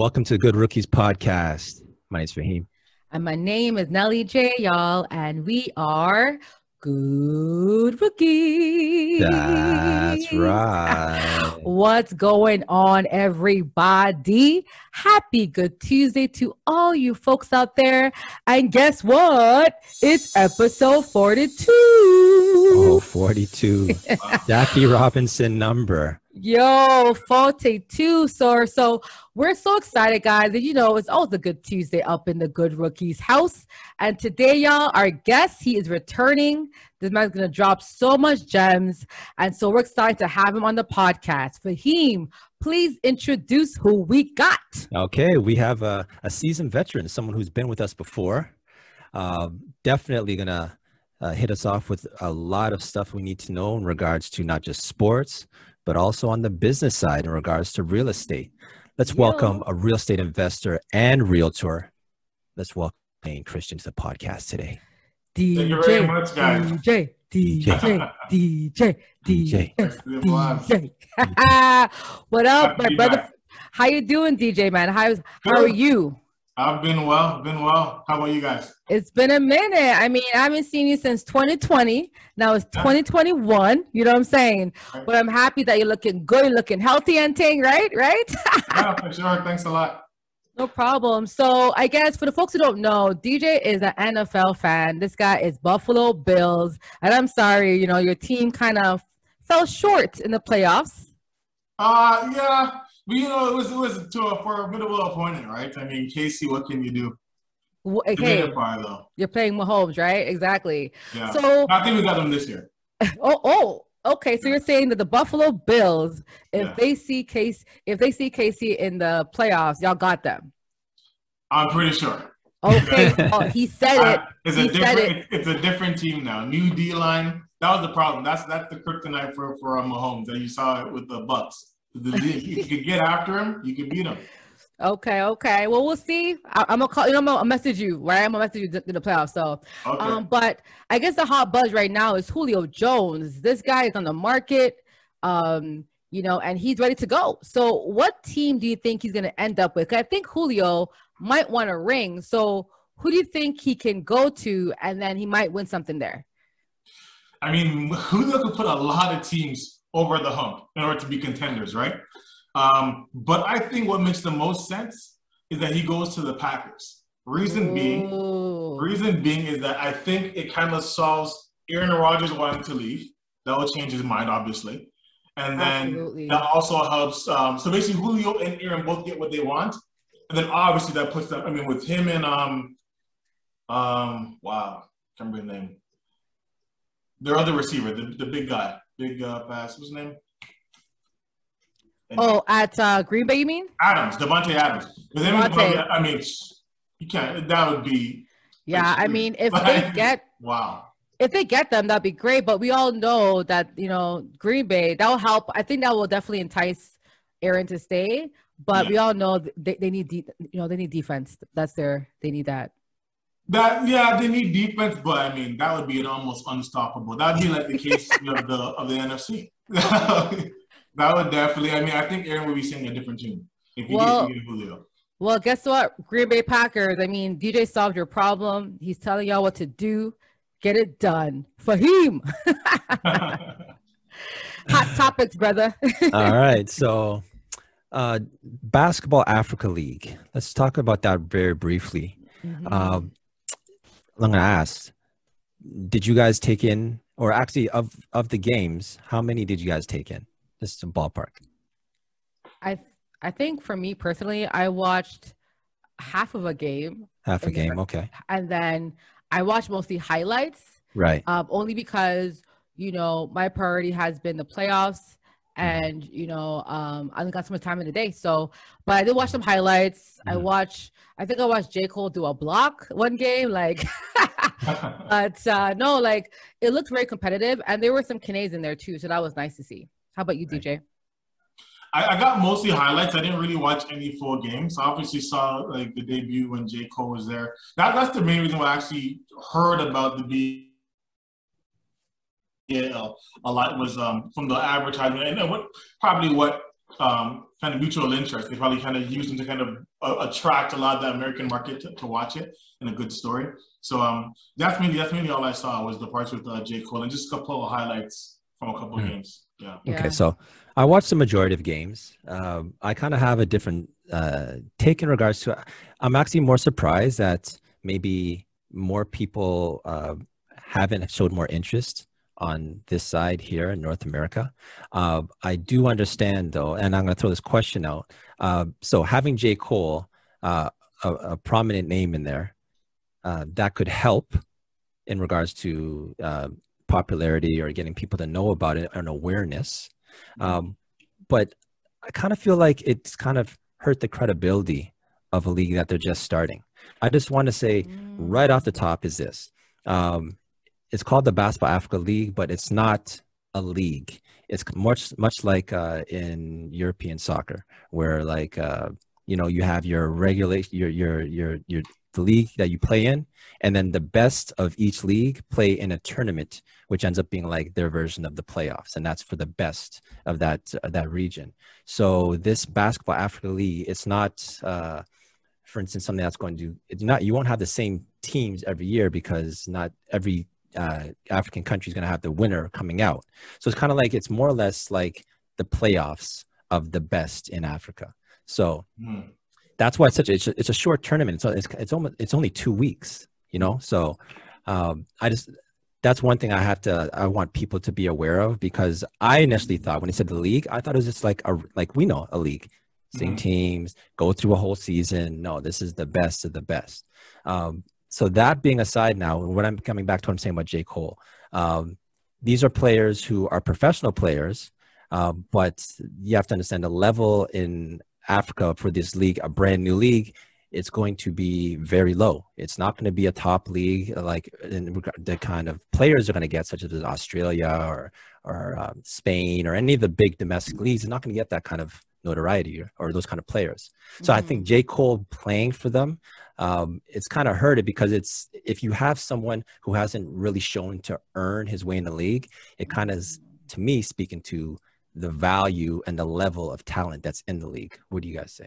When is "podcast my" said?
0.86-2.20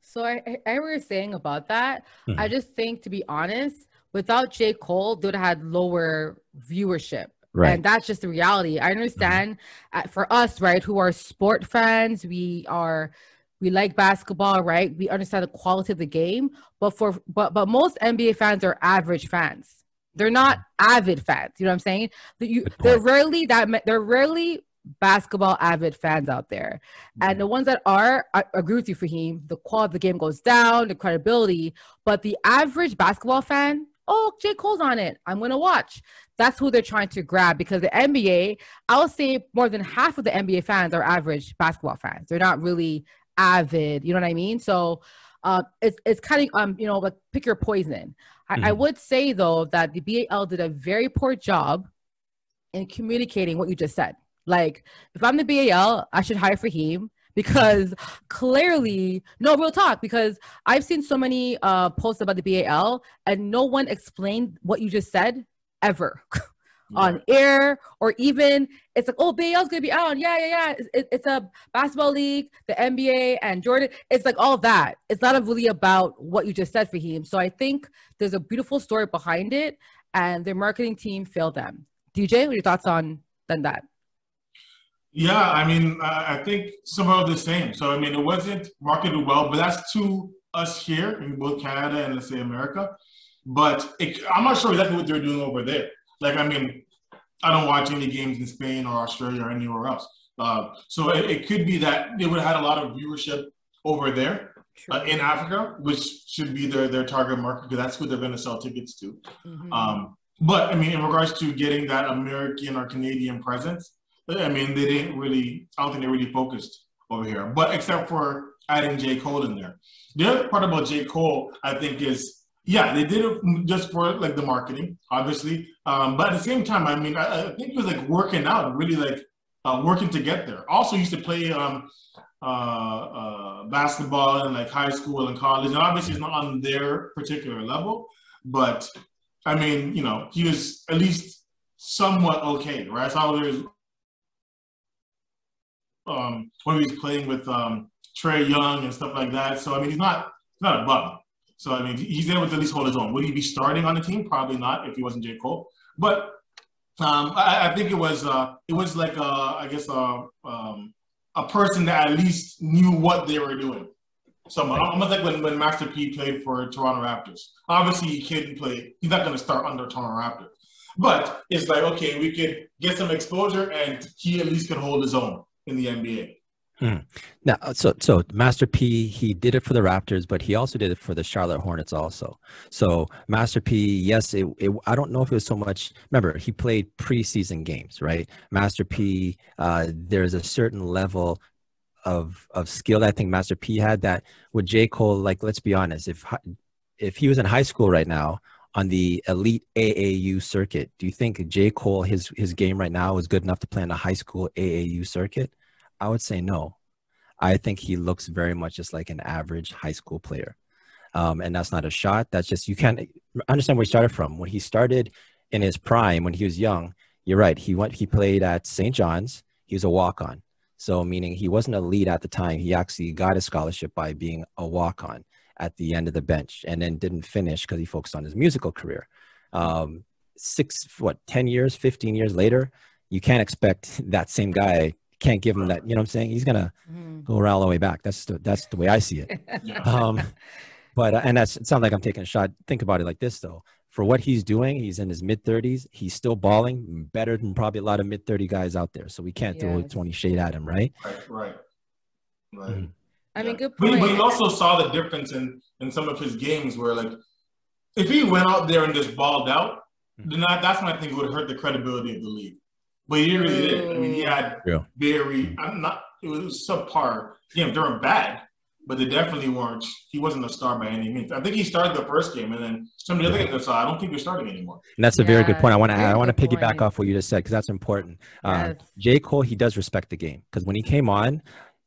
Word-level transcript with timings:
So 0.00 0.24
I, 0.24 0.56
I 0.66 0.80
were 0.80 0.98
saying 0.98 1.34
about 1.34 1.68
that. 1.68 2.06
Mm-hmm. 2.26 2.40
I 2.40 2.48
just 2.48 2.74
think, 2.74 3.02
to 3.02 3.10
be 3.10 3.22
honest, 3.28 3.86
without 4.14 4.50
J. 4.50 4.72
Cole, 4.72 5.16
they 5.16 5.28
would 5.28 5.36
have 5.36 5.44
had 5.44 5.64
lower 5.64 6.38
viewership. 6.58 7.26
Right. 7.52 7.74
And 7.74 7.84
that's 7.84 8.06
just 8.06 8.22
the 8.22 8.28
reality. 8.28 8.78
I 8.78 8.92
understand 8.92 9.58
mm-hmm. 9.92 9.98
uh, 9.98 10.10
for 10.10 10.32
us, 10.32 10.62
right, 10.62 10.82
who 10.82 10.96
are 10.96 11.12
sport 11.12 11.66
fans, 11.66 12.24
we 12.24 12.64
are 12.66 13.10
we 13.60 13.70
like 13.70 13.96
basketball, 13.96 14.62
right? 14.62 14.94
We 14.96 15.08
understand 15.08 15.44
the 15.44 15.48
quality 15.48 15.92
of 15.92 15.98
the 15.98 16.06
game, 16.06 16.50
but 16.80 16.90
for 16.90 17.20
but 17.26 17.54
but 17.54 17.68
most 17.68 17.98
NBA 18.00 18.36
fans 18.36 18.64
are 18.64 18.78
average 18.82 19.28
fans. 19.28 19.84
They're 20.14 20.30
not 20.30 20.58
avid 20.78 21.24
fans. 21.24 21.52
You 21.58 21.64
know 21.64 21.70
what 21.70 21.74
I'm 21.74 21.80
saying? 21.80 22.10
You, 22.40 22.66
they're 22.82 22.98
rarely 22.98 23.46
that 23.46 23.68
they're 23.86 24.00
rarely 24.00 24.64
basketball 25.00 25.56
avid 25.60 25.96
fans 25.96 26.28
out 26.28 26.48
there. 26.48 26.80
And 27.20 27.40
the 27.40 27.46
mm. 27.46 27.50
ones 27.50 27.66
that 27.66 27.82
are, 27.86 28.26
I 28.34 28.44
agree 28.54 28.76
with 28.76 28.88
you, 28.88 28.96
Fahim. 28.96 29.46
The 29.48 29.56
quality 29.56 29.88
of 29.88 29.92
the 29.92 29.98
game 29.98 30.18
goes 30.18 30.40
down, 30.40 30.88
the 30.88 30.94
credibility. 30.94 31.74
But 32.04 32.22
the 32.22 32.36
average 32.44 32.96
basketball 32.96 33.42
fan, 33.42 33.86
oh, 34.06 34.32
J. 34.40 34.54
Cole's 34.54 34.80
on 34.80 34.98
it. 34.98 35.18
I'm 35.26 35.38
going 35.38 35.50
to 35.50 35.58
watch. 35.58 36.02
That's 36.36 36.58
who 36.58 36.70
they're 36.70 36.82
trying 36.82 37.08
to 37.08 37.22
grab 37.22 37.58
because 37.58 37.82
the 37.82 37.90
NBA, 37.90 38.58
I'll 38.88 39.08
say 39.08 39.46
more 39.52 39.68
than 39.68 39.82
half 39.82 40.18
of 40.18 40.24
the 40.24 40.30
NBA 40.30 40.64
fans 40.64 40.94
are 40.94 41.02
average 41.02 41.56
basketball 41.58 41.96
fans. 41.96 42.28
They're 42.28 42.38
not 42.38 42.62
really 42.62 43.04
avid. 43.38 44.04
You 44.04 44.12
know 44.12 44.20
what 44.20 44.28
I 44.28 44.34
mean? 44.34 44.58
So 44.58 45.00
uh, 45.44 45.62
it's 45.80 45.96
it's 46.04 46.20
kind 46.20 46.42
of 46.42 46.60
um 46.60 46.76
you 46.78 46.86
know 46.86 46.98
like 46.98 47.14
pick 47.32 47.46
your 47.46 47.56
poison. 47.56 48.14
I, 48.48 48.56
mm-hmm. 48.56 48.64
I 48.64 48.72
would 48.72 48.98
say 48.98 49.32
though 49.32 49.64
that 49.66 49.94
the 49.94 50.26
BAL 50.28 50.46
did 50.46 50.60
a 50.60 50.68
very 50.68 51.08
poor 51.08 51.34
job 51.36 51.88
in 52.74 52.86
communicating 52.86 53.56
what 53.56 53.68
you 53.68 53.76
just 53.76 53.94
said. 53.94 54.16
Like 54.46 54.84
if 55.14 55.22
I'm 55.22 55.36
the 55.36 55.44
BAL, 55.44 56.08
I 56.12 56.22
should 56.22 56.36
hire 56.36 56.56
Fahim 56.56 57.08
because 57.34 57.94
clearly 58.28 59.22
no 59.38 59.56
real 59.56 59.70
talk 59.70 60.02
because 60.02 60.38
I've 60.66 60.84
seen 60.84 61.02
so 61.02 61.16
many 61.16 61.56
uh, 61.62 61.90
posts 61.90 62.20
about 62.20 62.36
the 62.36 62.42
BAL 62.42 63.02
and 63.26 63.50
no 63.50 63.64
one 63.64 63.88
explained 63.88 64.58
what 64.62 64.80
you 64.80 64.90
just 64.90 65.12
said 65.12 65.46
ever. 65.82 66.22
on 66.94 67.22
air 67.28 67.78
or 68.00 68.14
even 68.18 68.68
it's 68.94 69.08
like 69.08 69.16
oh 69.18 69.32
BAL's 69.32 69.68
gonna 69.68 69.80
be 69.80 69.92
out. 69.92 70.18
Yeah 70.18 70.38
yeah 70.38 70.46
yeah. 70.46 70.74
It's, 70.94 71.08
it's, 71.12 71.26
a 71.26 71.48
basketball 71.72 72.12
league 72.12 72.48
the 72.66 72.74
NBA 72.74 73.38
and 73.42 73.62
Jordan. 73.62 73.88
It's 74.10 74.24
like 74.24 74.36
all 74.38 74.58
that. 74.58 74.96
It's 75.08 75.20
not 75.20 75.46
really 75.46 75.66
about 75.66 76.22
what 76.22 76.46
you 76.46 76.52
just 76.52 76.72
said 76.72 76.90
for 76.90 76.96
him 76.96 77.24
so 77.24 77.38
I 77.38 77.48
think 77.48 77.88
there's 78.18 78.34
a 78.34 78.40
beautiful 78.40 78.80
story 78.80 79.06
behind 79.06 79.52
it 79.52 79.78
and 80.14 80.44
their 80.44 80.54
marketing 80.54 80.96
team 80.96 81.24
failed 81.24 81.54
them. 81.54 81.86
DJ 82.14 82.40
what 82.40 82.48
are 82.48 82.52
your 82.54 82.62
thoughts 82.62 82.86
on 82.86 83.20
than 83.48 83.62
that? 83.62 83.84
Yeah 85.12 85.50
I 85.50 85.66
mean 85.66 85.98
I 86.00 86.42
think 86.44 86.72
somehow 86.84 87.24
the 87.24 87.36
same. 87.36 87.74
So 87.74 87.90
I 87.90 87.98
mean 87.98 88.14
it 88.14 88.24
wasn't 88.24 88.68
marketed 88.80 89.26
well 89.26 89.50
but 89.50 89.56
that's 89.56 89.92
to 89.92 90.32
us 90.54 90.84
here 90.84 91.20
in 91.22 91.36
both 91.36 91.60
Canada 91.60 92.04
and 92.04 92.14
let's 92.14 92.28
say 92.28 92.40
America. 92.40 92.96
But 93.46 93.94
it, 93.98 94.20
I'm 94.34 94.44
not 94.44 94.58
sure 94.58 94.72
exactly 94.72 94.96
what 94.96 95.06
they're 95.06 95.22
doing 95.22 95.40
over 95.40 95.62
there 95.62 95.90
like, 96.20 96.36
I 96.36 96.46
mean, 96.46 96.82
I 97.42 97.52
don't 97.52 97.66
watch 97.66 97.90
any 97.90 98.08
games 98.08 98.38
in 98.38 98.46
Spain 98.46 98.86
or 98.86 98.94
Australia 98.94 99.42
or 99.42 99.50
anywhere 99.50 99.86
else. 99.86 100.06
Uh, 100.38 100.70
so 100.88 101.10
it, 101.10 101.30
it, 101.30 101.48
could 101.48 101.66
be 101.66 101.78
that 101.78 102.10
they 102.18 102.26
would 102.26 102.38
have 102.38 102.54
had 102.54 102.56
a 102.56 102.64
lot 102.64 102.78
of 102.78 102.92
viewership 102.92 103.46
over 103.84 104.10
there 104.10 104.54
uh, 104.90 105.02
in 105.06 105.20
Africa, 105.20 105.76
which 105.80 106.24
should 106.26 106.54
be 106.54 106.66
their, 106.66 106.86
their 106.86 107.04
target 107.04 107.38
market 107.38 107.68
because 107.68 107.82
that's 107.82 107.96
who 107.96 108.06
they're 108.06 108.18
going 108.18 108.32
to 108.32 108.38
sell 108.38 108.58
tickets 108.58 108.94
to. 109.00 109.16
Mm-hmm. 109.44 109.72
Um, 109.72 110.16
but 110.40 110.72
I 110.72 110.76
mean, 110.76 110.92
in 110.92 111.02
regards 111.02 111.32
to 111.40 111.52
getting 111.52 111.86
that 111.88 112.08
American 112.08 112.76
or 112.76 112.86
Canadian 112.86 113.42
presence, 113.42 113.92
I 114.28 114.48
mean, 114.48 114.74
they 114.74 114.84
didn't 114.84 115.18
really, 115.18 115.68
I 115.76 115.82
don't 115.82 115.92
think 115.92 116.04
they 116.04 116.10
really 116.10 116.32
focused 116.32 116.84
over 117.10 117.24
here. 117.24 117.46
But 117.46 117.74
except 117.74 118.08
for 118.08 118.50
adding 118.68 118.98
J. 118.98 119.16
Cole 119.16 119.44
in 119.44 119.56
there. 119.56 119.78
The 120.16 120.28
other 120.28 120.48
part 120.48 120.64
about 120.64 120.86
J. 120.86 121.04
Cole, 121.04 121.52
I 121.64 121.74
think, 121.74 122.02
is 122.02 122.37
yeah, 122.68 122.92
they 122.92 123.04
did 123.04 123.24
it 123.24 123.40
just 123.64 123.90
for 123.90 124.12
like 124.20 124.36
the 124.36 124.42
marketing, 124.42 124.98
obviously. 125.10 125.70
Um, 125.86 126.18
but 126.18 126.26
at 126.26 126.34
the 126.34 126.44
same 126.44 126.64
time, 126.64 126.86
I 126.86 126.96
mean, 126.96 127.16
I, 127.16 127.46
I 127.46 127.54
think 127.54 127.70
it 127.70 127.76
was 127.76 127.86
like 127.86 128.06
working 128.10 128.44
out, 128.44 128.76
really 128.76 128.94
like 128.94 129.22
uh, 129.64 129.80
working 129.82 130.10
to 130.10 130.20
get 130.20 130.46
there. 130.46 130.70
Also, 130.70 130.94
used 130.94 131.10
to 131.12 131.16
play 131.16 131.50
um, 131.50 131.88
uh, 132.42 132.44
uh, 132.44 133.64
basketball 133.64 134.46
in 134.46 134.52
like 134.52 134.68
high 134.68 134.90
school 134.90 135.28
and 135.28 135.38
college, 135.38 135.68
and 135.68 135.78
obviously 135.78 136.12
it's 136.12 136.20
not 136.20 136.32
on 136.32 136.60
their 136.60 137.08
particular 137.16 137.62
level. 137.62 138.06
But 138.44 138.86
I 139.46 139.54
mean, 139.54 139.96
you 139.96 140.02
know, 140.02 140.28
he 140.30 140.44
was 140.44 140.84
at 140.90 140.98
least 140.98 141.44
somewhat 141.78 142.42
okay, 142.42 142.86
right? 142.86 143.10
So 143.10 143.34
there's 143.34 143.64
um, 146.06 146.50
when 146.64 146.80
he 146.80 146.82
was 146.82 146.98
playing 147.00 147.28
with 147.28 147.48
um, 147.48 147.90
Trae 148.22 148.46
Young 148.46 148.84
and 148.84 148.92
stuff 148.92 149.14
like 149.14 149.32
that. 149.32 149.58
So 149.58 149.74
I 149.74 149.80
mean, 149.80 149.88
he's 149.88 149.98
not 149.98 150.32
he's 150.58 150.62
not 150.68 150.82
a 150.82 150.84
bum. 150.84 151.18
So 151.58 151.72
I 151.74 151.82
mean, 151.82 151.96
he's 151.96 152.30
able 152.30 152.46
to 152.46 152.52
at 152.52 152.58
least 152.58 152.72
hold 152.72 152.86
his 152.86 152.96
own. 152.96 153.12
Would 153.12 153.24
he 153.24 153.32
be 153.32 153.42
starting 153.42 153.84
on 153.84 153.96
the 153.96 154.00
team? 154.00 154.28
Probably 154.28 154.56
not 154.56 154.88
if 154.88 154.96
he 154.96 155.02
wasn't 155.02 155.24
J 155.24 155.36
Cole. 155.36 155.68
But 155.98 156.36
um, 157.00 157.32
I, 157.34 157.68
I, 157.68 157.74
think 157.74 157.90
it 157.90 157.96
was 157.96 158.24
uh, 158.24 158.54
it 158.68 158.72
was 158.72 158.96
like 158.96 159.16
a, 159.16 159.22
I 159.22 159.68
guess 159.68 159.88
a 159.88 160.26
um, 160.44 160.94
a 161.34 161.48
person 161.48 161.84
that 161.86 162.10
at 162.10 162.18
least 162.18 162.62
knew 162.62 162.92
what 162.92 163.26
they 163.26 163.40
were 163.40 163.56
doing. 163.56 163.88
So 164.48 164.62
almost 164.62 165.10
like 165.10 165.24
when, 165.24 165.42
when 165.42 165.58
Master 165.58 165.86
P 165.86 166.10
played 166.10 166.42
for 166.42 166.68
Toronto 166.70 167.02
Raptors. 167.02 167.40
Obviously, 167.68 168.08
he 168.08 168.22
couldn't 168.22 168.58
play. 168.58 168.94
He's 169.00 169.10
not 169.10 169.24
going 169.24 169.36
to 169.36 169.42
start 169.42 169.66
under 169.66 169.86
Toronto 169.86 170.16
Raptors. 170.16 170.54
But 170.96 171.42
it's 171.50 171.68
like 171.68 171.82
okay, 171.82 172.18
we 172.20 172.34
could 172.34 172.68
get 172.80 172.96
some 172.96 173.10
exposure, 173.10 173.70
and 173.72 174.08
he 174.16 174.40
at 174.40 174.46
least 174.46 174.68
could 174.68 174.78
hold 174.78 175.02
his 175.02 175.14
own 175.14 175.42
in 175.66 175.76
the 175.76 175.86
NBA. 175.86 176.37
Hmm. 176.80 176.98
Now, 177.44 177.56
uh, 177.60 177.74
so 177.74 177.92
so 178.00 178.22
Master 178.32 178.64
P, 178.66 179.08
he 179.08 179.34
did 179.34 179.56
it 179.56 179.64
for 179.64 179.72
the 179.72 179.80
Raptors, 179.80 180.28
but 180.28 180.42
he 180.42 180.54
also 180.54 180.78
did 180.78 180.92
it 180.92 180.98
for 180.98 181.12
the 181.12 181.24
Charlotte 181.24 181.58
Hornets 181.58 181.92
also. 181.92 182.38
So 182.70 183.08
Master 183.26 183.60
P, 183.60 183.96
yes, 183.98 184.32
it, 184.32 184.46
it 184.58 184.70
I 184.86 184.94
don't 184.94 185.10
know 185.10 185.22
if 185.22 185.32
it 185.32 185.34
was 185.34 185.46
so 185.46 185.56
much. 185.56 185.92
Remember, 186.10 186.38
he 186.38 186.52
played 186.52 186.96
preseason 186.96 187.64
games, 187.64 188.00
right? 188.00 188.28
Master 188.52 188.84
P, 188.84 189.36
uh, 189.58 189.88
there's 189.92 190.34
a 190.34 190.42
certain 190.42 190.86
level 190.86 191.40
of 192.04 192.46
of 192.52 192.68
skill 192.68 193.00
that 193.00 193.08
I 193.08 193.12
think 193.12 193.28
Master 193.30 193.56
P 193.56 193.78
had 193.78 194.02
that 194.02 194.22
with 194.52 194.66
J 194.66 194.86
Cole. 194.86 195.16
Like, 195.16 195.42
let's 195.42 195.60
be 195.60 195.74
honest, 195.74 196.06
if 196.06 196.24
if 196.98 197.16
he 197.16 197.26
was 197.28 197.38
in 197.38 197.46
high 197.46 197.62
school 197.62 197.90
right 197.90 198.06
now 198.06 198.38
on 198.74 198.88
the 198.88 199.22
elite 199.26 199.64
AAU 199.74 200.40
circuit, 200.40 200.92
do 200.98 201.06
you 201.06 201.12
think 201.12 201.48
J 201.48 201.70
Cole 201.72 202.02
his 202.04 202.30
his 202.36 202.54
game 202.54 202.78
right 202.78 202.92
now 202.92 203.18
is 203.18 203.26
good 203.26 203.42
enough 203.42 203.58
to 203.60 203.66
play 203.66 203.82
on 203.82 203.88
the 203.88 203.96
high 203.96 204.14
school 204.14 204.48
AAU 204.56 205.04
circuit? 205.04 205.52
I 206.00 206.08
would 206.08 206.22
say 206.22 206.40
no. 206.40 206.76
I 207.38 207.56
think 207.56 207.78
he 207.78 207.96
looks 207.96 208.26
very 208.26 208.54
much 208.54 208.76
just 208.76 208.92
like 208.92 209.10
an 209.10 209.20
average 209.20 209.72
high 209.72 209.92
school 209.92 210.18
player. 210.18 210.56
Um, 211.14 211.40
and 211.40 211.54
that's 211.54 211.72
not 211.72 211.84
a 211.84 211.90
shot. 211.90 212.28
That's 212.30 212.48
just, 212.48 212.68
you 212.68 212.76
can't 212.76 213.08
understand 213.48 213.78
where 213.78 213.84
he 213.84 213.88
started 213.88 214.12
from. 214.12 214.38
When 214.38 214.50
he 214.50 214.58
started 214.58 215.12
in 215.50 215.62
his 215.62 215.76
prime, 215.76 216.24
when 216.24 216.34
he 216.34 216.44
was 216.44 216.58
young, 216.58 216.94
you're 217.24 217.38
right. 217.38 217.58
He 217.58 217.74
went, 217.74 217.94
he 217.94 218.06
played 218.06 218.42
at 218.42 218.66
St. 218.66 218.94
John's. 218.94 219.42
He 219.66 219.74
was 219.74 219.84
a 219.84 219.88
walk 219.88 220.20
on. 220.20 220.42
So, 220.76 221.04
meaning 221.04 221.34
he 221.34 221.48
wasn't 221.48 221.76
a 221.76 221.80
lead 221.80 222.08
at 222.08 222.22
the 222.22 222.28
time. 222.28 222.60
He 222.60 222.72
actually 222.72 223.12
got 223.12 223.36
a 223.36 223.40
scholarship 223.40 223.94
by 223.94 224.12
being 224.12 224.44
a 224.56 224.66
walk 224.66 225.02
on 225.02 225.24
at 225.58 225.76
the 225.76 225.94
end 225.94 226.06
of 226.06 226.14
the 226.14 226.22
bench 226.22 226.64
and 226.68 226.80
then 226.80 226.98
didn't 226.98 227.26
finish 227.26 227.62
because 227.62 227.78
he 227.78 227.84
focused 227.84 228.14
on 228.14 228.24
his 228.24 228.36
musical 228.36 228.70
career. 228.70 229.08
Um, 229.52 230.04
six, 230.36 230.86
what, 231.00 231.18
10 231.26 231.48
years, 231.48 231.74
15 231.74 232.14
years 232.14 232.34
later, 232.34 232.70
you 233.10 233.20
can't 233.20 233.42
expect 233.42 234.00
that 234.10 234.30
same 234.30 234.52
guy 234.52 234.94
can't 235.20 235.42
give 235.42 235.56
him 235.56 235.68
that. 235.68 235.88
You 235.88 235.94
know 235.94 236.00
what 236.00 236.02
I'm 236.02 236.06
saying? 236.06 236.30
He's 236.30 236.44
gonna 236.44 236.72
mm-hmm. 236.90 237.20
go 237.22 237.38
around 237.38 237.54
all 237.54 237.60
the 237.60 237.66
way 237.66 237.78
back. 237.78 238.02
That's 238.02 238.24
the 238.24 238.38
that's 238.38 238.66
the 238.66 238.76
way 238.76 238.88
I 238.88 238.98
see 238.98 239.20
it. 239.20 239.86
um, 239.86 240.20
but 240.94 241.14
uh, 241.14 241.20
and 241.24 241.36
that's 241.36 241.56
it 241.56 241.66
sounds 241.66 241.82
like 241.82 241.92
I'm 241.92 242.00
taking 242.00 242.22
a 242.22 242.26
shot. 242.26 242.50
Think 242.66 242.82
about 242.82 243.00
it 243.00 243.04
like 243.04 243.18
this 243.18 243.40
though. 243.40 243.62
For 243.90 244.04
what 244.04 244.20
he's 244.20 244.44
doing, 244.44 244.78
he's 244.78 244.98
in 244.98 245.08
his 245.08 245.22
mid 245.22 245.44
30s. 245.44 245.86
He's 245.90 246.14
still 246.14 246.36
balling 246.36 247.08
better 247.12 247.36
than 247.36 247.54
probably 247.54 247.80
a 247.80 247.84
lot 247.84 248.00
of 248.00 248.06
mid 248.06 248.26
30 248.26 248.46
guys 248.46 248.76
out 248.76 248.92
there. 248.92 249.08
So 249.08 249.22
we 249.22 249.32
can't 249.32 249.56
yes. 249.56 249.62
throw 249.62 249.82
20 249.82 250.12
shade 250.12 250.38
at 250.38 250.54
him, 250.54 250.68
right? 250.68 250.92
Right, 251.04 251.30
right, 251.30 251.56
right. 252.54 252.70
Mm-hmm. 252.70 252.84
I 253.34 253.42
mean, 253.42 253.56
good 253.56 253.76
point. 253.76 253.92
But, 253.92 254.00
but 254.00 254.10
he 254.10 254.20
also 254.20 254.48
saw 254.48 254.82
the 254.82 254.88
difference 254.90 255.32
in 255.32 255.60
in 255.80 255.90
some 255.90 256.08
of 256.08 256.18
his 256.18 256.36
games 256.36 256.76
where, 256.76 256.94
like, 256.94 257.12
if 257.96 258.08
he 258.08 258.24
went 258.24 258.48
out 258.48 258.68
there 258.68 258.84
and 258.84 258.94
just 258.94 259.16
balled 259.16 259.48
out, 259.48 259.82
mm-hmm. 260.20 260.30
then 260.30 260.40
that, 260.48 260.60
that's 260.62 260.82
when 260.82 260.92
I 260.92 260.98
think 260.98 261.12
it 261.12 261.16
would 261.16 261.32
hurt 261.32 261.48
the 261.48 261.54
credibility 261.54 262.16
of 262.16 262.22
the 262.22 262.28
league. 262.28 262.56
But 263.08 263.20
he 263.20 263.36
really 263.36 263.68
did. 263.68 263.96
I 263.96 263.98
mean, 263.98 264.12
he 264.12 264.22
had 264.22 264.60
yeah. 264.66 264.84
very. 264.96 265.56
I'm 265.58 265.80
not. 265.80 266.02
It 266.22 266.28
was 266.28 266.66
subpar. 266.68 267.32
Yeah, 267.54 267.70
they 267.70 267.78
weren't 267.78 268.02
bad, 268.02 268.42
but 268.86 268.98
they 268.98 269.06
definitely 269.06 269.48
weren't. 269.48 269.84
He 270.10 270.18
wasn't 270.18 270.44
a 270.44 270.48
star 270.48 270.78
by 270.78 270.88
any 270.88 271.08
means. 271.08 271.32
I 271.32 271.40
think 271.40 271.56
he 271.56 271.64
started 271.64 271.96
the 271.96 272.04
first 272.04 272.34
game, 272.34 272.52
and 272.52 272.62
then 272.62 272.90
some 272.98 273.18
of 273.18 273.22
the 273.22 273.30
other 273.30 273.38
games 273.38 273.62
I 273.62 273.64
saw. 273.64 273.80
I 273.80 273.84
don't 273.84 273.98
think 273.98 274.12
they're 274.12 274.18
starting 274.18 274.48
anymore. 274.48 274.80
And 274.96 275.04
that's 275.04 275.18
a 275.18 275.24
very 275.24 275.42
good 275.42 275.56
point. 275.56 275.72
I 275.72 275.76
want 275.76 275.90
to. 275.90 275.96
I 275.96 276.14
want 276.16 276.36
to 276.36 276.48
piggyback 276.48 276.60
point. 276.60 276.82
off 276.82 276.98
what 276.98 277.08
you 277.08 277.14
just 277.14 277.30
said 277.30 277.38
because 277.38 277.52
that's 277.52 277.70
important. 277.70 278.18
Uh, 278.44 278.50
yes. 278.50 278.76
Uh, 278.78 278.84
J 278.98 279.20
Cole, 279.20 279.42
he 279.42 279.56
does 279.56 279.76
respect 279.78 280.10
the 280.10 280.16
game 280.16 280.42
because 280.50 280.66
when 280.66 280.76
he 280.76 280.82
came 280.82 281.08
on, 281.08 281.42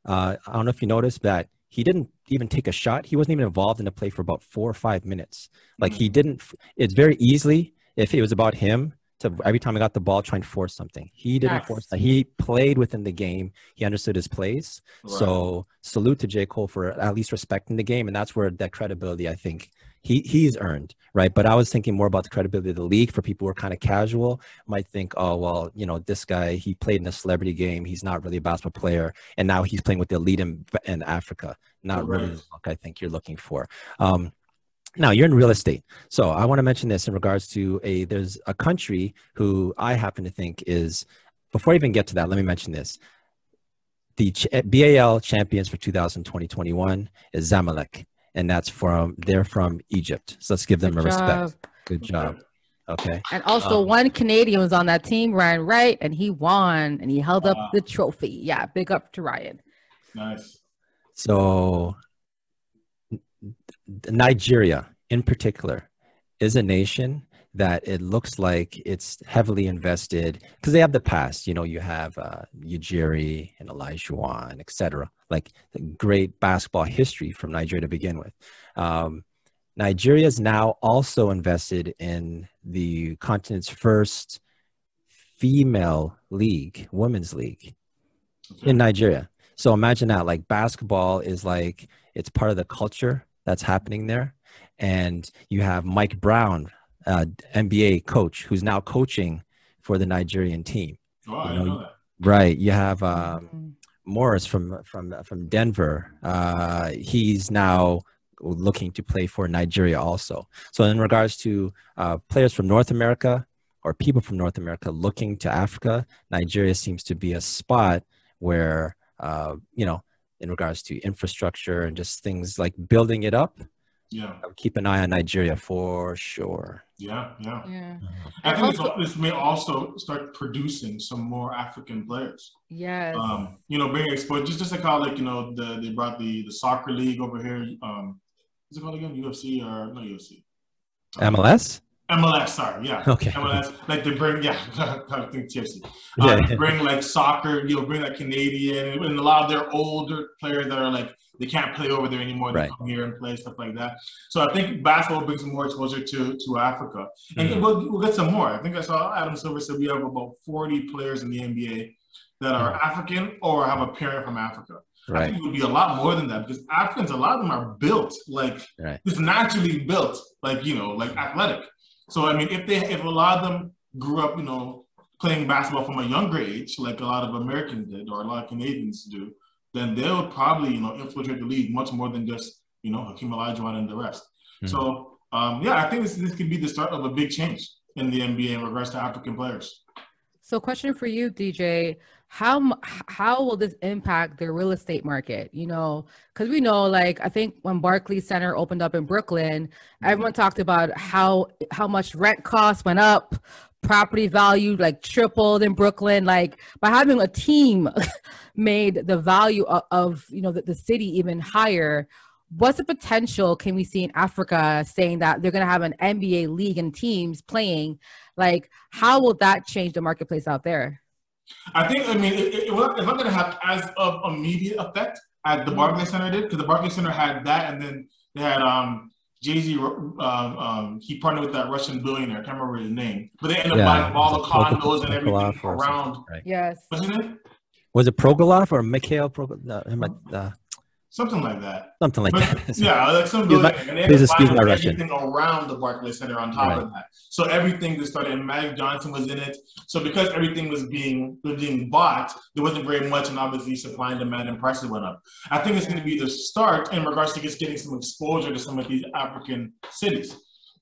uh, 0.06 0.38
I 0.48 0.54
don't 0.54 0.66
know 0.66 0.72
if 0.72 0.82
you 0.82 0.88
noticed 0.88 1.22
that 1.22 1.50
he 1.70 1.84
didn't 1.84 2.10
even 2.30 2.48
take 2.48 2.68
a 2.68 2.72
shot. 2.72 3.06
He 3.06 3.16
wasn't 3.16 3.34
even 3.34 3.46
involved 3.46 3.80
in 3.80 3.86
the 3.86 3.92
play 3.92 4.10
for 4.10 4.22
about 4.22 4.44
four 4.44 4.70
or 4.70 4.74
five 4.74 5.06
minutes. 5.06 5.50
Like 5.78 5.92
mm-hmm. 5.92 6.00
he 6.00 6.10
didn't. 6.10 6.42
It's 6.76 6.94
very 6.94 7.16
easily 7.20 7.76
if 7.96 8.14
it 8.14 8.22
was 8.22 8.32
about 8.32 8.56
him 8.56 8.94
to 9.22 9.36
every 9.46 9.60
time 9.60 9.76
I 9.76 9.80
got 9.80 9.94
the 9.94 10.00
ball, 10.00 10.22
try 10.22 10.38
and 10.38 10.46
force 10.46 10.76
something. 10.76 11.10
He 11.14 11.40
didn't 11.40 11.58
yes. 11.58 11.68
force 11.68 11.86
that. 11.88 12.00
He 12.00 12.26
played 12.26 12.78
within 12.78 13.04
the 13.04 13.12
game. 13.12 13.52
He 13.76 13.86
understood 13.86 14.16
his 14.16 14.28
place. 14.28 14.82
Right. 15.04 15.14
So 15.14 15.66
salute 15.82 16.20
to 16.20 16.28
J. 16.28 16.46
Cole 16.46 16.68
for 16.68 16.92
at 16.92 17.16
least 17.16 17.32
respecting 17.32 17.78
the 17.78 17.84
game. 17.84 18.08
And 18.08 18.16
that's 18.16 18.36
where 18.36 18.50
that 18.50 18.72
credibility, 18.72 19.28
I 19.30 19.36
think, 19.36 19.72
he 20.04 20.22
he's 20.22 20.58
earned, 20.58 20.96
right? 21.14 21.34
But 21.34 21.46
I 21.46 21.54
was 21.56 21.70
thinking 21.70 21.96
more 21.96 22.08
about 22.08 22.24
the 22.24 22.30
credibility 22.30 22.72
of 22.72 22.76
the 22.76 22.84
league 22.84 23.12
for 23.12 23.22
people 23.22 23.46
who 23.46 23.52
are 23.52 23.56
kind 23.56 23.74
of 23.74 23.80
casual, 23.80 24.42
might 24.66 24.88
think, 24.88 25.14
oh, 25.16 25.36
well, 25.36 25.72
you 25.76 25.86
know, 25.86 26.00
this 26.00 26.26
guy, 26.26 26.56
he 26.56 26.74
played 26.74 27.02
in 27.02 27.08
a 27.08 27.12
celebrity 27.12 27.54
game. 27.54 27.86
He's 27.86 28.04
not 28.04 28.24
really 28.24 28.38
a 28.38 28.42
basketball 28.42 28.80
player. 28.80 29.14
And 29.38 29.48
now 29.48 29.64
he's 29.64 29.82
playing 29.82 30.00
with 30.00 30.10
the 30.10 30.16
elite 30.16 30.40
in, 30.40 30.66
in 30.86 31.04
Africa. 31.04 31.56
Not 31.84 32.08
right. 32.08 32.20
really 32.20 32.34
the 32.34 32.44
look 32.52 32.66
I 32.66 32.76
think 32.76 33.00
you're 33.00 33.12
looking 33.12 33.38
for. 33.38 33.68
Um, 34.00 34.34
now 34.98 35.12
you're 35.12 35.26
in 35.26 35.34
real 35.34 35.50
estate. 35.50 35.84
So 36.10 36.30
I 36.30 36.46
want 36.46 36.60
to 36.60 36.64
mention 36.64 36.90
this 36.90 37.08
in 37.08 37.14
regards 37.14 37.48
to 37.50 37.80
a 37.84 38.06
there's 38.06 38.38
a 38.48 38.54
country 38.54 39.14
who 39.36 39.74
I 39.78 39.94
happen 39.94 40.24
to 40.26 40.30
think 40.30 40.64
is 40.68 41.06
before 41.52 41.74
I 41.74 41.76
even 41.76 41.92
get 41.92 42.08
to 42.08 42.16
that, 42.16 42.30
let 42.30 42.38
me 42.38 42.44
mention 42.44 42.72
this. 42.72 43.00
The 44.18 44.34
BAL 44.66 45.20
champions 45.22 45.70
for 45.70 45.78
2020-21 45.78 47.08
is 47.34 47.52
Zamalek, 47.52 48.06
and 48.36 48.50
that's 48.50 48.70
from 48.70 49.16
they're 49.18 49.44
from 49.44 49.80
Egypt. 49.90 50.38
So 50.40 50.54
let's 50.54 50.66
give 50.66 50.80
them 50.80 50.94
Good 50.94 51.06
a 51.06 51.10
job. 51.10 51.44
respect. 51.44 51.68
Good 51.86 52.02
job. 52.04 52.40
Okay. 52.90 53.22
And 53.32 53.42
also 53.44 53.82
um, 53.82 53.88
one 53.88 54.10
Canadian 54.10 54.60
was 54.60 54.74
on 54.74 54.88
that 54.88 55.04
team, 55.04 55.32
Ryan 55.32 55.62
Wright, 55.62 55.98
and 56.02 56.14
he 56.14 56.30
won 56.30 57.00
and 57.02 57.10
he 57.10 57.20
held 57.20 57.48
up 57.48 57.58
the 57.74 57.80
trophy. 57.82 58.30
Yeah, 58.30 58.66
big 58.66 58.92
up 58.92 59.14
to 59.14 59.22
Ryan. 59.22 59.62
Nice. 60.14 60.60
So 61.14 61.96
Nigeria, 64.10 64.90
in 65.10 65.24
particular, 65.24 65.90
is 66.40 66.56
a 66.56 66.64
nation 66.64 67.24
that 67.54 67.86
it 67.86 68.02
looks 68.02 68.40
like 68.40 68.82
it's 68.86 69.18
heavily 69.26 69.68
invested 69.68 70.42
because 70.56 70.72
they 70.72 70.80
have 70.80 70.94
the 70.94 71.02
past. 71.02 71.48
You 71.48 71.54
know, 71.54 71.64
you 71.64 71.80
have 71.80 72.18
uh, 72.18 72.44
Ujiri 72.60 73.52
and 73.60 73.70
Olajuwon, 73.70 74.60
etc. 74.60 75.10
Like 75.30 75.52
great 75.98 76.40
basketball 76.40 76.86
history 76.86 77.32
from 77.32 77.52
Nigeria 77.52 77.82
to 77.82 77.88
begin 77.88 78.18
with. 78.18 78.34
Um, 78.76 79.24
Nigeria 79.76 80.28
is 80.28 80.40
now 80.40 80.78
also 80.82 81.30
invested 81.30 81.94
in 82.00 82.48
the 82.64 83.16
continent's 83.18 83.70
first 83.70 84.40
female 85.38 86.18
league, 86.30 86.88
women's 86.92 87.34
league 87.34 87.74
in 88.64 88.78
Nigeria. 88.78 89.30
So 89.56 89.74
imagine 89.74 90.08
that, 90.10 90.26
like 90.26 90.48
basketball 90.48 91.20
is 91.20 91.44
like 91.44 91.88
it's 92.16 92.30
part 92.30 92.52
of 92.52 92.58
the 92.58 92.66
culture 92.66 93.26
that's 93.52 93.62
happening 93.62 94.08
there. 94.08 94.34
And 94.80 95.30
you 95.50 95.62
have 95.62 95.84
Mike 95.84 96.20
Brown, 96.22 96.72
uh, 97.06 97.26
NBA 97.54 98.06
coach, 98.06 98.46
who's 98.46 98.64
now 98.64 98.80
coaching 98.80 99.44
for 99.82 99.98
the 99.98 100.06
Nigerian 100.06 100.64
team. 100.64 100.98
Oh, 101.28 101.50
you 101.50 101.60
know, 101.60 101.66
know 101.66 101.88
right. 102.22 102.58
You 102.58 102.72
have 102.72 103.04
um, 103.04 103.76
Morris 104.06 104.46
from 104.46 104.82
from 104.84 105.14
from 105.26 105.50
Denver. 105.50 106.14
Uh, 106.24 106.92
he's 106.92 107.52
now 107.52 108.02
looking 108.40 108.92
to 108.94 109.04
play 109.04 109.28
for 109.28 109.48
Nigeria 109.48 110.00
also. 110.00 110.48
So 110.72 110.86
in 110.86 110.98
regards 111.00 111.36
to 111.38 111.74
uh, 111.98 112.18
players 112.30 112.54
from 112.54 112.68
North 112.68 112.90
America 112.90 113.46
or 113.84 113.94
people 113.94 114.22
from 114.22 114.38
North 114.38 114.58
America 114.58 114.90
looking 114.92 115.38
to 115.40 115.50
Africa, 115.52 116.08
Nigeria 116.32 116.74
seems 116.74 117.04
to 117.04 117.16
be 117.16 117.34
a 117.34 117.42
spot 117.42 118.04
where 118.40 118.96
uh, 119.20 119.56
you 119.76 119.86
know 119.86 120.04
in 120.42 120.50
regards 120.50 120.82
to 120.84 121.00
infrastructure 121.02 121.84
and 121.84 121.96
just 121.96 122.24
things 122.24 122.60
like 122.60 122.74
building 122.90 123.24
it 123.24 123.34
up. 123.34 123.60
Yeah. 124.14 124.36
keep 124.58 124.76
an 124.76 124.86
eye 124.86 125.04
on 125.04 125.12
Nigeria 125.12 125.56
for 125.56 126.18
sure. 126.18 126.84
Yeah, 126.98 127.32
yeah. 127.40 127.64
yeah. 127.66 127.98
I 128.44 128.54
think 128.54 128.80
also, 128.80 128.94
this 129.00 129.16
may 129.16 129.32
also 129.32 129.96
start 129.96 130.34
producing 130.34 131.00
some 131.00 131.22
more 131.22 131.54
African 131.56 132.06
players. 132.06 132.52
Yes. 132.68 133.16
Um, 133.18 133.60
you 133.70 133.78
know, 133.78 133.88
bring 133.88 134.12
exposure. 134.12 134.46
Just 134.46 134.60
just 134.60 134.72
like 134.74 134.82
how 134.82 135.00
like 135.00 135.18
you 135.18 135.24
know 135.24 135.56
the 135.56 135.80
they 135.82 135.92
brought 135.92 136.20
the 136.20 136.44
the 136.44 136.52
soccer 136.52 136.92
league 136.92 137.22
over 137.22 137.42
here. 137.42 137.66
Um, 137.82 138.20
is 138.70 138.78
it 138.78 138.82
called 138.82 138.96
again? 138.96 139.16
UFC 139.16 139.64
or 139.64 139.94
no 139.94 140.02
UFC? 140.02 140.44
MLS. 141.18 141.80
MLS, 142.12 142.50
sorry, 142.50 142.88
yeah. 142.88 143.04
Okay. 143.08 143.32
MLS, 143.32 143.74
like 143.88 144.04
they 144.04 144.12
bring, 144.12 144.44
yeah, 144.44 144.60
I 145.12 145.28
think 145.32 145.50
TFC. 145.50 145.84
Uh, 146.20 146.42
yeah. 146.50 146.56
Bring 146.56 146.84
like 146.84 147.04
soccer, 147.04 147.66
you 147.66 147.76
know, 147.78 147.86
bring 147.86 148.02
like 148.02 148.18
Canadian, 148.18 149.04
and 149.04 149.18
a 149.18 149.22
lot 149.22 149.44
of 149.44 149.50
their 149.50 149.70
older 149.72 150.30
players 150.40 150.68
that 150.68 150.78
are 150.78 150.92
like 150.92 151.16
they 151.40 151.46
can't 151.46 151.76
play 151.76 151.90
over 151.90 152.08
there 152.08 152.22
anymore. 152.22 152.52
They 152.52 152.60
right. 152.60 152.72
come 152.78 152.88
here 152.88 153.04
and 153.06 153.18
play 153.18 153.36
stuff 153.36 153.56
like 153.58 153.76
that. 153.76 153.98
So 154.30 154.48
I 154.48 154.54
think 154.54 154.84
basketball 154.84 155.26
brings 155.26 155.44
more 155.44 155.66
exposure 155.66 156.04
to 156.04 156.38
to 156.46 156.58
Africa, 156.60 157.08
and 157.38 157.50
mm-hmm. 157.50 157.62
we'll, 157.62 157.90
we'll 157.90 158.02
get 158.02 158.14
some 158.14 158.32
more. 158.32 158.48
I 158.48 158.62
think 158.62 158.76
I 158.76 158.82
saw 158.82 159.16
Adam 159.16 159.36
Silver 159.36 159.60
said 159.60 159.80
we 159.80 159.88
have 159.88 160.04
about 160.04 160.34
forty 160.46 160.90
players 160.90 161.24
in 161.24 161.32
the 161.32 161.40
NBA 161.40 161.96
that 162.42 162.54
are 162.54 162.74
African 162.84 163.38
or 163.42 163.66
have 163.66 163.82
a 163.82 163.88
parent 163.88 164.26
from 164.26 164.38
Africa. 164.38 164.80
I 165.14 165.26
think 165.26 165.38
it 165.38 165.44
would 165.44 165.54
be 165.54 165.62
a 165.62 165.68
lot 165.68 165.98
more 165.98 166.16
than 166.16 166.28
that 166.28 166.48
because 166.48 166.64
Africans, 166.72 167.12
a 167.12 167.18
lot 167.18 167.36
of 167.36 167.42
them 167.42 167.52
are 167.52 167.74
built 167.80 168.14
like 168.28 168.60
Right. 168.80 169.00
just 169.06 169.20
naturally 169.20 169.80
built, 169.80 170.22
like 170.44 170.64
you 170.64 170.76
know, 170.76 170.92
like 170.92 171.16
athletic. 171.18 171.66
So 172.12 172.26
I 172.26 172.36
mean, 172.36 172.50
if 172.50 172.68
they 172.68 172.78
if 172.96 173.04
a 173.06 173.10
lot 173.10 173.38
of 173.38 173.44
them 173.48 173.72
grew 173.98 174.20
up, 174.20 174.38
you 174.38 174.44
know, 174.44 174.86
playing 175.22 175.48
basketball 175.48 175.86
from 175.86 176.00
a 176.00 176.06
younger 176.06 176.40
age, 176.40 176.78
like 176.78 177.00
a 177.00 177.06
lot 177.06 177.24
of 177.24 177.36
Americans 177.36 177.90
did 177.90 178.10
or 178.10 178.22
a 178.22 178.28
lot 178.28 178.44
of 178.44 178.50
Canadians 178.50 179.06
do, 179.06 179.32
then 179.74 179.96
they 179.96 180.12
would 180.12 180.30
probably 180.30 180.74
you 180.74 180.82
know 180.82 180.94
infiltrate 180.96 181.40
the 181.40 181.46
league 181.46 181.74
much 181.74 181.94
more 181.94 182.10
than 182.10 182.28
just 182.28 182.64
you 182.84 182.92
know 182.92 183.06
Hakeem 183.06 183.30
Olajuwon 183.30 183.78
and 183.80 183.90
the 183.90 183.96
rest. 183.96 184.24
Mhm. 184.62 184.70
So 184.70 184.80
um, 185.32 185.62
yeah, 185.64 185.76
I 185.82 185.90
think 185.90 186.04
this 186.04 186.16
this 186.16 186.36
could 186.36 186.50
be 186.50 186.58
the 186.58 186.68
start 186.68 186.92
of 186.92 187.06
a 187.06 187.10
big 187.10 187.30
change 187.30 187.62
in 187.96 188.12
the 188.12 188.20
NBA 188.20 188.56
in 188.56 188.62
regards 188.62 188.90
to 188.90 188.98
African 189.02 189.36
players. 189.38 189.84
So, 190.42 190.60
question 190.60 190.94
for 190.94 191.08
you, 191.08 191.30
DJ: 191.30 191.96
How 192.34 192.80
how 193.10 193.44
will 193.44 193.58
this 193.58 193.76
impact 193.82 194.40
the 194.40 194.50
real 194.54 194.72
estate 194.72 195.04
market? 195.04 195.50
You 195.52 195.68
know, 195.68 196.06
because 196.34 196.48
we 196.48 196.62
know, 196.62 196.86
like, 196.86 197.20
I 197.20 197.28
think 197.28 197.56
when 197.64 197.80
Barclays 197.80 198.26
Center 198.26 198.56
opened 198.56 198.82
up 198.82 198.96
in 198.96 199.04
Brooklyn, 199.04 199.68
mm-hmm. 199.68 200.06
everyone 200.06 200.32
talked 200.32 200.58
about 200.58 200.98
how 200.98 201.48
how 201.72 201.90
much 201.90 202.16
rent 202.16 202.46
costs 202.46 202.86
went 202.86 203.00
up, 203.00 203.36
property 203.82 204.30
value 204.30 204.78
like 204.78 205.02
tripled 205.02 205.62
in 205.62 205.74
Brooklyn. 205.74 206.24
Like 206.24 206.62
by 206.80 206.88
having 206.88 207.20
a 207.20 207.28
team, 207.28 207.90
made 208.56 209.08
the 209.08 209.18
value 209.18 209.64
of, 209.66 209.84
of 209.92 210.26
you 210.30 210.42
know 210.42 210.54
the, 210.54 210.62
the 210.62 210.76
city 210.76 211.18
even 211.18 211.42
higher. 211.42 212.08
What's 212.56 212.78
the 212.78 212.86
potential 212.86 213.58
can 213.58 213.76
we 213.76 213.84
see 213.84 214.06
in 214.06 214.12
Africa 214.16 214.86
saying 214.88 215.20
that 215.20 215.42
they're 215.42 215.52
going 215.52 215.66
to 215.66 215.72
have 215.72 215.82
an 215.82 215.96
NBA 216.02 216.48
league 216.48 216.78
and 216.78 216.96
teams 216.96 217.42
playing? 217.42 218.00
Like, 218.38 218.70
how 218.90 219.20
will 219.20 219.34
that 219.36 219.68
change 219.68 219.94
the 219.94 220.02
marketplace 220.02 220.48
out 220.48 220.64
there? 220.64 221.01
I 221.74 221.88
think, 221.88 222.08
I 222.08 222.14
mean, 222.14 222.34
it, 222.34 222.54
it, 222.54 222.64
it's 222.68 222.72
not 222.72 222.96
going 222.96 223.26
to 223.26 223.32
have 223.32 223.58
as 223.64 223.90
of 223.98 224.22
immediate 224.34 224.78
effect 224.78 225.20
as 225.46 225.66
the 225.66 225.72
Barclays 225.72 226.10
Center 226.10 226.30
did, 226.30 226.44
because 226.44 226.58
the 226.58 226.66
Barclays 226.66 226.94
Center 226.94 227.10
had 227.10 227.44
that, 227.46 227.74
and 227.74 227.82
then 227.82 228.08
they 228.36 228.42
had 228.42 228.62
um, 228.62 229.12
Jay 229.42 229.60
Z. 229.60 229.78
Um, 229.78 230.20
um, 230.20 231.00
he 231.02 231.20
partnered 231.20 231.44
with 231.44 231.54
that 231.54 231.70
Russian 231.70 232.04
billionaire. 232.04 232.42
I 232.42 232.44
can't 232.44 232.58
remember 232.60 232.78
his 232.78 232.92
name, 232.92 233.30
but 233.42 233.48
they 233.50 233.58
ended 233.58 233.74
up 233.74 233.78
Yeah, 233.80 233.86
buying 233.86 234.16
all 234.16 234.34
the 234.34 234.40
was 234.40 234.50
condos 234.50 235.04
and 235.04 235.14
everything 235.14 235.54
Prokolov 235.54 235.64
around. 235.64 236.18
Right. 236.30 236.44
Yes. 236.46 236.86
Wasn't 236.92 237.26
it? 237.26 237.38
Was 237.94 238.08
it 238.08 238.16
Progolov 238.18 238.72
or 238.72 238.84
Mikhail 238.84 239.30
Progolov? 239.30 239.70
Uh, 239.70 240.36
uh, 240.36 240.52
Something 241.14 241.42
like 241.42 241.60
that. 241.60 241.96
something 242.02 242.24
like 242.24 242.32
But, 242.32 242.42
that. 242.68 242.78
yeah, 242.78 243.12
like 243.12 243.28
some 243.28 243.42
Excuse 243.42 243.62
my- 243.62 243.72
billionaire. 243.72 243.90
And 243.90 243.98
they 243.98 244.08
please 244.08 244.22
ended 244.22 244.30
up 244.30 244.40
excuse 244.40 244.50
my 244.52 244.64
Russian. 244.64 244.92
everything 244.94 245.12
around 245.12 245.68
the 245.68 245.76
Barclays 245.76 246.18
Center 246.20 246.40
on 246.40 246.54
top 246.54 246.82
of 246.82 246.94
that. 246.94 247.06
So 247.30 247.44
everything 247.46 248.00
that 248.00 248.06
started, 248.06 248.32
and 248.32 248.48
Magic 248.48 248.78
Johnson 248.78 249.12
was 249.12 249.30
in 249.30 249.38
it. 249.38 249.58
So 249.88 250.02
because 250.02 250.30
everything 250.30 250.70
was 250.70 250.84
being 250.86 251.38
was 251.44 251.60
being 251.60 251.90
bought, 251.90 252.34
there 252.56 252.64
wasn't 252.64 252.86
very 252.88 253.10
much, 253.10 253.28
and 253.28 253.38
obviously 253.38 253.76
supply 253.76 254.12
and 254.12 254.20
demand 254.22 254.48
and 254.48 254.58
prices 254.58 254.90
went 254.90 255.04
up. 255.04 255.22
I 255.50 255.58
think 255.60 255.76
it's 255.76 255.86
going 255.86 256.00
to 256.00 256.04
be 256.06 256.18
the 256.18 256.30
start 256.30 256.94
in 256.94 257.04
regards 257.04 257.34
to 257.34 257.42
just 257.42 257.60
getting 257.60 257.78
some 257.78 257.94
exposure 257.98 258.54
to 258.54 258.60
some 258.60 258.80
of 258.80 258.88
these 258.88 259.04
African 259.14 259.74
cities. 259.90 260.34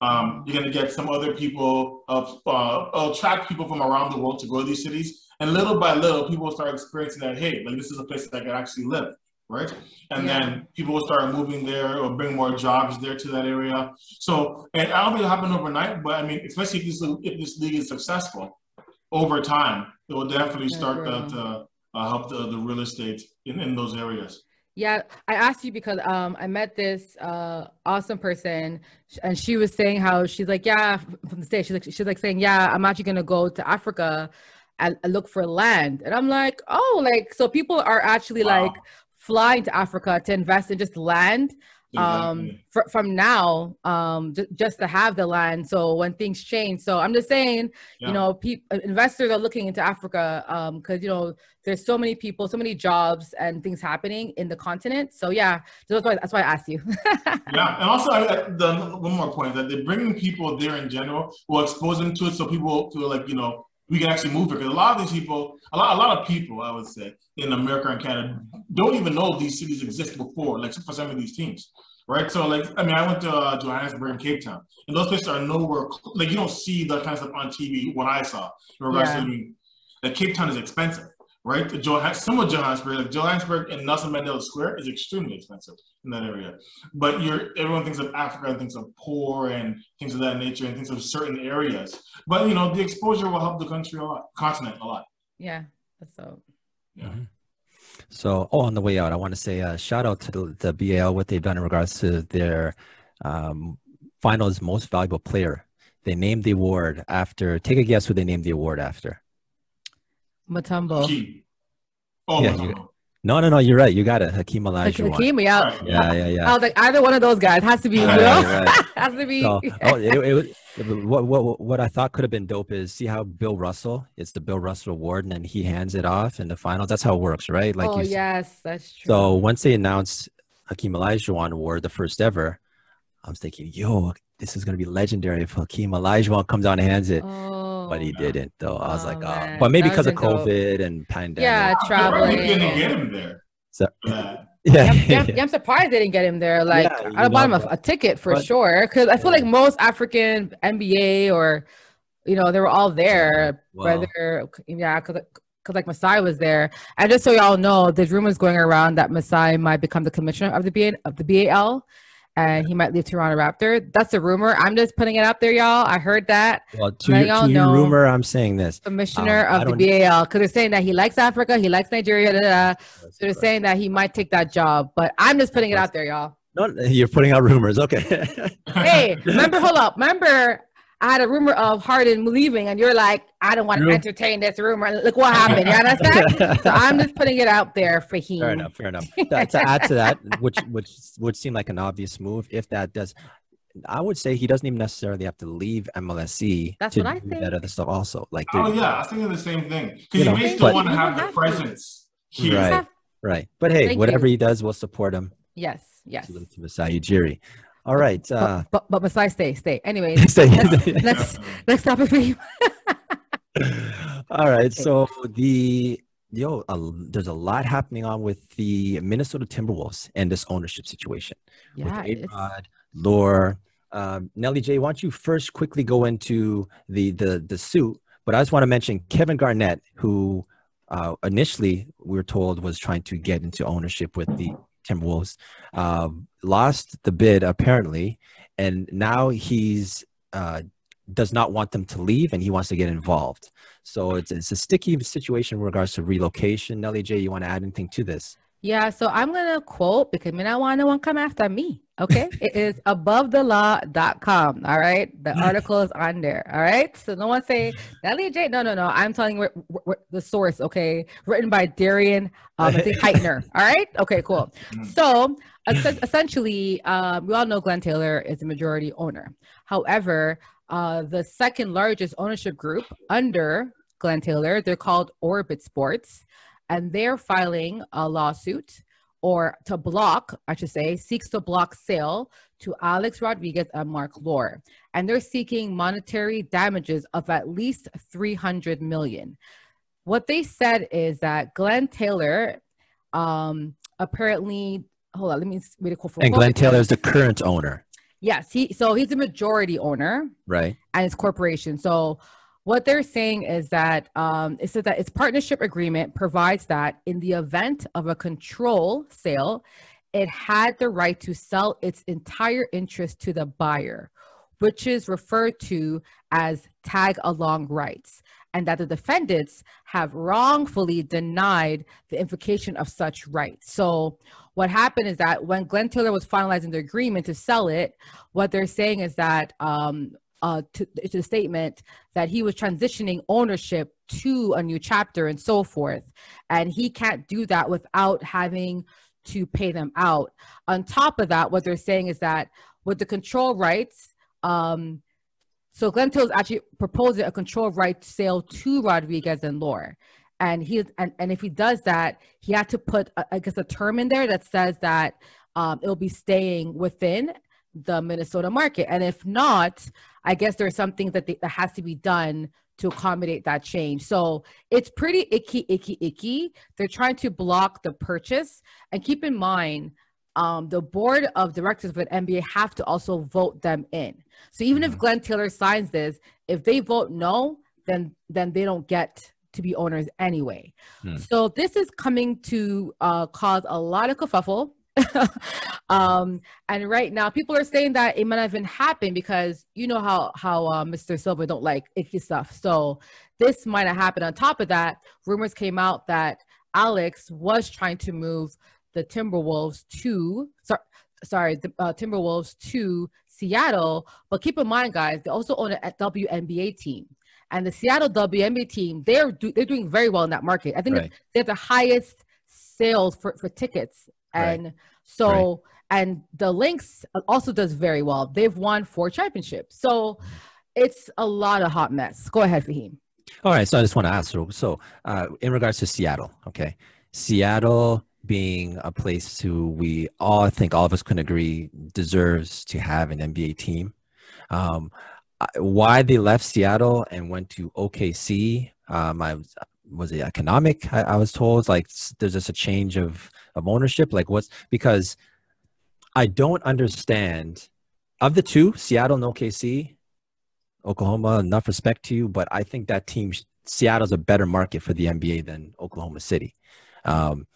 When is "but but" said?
208.69-208.91, 208.87-209.01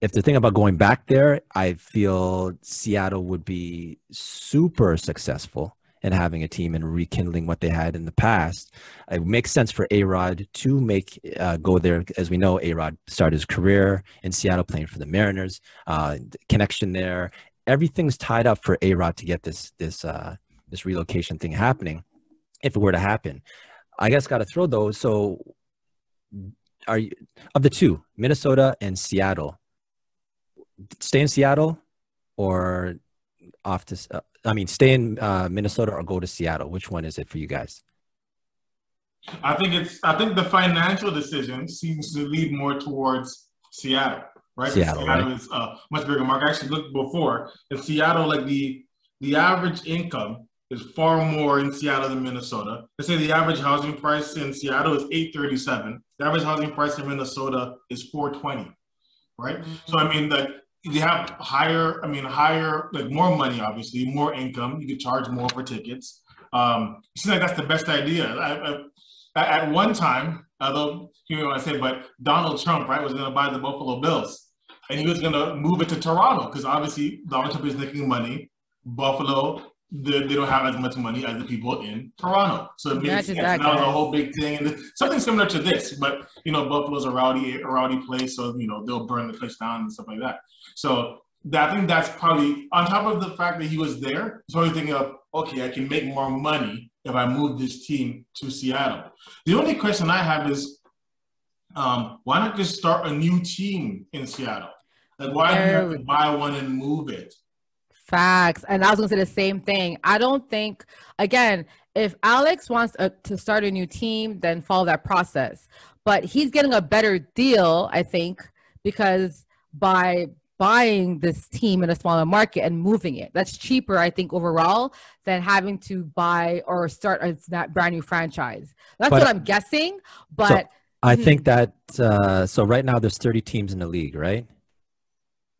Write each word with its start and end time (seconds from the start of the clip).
if 0.00 0.12
the 0.12 0.22
thing 0.22 0.36
about 0.36 0.54
going 0.54 0.76
back 0.76 1.06
there, 1.06 1.40
I 1.54 1.74
feel 1.74 2.52
Seattle 2.62 3.24
would 3.24 3.44
be 3.44 3.98
super 4.12 4.96
successful 4.96 5.76
in 6.06 6.12
having 6.12 6.44
a 6.44 6.48
team 6.48 6.76
and 6.76 6.94
rekindling 6.94 7.46
what 7.46 7.60
they 7.60 7.68
had 7.68 7.96
in 7.96 8.04
the 8.04 8.12
past. 8.12 8.72
It 9.10 9.26
makes 9.26 9.50
sense 9.50 9.72
for 9.72 9.88
A 9.90 10.04
Rod 10.04 10.46
to 10.54 10.80
make 10.80 11.20
uh, 11.38 11.56
go 11.56 11.80
there. 11.80 12.04
As 12.16 12.30
we 12.30 12.36
know, 12.36 12.60
A 12.62 12.72
Rod 12.74 12.96
started 13.08 13.34
his 13.34 13.44
career 13.44 14.04
in 14.22 14.30
Seattle 14.30 14.64
playing 14.64 14.86
for 14.86 15.00
the 15.00 15.06
Mariners. 15.06 15.60
Uh, 15.84 16.18
connection 16.48 16.92
there, 16.92 17.32
everything's 17.66 18.16
tied 18.16 18.46
up 18.46 18.62
for 18.62 18.78
A 18.82 18.94
Rod 18.94 19.16
to 19.16 19.26
get 19.26 19.42
this 19.42 19.72
this 19.78 20.04
uh, 20.04 20.36
this 20.68 20.86
relocation 20.86 21.38
thing 21.38 21.50
happening 21.50 22.04
if 22.62 22.76
it 22.76 22.78
were 22.78 22.92
to 22.92 22.98
happen. 22.98 23.42
I 23.98 24.08
guess 24.08 24.28
got 24.28 24.38
to 24.38 24.44
throw 24.44 24.66
those. 24.66 24.96
So, 24.98 25.42
are 26.86 26.98
you 26.98 27.10
of 27.56 27.62
the 27.62 27.70
two, 27.70 28.04
Minnesota 28.16 28.76
and 28.80 28.96
Seattle? 28.96 29.58
Stay 31.00 31.20
in 31.20 31.26
Seattle, 31.26 31.80
or 32.36 32.94
off 33.64 33.84
to 33.86 33.98
uh, 34.12 34.20
I 34.46 34.52
mean, 34.52 34.66
stay 34.66 34.94
in 34.94 35.18
uh, 35.18 35.48
Minnesota 35.50 35.92
or 35.92 36.02
go 36.02 36.20
to 36.20 36.26
Seattle? 36.26 36.70
Which 36.70 36.90
one 36.90 37.04
is 37.04 37.18
it 37.18 37.28
for 37.28 37.38
you 37.38 37.46
guys? 37.46 37.82
I 39.42 39.54
think 39.54 39.74
it's. 39.74 39.98
I 40.04 40.16
think 40.16 40.36
the 40.36 40.44
financial 40.44 41.10
decision 41.10 41.68
seems 41.68 42.14
to 42.14 42.20
lead 42.26 42.52
more 42.52 42.78
towards 42.78 43.48
Seattle, 43.72 44.22
right? 44.56 44.72
Seattle, 44.72 45.02
Seattle 45.02 45.30
right? 45.30 45.40
is 45.40 45.48
a 45.50 45.74
much 45.90 46.06
bigger 46.06 46.24
market. 46.24 46.46
I 46.46 46.50
actually 46.52 46.68
looked 46.68 46.92
before 46.92 47.50
in 47.70 47.82
Seattle, 47.82 48.28
like 48.28 48.46
the 48.46 48.84
the 49.20 49.34
average 49.34 49.84
income 49.86 50.46
is 50.70 50.82
far 50.94 51.24
more 51.24 51.60
in 51.60 51.72
Seattle 51.72 52.08
than 52.08 52.22
Minnesota. 52.22 52.84
They 52.98 53.04
say 53.04 53.16
the 53.16 53.32
average 53.32 53.60
housing 53.60 53.96
price 53.96 54.36
in 54.36 54.52
Seattle 54.52 54.94
is 54.94 55.04
eight 55.12 55.34
thirty 55.34 55.56
seven. 55.56 56.02
The 56.18 56.26
average 56.26 56.44
housing 56.44 56.72
price 56.72 56.98
in 56.98 57.08
Minnesota 57.08 57.74
is 57.90 58.04
four 58.04 58.30
twenty, 58.30 58.70
right? 59.38 59.58
So 59.86 59.98
I 59.98 60.08
mean, 60.08 60.28
like 60.28 60.50
they 60.92 61.00
have 61.00 61.30
higher. 61.38 62.04
I 62.04 62.08
mean, 62.08 62.24
higher, 62.24 62.88
like 62.92 63.10
more 63.10 63.34
money, 63.36 63.60
obviously, 63.60 64.04
more 64.06 64.34
income. 64.34 64.80
You 64.80 64.88
could 64.88 65.00
charge 65.00 65.28
more 65.28 65.48
for 65.48 65.62
tickets. 65.62 66.22
Um, 66.52 67.02
it 67.14 67.20
seems 67.20 67.32
like 67.32 67.40
that's 67.40 67.58
the 67.58 67.66
best 67.66 67.88
idea. 67.88 68.26
I, 68.26 68.84
I, 69.34 69.46
at 69.46 69.70
one 69.70 69.92
time, 69.92 70.46
although 70.60 71.10
you 71.28 71.36
know 71.36 71.46
what 71.46 71.58
I 71.58 71.60
say, 71.60 71.76
but 71.76 72.06
Donald 72.22 72.62
Trump, 72.62 72.88
right, 72.88 73.02
was 73.02 73.12
going 73.12 73.24
to 73.24 73.30
buy 73.30 73.50
the 73.50 73.58
Buffalo 73.58 74.00
Bills, 74.00 74.48
and 74.90 74.98
he 74.98 75.06
was 75.06 75.20
going 75.20 75.32
to 75.32 75.54
move 75.56 75.82
it 75.82 75.88
to 75.90 76.00
Toronto 76.00 76.46
because 76.46 76.64
obviously 76.64 77.20
Donald 77.28 77.52
Trump 77.52 77.66
is 77.66 77.76
making 77.76 78.08
money. 78.08 78.50
Buffalo, 78.84 79.72
they, 79.90 80.20
they 80.20 80.34
don't 80.34 80.48
have 80.48 80.72
as 80.72 80.80
much 80.80 80.96
money 80.96 81.26
as 81.26 81.36
the 81.38 81.44
people 81.44 81.82
in 81.82 82.12
Toronto, 82.18 82.68
so 82.78 82.92
it 82.92 83.02
makes 83.02 83.26
sense. 83.26 83.38
was 83.74 83.80
a 83.80 83.90
whole 83.90 84.12
big 84.12 84.32
thing, 84.34 84.58
and 84.58 84.78
something 84.94 85.18
similar 85.18 85.46
to 85.46 85.58
this. 85.58 85.94
But 85.94 86.28
you 86.44 86.52
know, 86.52 86.68
Buffalo's 86.68 87.04
a 87.04 87.10
rowdy, 87.10 87.60
a 87.60 87.66
rowdy 87.66 87.98
place, 88.06 88.36
so 88.36 88.56
you 88.56 88.68
know 88.68 88.84
they'll 88.86 89.06
burn 89.06 89.26
the 89.26 89.36
place 89.36 89.56
down 89.56 89.82
and 89.82 89.92
stuff 89.92 90.06
like 90.08 90.20
that. 90.20 90.38
So 90.76 91.18
that, 91.46 91.70
I 91.70 91.74
think 91.74 91.88
that's 91.88 92.10
probably 92.10 92.68
on 92.70 92.86
top 92.86 93.06
of 93.06 93.20
the 93.20 93.34
fact 93.36 93.58
that 93.60 93.66
he 93.66 93.78
was 93.78 93.98
there. 93.98 94.42
It's 94.46 94.54
probably 94.54 94.70
thinking 94.70 94.94
of 94.94 95.16
okay, 95.34 95.64
I 95.64 95.68
can 95.68 95.88
make 95.88 96.06
more 96.06 96.30
money 96.30 96.90
if 97.04 97.14
I 97.14 97.26
move 97.26 97.58
this 97.58 97.86
team 97.86 98.24
to 98.36 98.50
Seattle. 98.50 99.10
The 99.44 99.54
only 99.54 99.74
question 99.74 100.08
I 100.08 100.22
have 100.22 100.50
is, 100.50 100.80
um, 101.74 102.20
why 102.24 102.38
not 102.38 102.56
just 102.56 102.76
start 102.76 103.06
a 103.06 103.10
new 103.10 103.40
team 103.40 104.06
in 104.12 104.26
Seattle? 104.26 104.70
Like, 105.18 105.34
why 105.34 105.54
do 105.56 105.64
you 105.64 105.76
have 105.76 105.92
to 105.92 105.98
buy 105.98 106.34
one 106.34 106.54
and 106.54 106.70
move 106.70 107.10
it? 107.10 107.34
Facts. 107.90 108.64
And 108.66 108.82
I 108.84 108.90
was 108.90 108.98
going 108.98 109.10
to 109.10 109.16
say 109.16 109.20
the 109.20 109.26
same 109.26 109.60
thing. 109.60 109.98
I 110.04 110.16
don't 110.16 110.48
think, 110.48 110.84
again, 111.18 111.66
if 111.94 112.14
Alex 112.22 112.70
wants 112.70 112.94
uh 112.98 113.10
to 113.24 113.36
start 113.36 113.64
a 113.64 113.70
new 113.70 113.86
team, 113.86 114.40
then 114.40 114.62
follow 114.62 114.84
that 114.86 115.04
process. 115.04 115.68
But 116.04 116.24
he's 116.24 116.50
getting 116.50 116.72
a 116.72 116.80
better 116.80 117.18
deal, 117.18 117.90
I 117.92 118.02
think, 118.02 118.48
because 118.84 119.44
by 119.72 120.28
buying 120.58 121.18
this 121.18 121.48
team 121.48 121.82
in 121.82 121.90
a 121.90 121.94
smaller 121.94 122.24
market 122.24 122.62
and 122.64 122.78
moving 122.80 123.16
it, 123.16 123.30
that's 123.34 123.56
cheaper, 123.56 123.98
I 123.98 124.10
think, 124.10 124.32
overall 124.32 124.94
than 125.24 125.42
having 125.42 125.78
to 125.80 126.04
buy 126.04 126.62
or 126.66 126.88
start 126.88 127.22
a 127.22 127.36
that 127.48 127.74
brand 127.74 127.94
new 127.94 128.02
franchise. 128.02 128.74
That's 128.98 129.10
But- 129.10 129.20
what 129.20 129.28
I'm 129.28 129.44
guessing. 129.44 129.98
But 130.34 130.68
I 131.02 131.16
Mhm. 131.16 131.24
think 131.24 131.44
that 131.44 131.74
uh, 131.98 132.46
so 132.46 132.64
right 132.64 132.84
now 132.84 132.98
there's 132.98 133.18
30 133.18 133.40
teams 133.40 133.72
in 133.72 133.78
the 133.78 133.86
league, 133.86 134.14
right? 134.16 134.46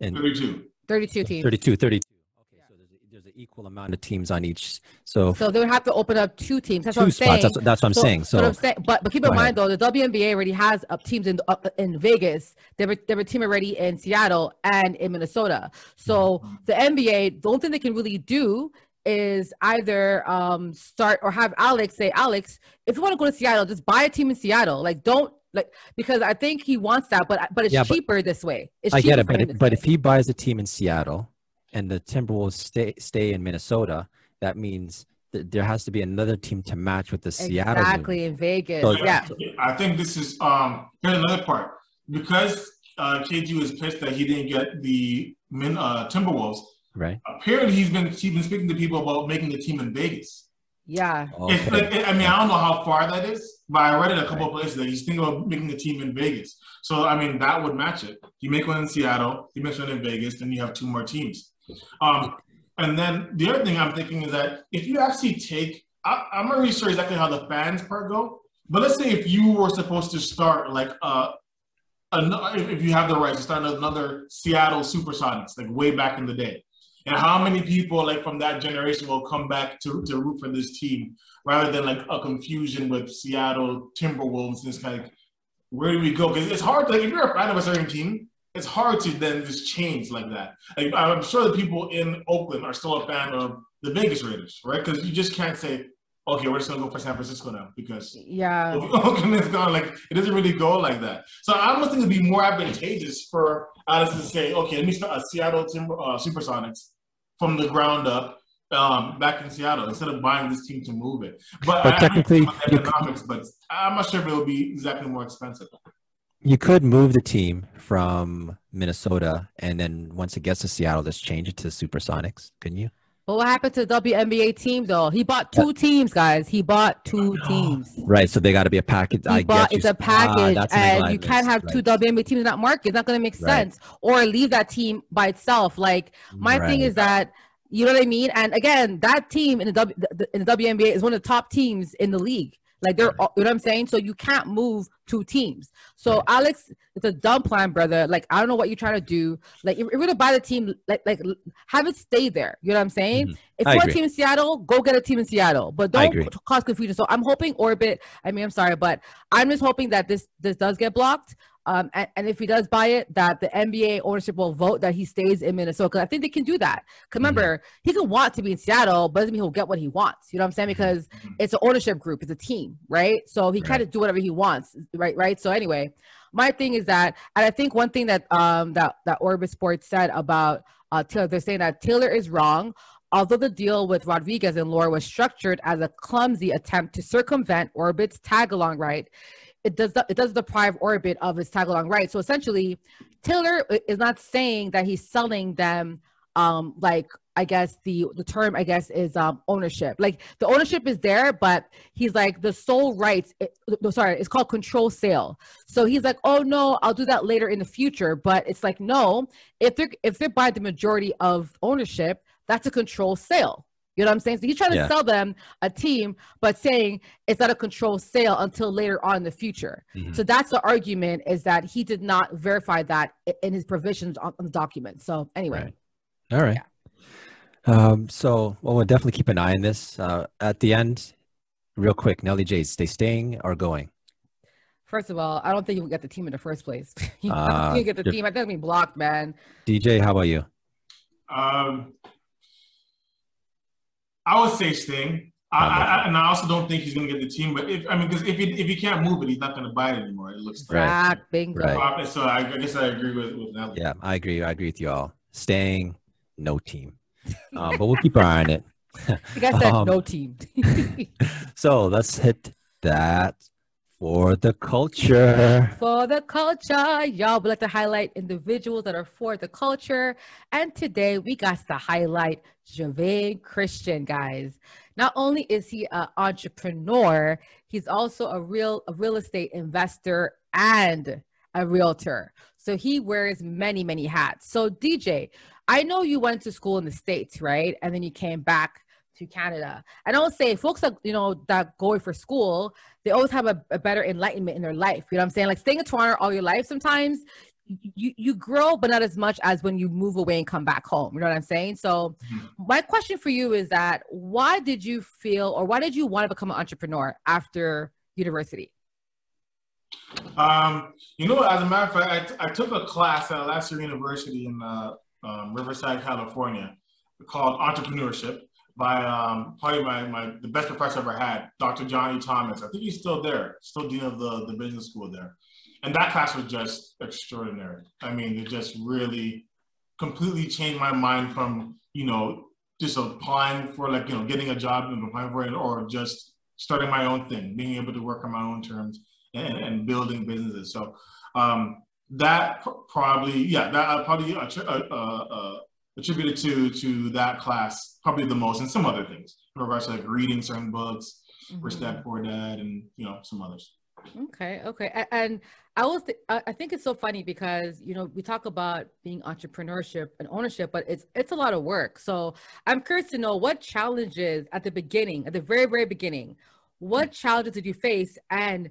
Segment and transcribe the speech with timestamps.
[0.01, 0.65] And 32.
[0.89, 1.43] 32 teams.
[1.43, 2.01] 32, 32.
[2.09, 4.81] Okay, so there's, a, there's an equal amount of teams on each.
[5.05, 6.85] So, So they would have to open up two teams.
[6.87, 7.29] That's what two I'm spots.
[7.31, 7.42] saying.
[7.42, 8.20] That's, that's what I'm saying.
[8.20, 9.37] but, So I'm saying, but but keep in ahead.
[9.37, 12.55] mind though, the WNBA already has uh, teams in uh, in Vegas.
[12.79, 15.70] They were they have a team already in Seattle and in Minnesota.
[15.96, 16.55] So Mm-hmm.
[16.66, 18.72] the NBA, the only thing they can really do
[19.05, 23.33] is either um start or have Alex say, Alex, if you want to go to
[23.33, 24.83] Seattle, just buy a team in Seattle.
[24.83, 28.22] Like don't like because I think he wants that, but but it's Yeah, but- cheaper
[28.22, 28.70] this way.
[28.83, 29.77] It's I get it, but this but way.
[29.79, 31.29] if he buys a team in Seattle
[31.73, 34.09] and the Timberwolves stay stay in Minnesota,
[34.41, 37.83] that means that there has to be another team to match with the Seattle.
[37.83, 39.27] exactly in Vegas, So- yeah.
[39.59, 41.73] I think this is um here's another part
[42.11, 46.61] because uh, KG was pissed that he didn't get the min, uh, Timberwolves.
[46.95, 47.21] right?
[47.27, 50.49] Apparently, he's been he's been speaking to people about making a team in Vegas.
[50.87, 51.27] Yeah.
[51.51, 51.71] It's Okay.
[51.99, 54.27] like, I mean, I don't know how far that is, but I read it a
[54.27, 56.57] couple of places that he's thinking about making a team in Vegas.
[56.83, 58.19] So I mean, that would match it.
[58.41, 61.03] You make one in Seattle, you make one in Vegas, then you have two more
[61.03, 61.53] teams.
[62.01, 62.37] Um,
[62.79, 66.49] and then the other thing I'm thinking is that if you actually take, I, I'm
[66.49, 69.71] not really sure exactly how the fans part go, but let's say if you were
[69.71, 71.33] supposed to start like uh,
[72.13, 76.35] if you have the right to start another Seattle Supersonics, like way back in the
[76.35, 76.65] day,
[77.07, 80.49] and how many people like from that generation will come back to, to root for
[80.49, 85.11] this team rather than like a confusion with Seattle Timberwolves it's kind of
[85.71, 86.29] where do we go?
[86.29, 89.01] Because it's hard to like, if you're a fan of a certain team, it's hard
[89.01, 90.55] to then just change like that.
[90.77, 94.61] Like I'm sure the people in Oakland are still a fan of the Vegas Raiders,
[94.64, 94.85] right?
[94.85, 95.87] Because you just can't say,
[96.29, 98.75] okay, we're just gonna go for San Francisco now because Yeah.
[99.05, 99.73] Oakland is gone.
[99.73, 101.25] Like it doesn't really go like that.
[101.42, 104.92] So I almost think it'd be more advantageous for Alice to say, okay, let me
[104.92, 106.90] start a Seattle Timber uh, Supersonics
[107.38, 108.38] from the ground up
[108.73, 111.40] um, back in Seattle instead of buying this team to move it.
[111.64, 115.09] But, But I- technically, I, you economics, but I'm not sure if it'll be exactly
[115.09, 115.69] more expensive.
[116.42, 121.25] You could move the team from Minnesota, and then once it gets to Seattle, just
[121.25, 122.51] change it to Supersonics.
[122.61, 122.90] Couldn't you?
[123.27, 125.11] But what happened to the WNBA team though?
[125.11, 126.46] He bought two teams, guys.
[126.46, 127.92] He bought two teams.
[128.05, 128.31] Right.
[128.31, 129.22] So they got to be a package.
[129.25, 129.90] He I bought get it's you.
[129.90, 131.49] a package, Ah, and you can't missed.
[131.66, 132.01] have two Right.
[132.01, 132.90] WNBA teams in that market.
[132.90, 133.72] It's not going to make Right.
[133.72, 133.81] sense.
[134.01, 135.77] Or leave that team by itself.
[135.77, 137.33] Like my thing is that
[137.68, 138.31] you know what I mean.
[138.35, 141.27] And again, that team in the, w, the in the WNBA is one of the
[141.29, 142.57] top teams in the league.
[142.83, 143.87] Like they're, all- you know what I'm saying.
[143.89, 145.71] So you can't move two teams.
[145.97, 146.23] So.
[146.29, 148.07] Alex, it's a dumb plan, brother.
[148.07, 149.39] Like I don't know what you're trying to do.
[149.65, 151.21] Like if you're gonna buy the team, like like
[151.69, 152.57] have it stay there.
[152.62, 153.29] You know what I'm saying?
[153.29, 153.37] Mhm.
[153.59, 156.12] If you want a team in Seattle, go get a team in Seattle, but don't
[156.47, 156.95] cause confusion.
[156.95, 158.03] So I'm hoping Orbit.
[158.25, 159.01] I mean, I'm sorry, but
[159.33, 161.37] I'm just hoping that this this does get blocked.
[161.67, 164.95] Um, and, and if he does buy it, that the NBA ownership will vote that
[164.95, 166.01] he stays in Minnesota.
[166.01, 166.85] I think they can do that.
[167.11, 169.79] 'Cause remember, he can want to be in Seattle, but doesn't mean he'll get what
[169.79, 170.33] he wants.
[170.33, 170.69] You know what I'm saying?
[170.69, 173.29] Because it's an ownership group, it's a team, right?
[173.29, 173.81] So he Right.
[173.81, 175.17] can't do whatever he wants, right?
[175.17, 175.41] Right.
[175.41, 175.93] So anyway,
[176.33, 179.89] my thing is that, and I think one thing that um that that Orbit Sports
[179.89, 182.75] said about uh Taylor, they're saying that Taylor is wrong.
[183.13, 187.71] Although the deal with Rodriguez and Laura was structured as a clumsy attempt to circumvent
[187.73, 189.09] Orbit's tag along right,
[189.67, 192.09] it does the, it does deprive Orbit of his tag along right.
[192.09, 192.79] So essentially,
[193.23, 196.01] Taylor is not saying that he's selling them
[196.37, 199.97] um like I guess the the term I guess is um ownership.
[199.99, 203.35] Like the ownership is there, but he's like the sole rights.
[203.41, 205.41] It, no, sorry, it's called control sale.
[205.67, 208.15] So he's like, oh no, I'll do that later in the future.
[208.15, 209.27] But it's like no,
[209.59, 213.67] if they're if they're by the majority of ownership, that's a control sale.
[213.97, 214.39] You know what I'm saying?
[214.39, 214.89] So he's trying to Yeah.
[214.89, 219.23] sell them a team, but saying it's not a control sale until later on in
[219.23, 219.85] the future.
[219.95, 220.15] Mhm.
[220.15, 224.35] So that's the argument is that he did not verify that in his provisions on,
[224.39, 225.01] on the document.
[225.03, 225.73] So anyway,
[226.31, 226.39] Right.
[226.39, 226.59] All right.
[227.67, 229.99] Um, so, well, we'll definitely keep an eye on this.
[229.99, 231.15] Uh, at the end,
[231.77, 233.91] real quick, Nelly J's, they staying or going?
[234.85, 236.95] first of all, I don't think you will get the team in the first place.
[237.21, 238.25] you Uh, can't get the you're- team.
[238.25, 239.35] I think we blocked, man.
[239.67, 240.45] DJ, how about you?
[241.29, 241.95] Um,
[244.27, 245.33] I would say Sting.
[245.53, 247.55] I, I, I, and I also don't think he's going to get the team.
[247.55, 249.67] But if I mean, because if he if he can't move it, he's not going
[249.67, 250.33] to buy it anymore.
[250.33, 250.89] It looks like.
[250.89, 251.19] Right.
[251.31, 251.61] Bingo.
[251.61, 252.07] Right.
[252.07, 253.79] So I, I guess I agree with with Nelly.
[253.81, 254.43] Yeah, I agree.
[254.43, 255.12] I agree with you all.
[255.31, 255.95] Staying,
[256.37, 256.99] no team.
[257.57, 258.65] Um, but we'll keep our eye on it.
[259.35, 260.37] You guys said Um, no team.
[261.55, 263.35] So let's hit that
[263.99, 265.75] for the culture.
[265.79, 267.05] for the culture.
[267.07, 270.17] Y'all would like to highlight individuals that are for the culture.
[270.53, 274.59] And today we got to highlight Djuvayne Christian, guys.
[274.97, 281.23] Not only is he an entrepreneur, he's also a real a real estate investor and
[281.55, 282.33] a realtor.
[282.57, 284.51] So he wears many, many hats.
[284.51, 285.31] So DJ,
[285.69, 287.77] I know you went to school in the States, right?
[287.83, 288.83] And then you came back
[289.19, 289.83] to Canada.
[290.05, 292.75] I don't say folks that you know that going for school,
[293.05, 295.07] they always have a, a better enlightenment in their life.
[295.11, 295.49] You know what I'm saying?
[295.49, 297.21] Like staying in Toronto all your life, sometimes
[297.67, 300.87] you you grow, but not as much as when you move away and come back
[300.87, 301.15] home.
[301.15, 301.77] You know what I'm saying?
[301.77, 302.49] So Mhm.
[302.59, 306.25] my question for you is that why did you feel or why did you want
[306.25, 308.73] to become an entrepreneur after university?
[310.37, 313.59] Um, you know, as a matter of fact, I, I took a class at La
[313.61, 316.77] Sierra university in uh, um, Riverside, California,
[317.27, 318.41] called Entrepreneurship
[318.77, 321.85] by um, probably my, my the best professor I ever had, Dr.
[321.85, 322.62] Johnny Thomas.
[322.62, 325.35] I think he's still there, still dean of the, the business school there.
[325.83, 327.85] And that class was just extraordinary.
[328.03, 329.47] I mean, it just really
[329.99, 332.49] completely changed my mind from, you know,
[332.81, 336.35] just applying for like, you know, getting a job and applying for it or just
[336.57, 339.01] starting my own thing, being able to work on my own terms
[339.35, 340.73] and, and building businesses.
[340.73, 340.97] So
[341.35, 345.59] um, that pr- probably, yeah, that probably attri- uh, uh, uh,
[345.97, 349.93] attributed to to that class probably the most, and some other things in regards to
[349.93, 351.23] like reading certain books,
[351.61, 351.81] Rich Mhm.
[351.81, 353.73] Dad Poor Dad, and you know some others.
[354.25, 355.05] Okay, okay.
[355.11, 355.41] And
[355.77, 358.87] I was th- I I think it's so funny because you know we talk about
[359.03, 361.99] being entrepreneurship and ownership, but it's it's a lot of work.
[361.99, 362.35] So
[362.67, 366.37] I'm curious to know what challenges at the beginning, at the very very beginning,
[366.79, 368.71] what challenges did you face, and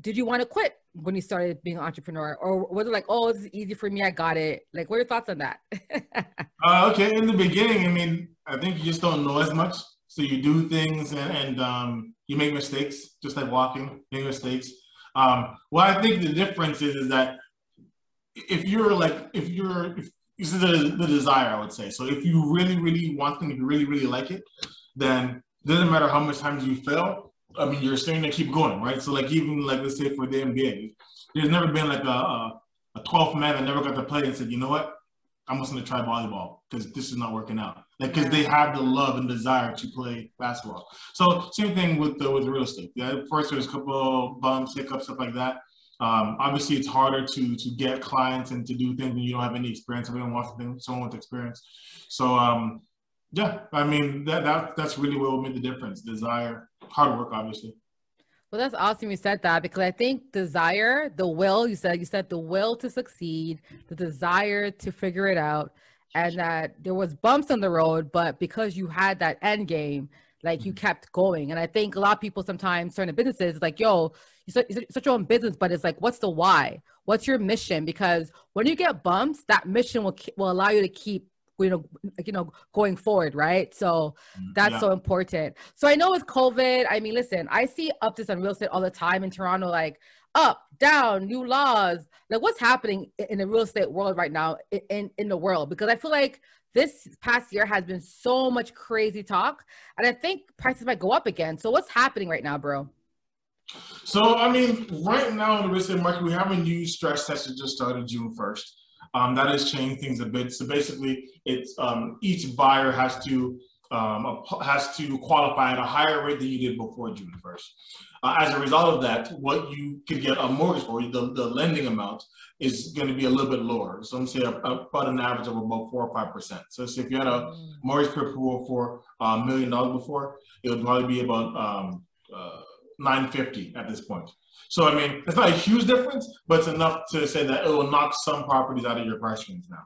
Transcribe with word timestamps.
did 0.00 0.16
you 0.16 0.24
want 0.24 0.40
to 0.40 0.46
quit 0.46 0.78
when 0.94 1.14
you 1.14 1.20
started 1.20 1.62
being 1.62 1.78
an 1.78 1.84
entrepreneur, 1.84 2.36
or 2.40 2.66
was 2.66 2.86
it 2.86 2.92
like, 2.92 3.06
oh, 3.08 3.28
is 3.28 3.48
easy 3.48 3.74
for 3.74 3.88
me, 3.88 4.02
I 4.02 4.10
got 4.10 4.36
it? 4.36 4.66
Like, 4.74 4.90
what 4.90 4.96
are 4.96 5.00
your 5.00 5.08
thoughts 5.08 5.28
on 5.28 5.38
that? 5.38 5.58
Uh, 6.64 6.88
okay, 6.92 7.16
in 7.16 7.26
the 7.26 7.32
beginning, 7.32 7.84
I 7.84 7.88
mean, 7.88 8.28
I 8.46 8.56
think 8.56 8.78
you 8.78 8.84
just 8.84 9.00
don't 9.00 9.26
know 9.26 9.40
as 9.40 9.52
much, 9.52 9.74
so 10.06 10.22
you 10.22 10.40
do 10.40 10.68
things 10.68 11.10
and, 11.10 11.36
and 11.36 11.60
um, 11.60 12.14
you 12.28 12.36
make 12.36 12.54
mistakes, 12.54 13.16
just 13.20 13.36
like 13.36 13.50
walking, 13.50 14.04
make 14.12 14.24
mistakes. 14.24 14.70
Um, 15.16 15.56
well, 15.72 15.84
I 15.84 16.00
think 16.00 16.22
the 16.22 16.32
difference 16.32 16.80
is, 16.80 16.94
is 16.94 17.08
that 17.08 17.38
if 18.36 18.64
you're 18.64 18.94
like, 18.94 19.28
if 19.34 19.48
you're, 19.48 19.98
if, 19.98 20.08
this 20.38 20.52
is 20.52 20.60
the, 20.60 20.96
the 20.96 21.06
desire, 21.06 21.48
I 21.48 21.60
would 21.60 21.72
say. 21.72 21.90
So 21.90 22.06
if 22.06 22.24
you 22.24 22.54
really, 22.54 22.78
really 22.78 23.16
want 23.16 23.40
something, 23.40 23.50
if 23.50 23.58
you 23.58 23.66
really, 23.66 23.84
really 23.84 24.06
like 24.06 24.30
it, 24.30 24.42
then 24.94 25.42
doesn't 25.66 25.90
matter 25.90 26.08
how 26.08 26.20
much 26.20 26.38
times 26.38 26.64
you 26.64 26.76
fail. 26.76 27.31
I 27.58 27.66
mean, 27.66 27.82
you're 27.82 27.96
starting 27.96 28.22
to 28.22 28.30
keep 28.30 28.52
going, 28.52 28.80
right? 28.82 29.00
So 29.00 29.12
like 29.12 29.30
even 29.30 29.66
like 29.66 29.80
let's 29.80 29.98
say 29.98 30.14
for 30.14 30.26
the 30.26 30.42
NBA, 30.42 30.94
there's 31.34 31.48
never 31.48 31.68
been 31.68 31.88
like 31.88 32.04
a, 32.04 32.08
a, 32.08 32.60
a 32.96 33.00
12th 33.00 33.36
man 33.38 33.54
that 33.54 33.64
never 33.64 33.82
got 33.82 33.94
to 33.96 34.02
play 34.02 34.24
and 34.24 34.34
said, 34.34 34.50
you 34.50 34.58
know 34.58 34.68
what, 34.68 34.94
I'm 35.48 35.58
just 35.58 35.72
gonna 35.72 35.84
try 35.84 36.00
volleyball 36.00 36.58
because 36.70 36.92
this 36.92 37.10
is 37.10 37.16
not 37.16 37.32
working 37.32 37.58
out. 37.58 37.84
Like 37.98 38.14
because 38.14 38.30
they 38.30 38.44
have 38.44 38.74
the 38.74 38.82
love 38.82 39.16
and 39.16 39.28
desire 39.28 39.74
to 39.74 39.88
play 39.88 40.30
basketball. 40.38 40.88
So 41.14 41.50
same 41.52 41.74
thing 41.74 41.98
with 41.98 42.18
the 42.18 42.30
with 42.30 42.44
real 42.44 42.62
estate. 42.62 42.92
Yeah, 42.94 43.12
at 43.12 43.28
first 43.30 43.50
there's 43.50 43.66
a 43.66 43.70
couple 43.70 44.38
bumps, 44.40 44.74
hiccups, 44.76 45.04
stuff 45.04 45.18
like 45.18 45.34
that. 45.34 45.60
Um, 46.00 46.36
obviously, 46.40 46.76
it's 46.76 46.88
harder 46.88 47.24
to 47.24 47.56
to 47.56 47.70
get 47.76 48.00
clients 48.00 48.50
and 48.50 48.66
to 48.66 48.74
do 48.74 48.96
things 48.96 49.14
when 49.14 49.22
you 49.22 49.32
don't 49.32 49.42
have 49.42 49.54
any 49.54 49.70
experience. 49.70 50.08
Everyone 50.08 50.32
wants 50.32 50.84
someone 50.84 51.08
with 51.08 51.14
experience. 51.14 51.62
So 52.08 52.34
um, 52.34 52.80
yeah, 53.32 53.60
I 53.72 53.84
mean 53.84 54.24
that, 54.24 54.44
that 54.44 54.76
that's 54.76 54.98
really 54.98 55.16
what 55.16 55.32
will 55.32 55.42
make 55.42 55.54
the 55.54 55.60
difference. 55.60 56.02
Desire, 56.02 56.68
hard 56.88 57.18
work, 57.18 57.30
obviously. 57.32 57.74
Well, 58.50 58.60
that's 58.60 58.74
awesome 58.74 59.10
you 59.10 59.16
said 59.16 59.42
that 59.42 59.62
because 59.62 59.80
I 59.80 59.90
think 59.90 60.30
desire, 60.30 61.08
the 61.08 61.26
will, 61.26 61.66
you 61.66 61.74
said 61.74 61.98
you 61.98 62.04
said 62.04 62.28
the 62.28 62.38
will 62.38 62.76
to 62.76 62.90
succeed, 62.90 63.62
the 63.88 63.94
desire 63.94 64.70
to 64.70 64.92
figure 64.92 65.26
it 65.28 65.38
out, 65.38 65.72
and 66.14 66.38
that 66.38 66.74
there 66.82 66.94
was 66.94 67.14
bumps 67.14 67.50
on 67.50 67.60
the 67.60 67.70
road, 67.70 68.12
but 68.12 68.38
because 68.38 68.76
you 68.76 68.86
had 68.86 69.20
that 69.20 69.38
end 69.40 69.68
game, 69.68 70.10
like 70.42 70.66
you 70.66 70.72
mm-hmm. 70.72 70.86
kept 70.86 71.10
going. 71.12 71.50
And 71.50 71.58
I 71.58 71.66
think 71.66 71.96
a 71.96 72.00
lot 72.00 72.12
of 72.12 72.20
people 72.20 72.42
sometimes 72.42 72.94
turn 72.94 73.06
to 73.06 73.14
businesses 73.14 73.62
like, 73.62 73.80
yo, 73.80 74.12
you 74.46 74.50
start, 74.50 75.06
your 75.06 75.14
own 75.14 75.24
business, 75.24 75.56
but 75.56 75.72
it's 75.72 75.84
like, 75.84 76.00
what's 76.00 76.18
the 76.18 76.28
why? 76.28 76.82
What's 77.04 77.26
your 77.26 77.38
mission? 77.38 77.84
Because 77.84 78.30
when 78.52 78.66
you 78.66 78.76
get 78.76 79.02
bumps, 79.02 79.44
that 79.48 79.66
mission 79.66 80.04
will 80.04 80.16
will 80.36 80.50
allow 80.50 80.68
you 80.68 80.82
to 80.82 80.88
keep 80.88 81.28
you 81.58 81.70
know 81.70 81.84
you 82.24 82.32
know 82.32 82.52
going 82.72 82.96
forward 82.96 83.34
right 83.34 83.74
so 83.74 84.14
mm, 84.38 84.54
that's 84.54 84.72
Yeah. 84.72 84.80
so 84.80 84.92
important. 84.92 85.56
So 85.74 85.88
I 85.88 85.94
know 85.94 86.10
with 86.10 86.26
COVID, 86.26 86.86
I 86.90 87.00
mean, 87.00 87.14
listen, 87.14 87.48
I 87.50 87.66
see 87.66 87.90
updates 88.02 88.30
on 88.30 88.40
real 88.40 88.52
estate 88.52 88.68
all 88.70 88.80
the 88.80 88.90
time 88.90 89.24
in 89.24 89.30
Toronto, 89.30 89.68
like 89.68 90.00
up, 90.34 90.62
down, 90.78 91.26
new 91.26 91.46
laws. 91.46 91.98
Like 92.30 92.42
what's 92.42 92.60
happening 92.60 93.10
in 93.30 93.38
the 93.38 93.46
real 93.46 93.62
estate 93.62 93.90
world 93.90 94.16
right 94.16 94.32
now 94.32 94.56
in, 94.90 95.10
in 95.18 95.28
the 95.28 95.36
world? 95.36 95.68
Because 95.70 95.88
I 95.88 95.96
feel 95.96 96.10
like 96.10 96.40
this 96.74 97.08
past 97.20 97.52
year 97.52 97.66
has 97.66 97.84
been 97.84 98.00
so 98.00 98.50
much 98.50 98.74
crazy 98.74 99.22
talk. 99.22 99.64
And 99.98 100.06
I 100.06 100.12
think 100.12 100.42
prices 100.56 100.86
might 100.86 100.98
go 100.98 101.10
up 101.10 101.26
again. 101.26 101.58
So 101.58 101.70
what's 101.70 101.90
happening 101.90 102.28
right 102.28 102.42
now, 102.44 102.56
bro? 102.58 102.88
So, 104.04 104.36
I 104.36 104.50
mean, 104.50 104.86
right 105.04 105.32
now 105.34 105.58
in 105.58 105.62
the 105.64 105.68
real 105.68 105.80
estate 105.80 106.00
market, 106.00 106.22
we 106.24 106.32
have 106.32 106.50
a 106.50 106.56
new 106.56 106.86
stress 106.86 107.26
test 107.26 107.46
that 107.46 107.56
just 107.56 107.76
started 107.76 108.06
June 108.08 108.34
1st. 108.34 108.64
Um, 109.14 109.34
that 109.34 109.48
has 109.48 109.70
changed 109.70 110.00
things 110.00 110.20
a 110.20 110.26
bit. 110.26 110.52
So 110.52 110.66
basically, 110.66 111.28
it's 111.44 111.74
um, 111.78 112.18
each 112.22 112.56
buyer 112.56 112.90
has 112.90 113.22
to 113.26 113.60
um, 113.92 114.42
has 114.62 114.96
to 114.96 115.18
qualify 115.18 115.72
at 115.72 115.78
a 115.78 115.82
higher 115.82 116.24
rate 116.24 116.38
than 116.38 116.48
you 116.48 116.58
did 116.58 116.78
before 116.78 117.12
June 117.14 117.30
1st. 117.44 117.68
Uh, 118.22 118.36
as 118.38 118.54
a 118.54 118.58
result 118.58 118.94
of 118.94 119.02
that, 119.02 119.38
what 119.38 119.70
you 119.70 120.00
could 120.08 120.22
get 120.22 120.38
a 120.38 120.48
mortgage 120.48 120.84
for, 120.84 121.02
the, 121.02 121.32
the 121.34 121.46
lending 121.46 121.86
amount, 121.86 122.24
is 122.58 122.92
going 122.96 123.08
to 123.08 123.14
be 123.14 123.26
a 123.26 123.30
little 123.30 123.50
bit 123.50 123.60
lower. 123.60 124.02
So 124.02 124.16
I'm 124.16 124.26
saying 124.26 124.46
about 124.46 125.08
an 125.08 125.20
average 125.20 125.46
of 125.46 125.56
about 125.56 125.90
four 125.90 126.08
or 126.08 126.14
five 126.14 126.32
percent. 126.32 126.62
So, 126.70 126.86
so 126.86 127.02
if 127.02 127.10
you 127.10 127.18
had 127.18 127.26
a 127.26 127.30
mm. 127.30 127.74
mortgage 127.82 128.12
approval 128.12 128.64
for 128.66 129.02
a 129.20 129.44
million 129.44 129.70
dollars 129.70 130.00
before, 130.00 130.38
it 130.62 130.70
would 130.70 130.82
probably 130.82 131.08
be 131.08 131.20
about 131.20 131.54
um, 131.56 132.04
uh, 132.34 132.60
950 132.98 133.74
at 133.76 133.88
this 133.88 134.02
point. 134.02 134.30
So 134.68 134.88
I 134.88 134.94
mean, 134.94 135.22
it's 135.26 135.36
not 135.36 135.48
a 135.48 135.52
huge 135.52 135.86
difference, 135.86 136.26
but 136.46 136.60
it's 136.60 136.68
enough 136.68 137.02
to 137.12 137.26
say 137.26 137.46
that 137.46 137.64
it 137.64 137.68
will 137.68 137.90
knock 137.90 138.14
some 138.24 138.44
properties 138.44 138.84
out 138.84 138.98
of 138.98 139.06
your 139.06 139.18
price 139.18 139.48
range 139.48 139.64
now. 139.70 139.84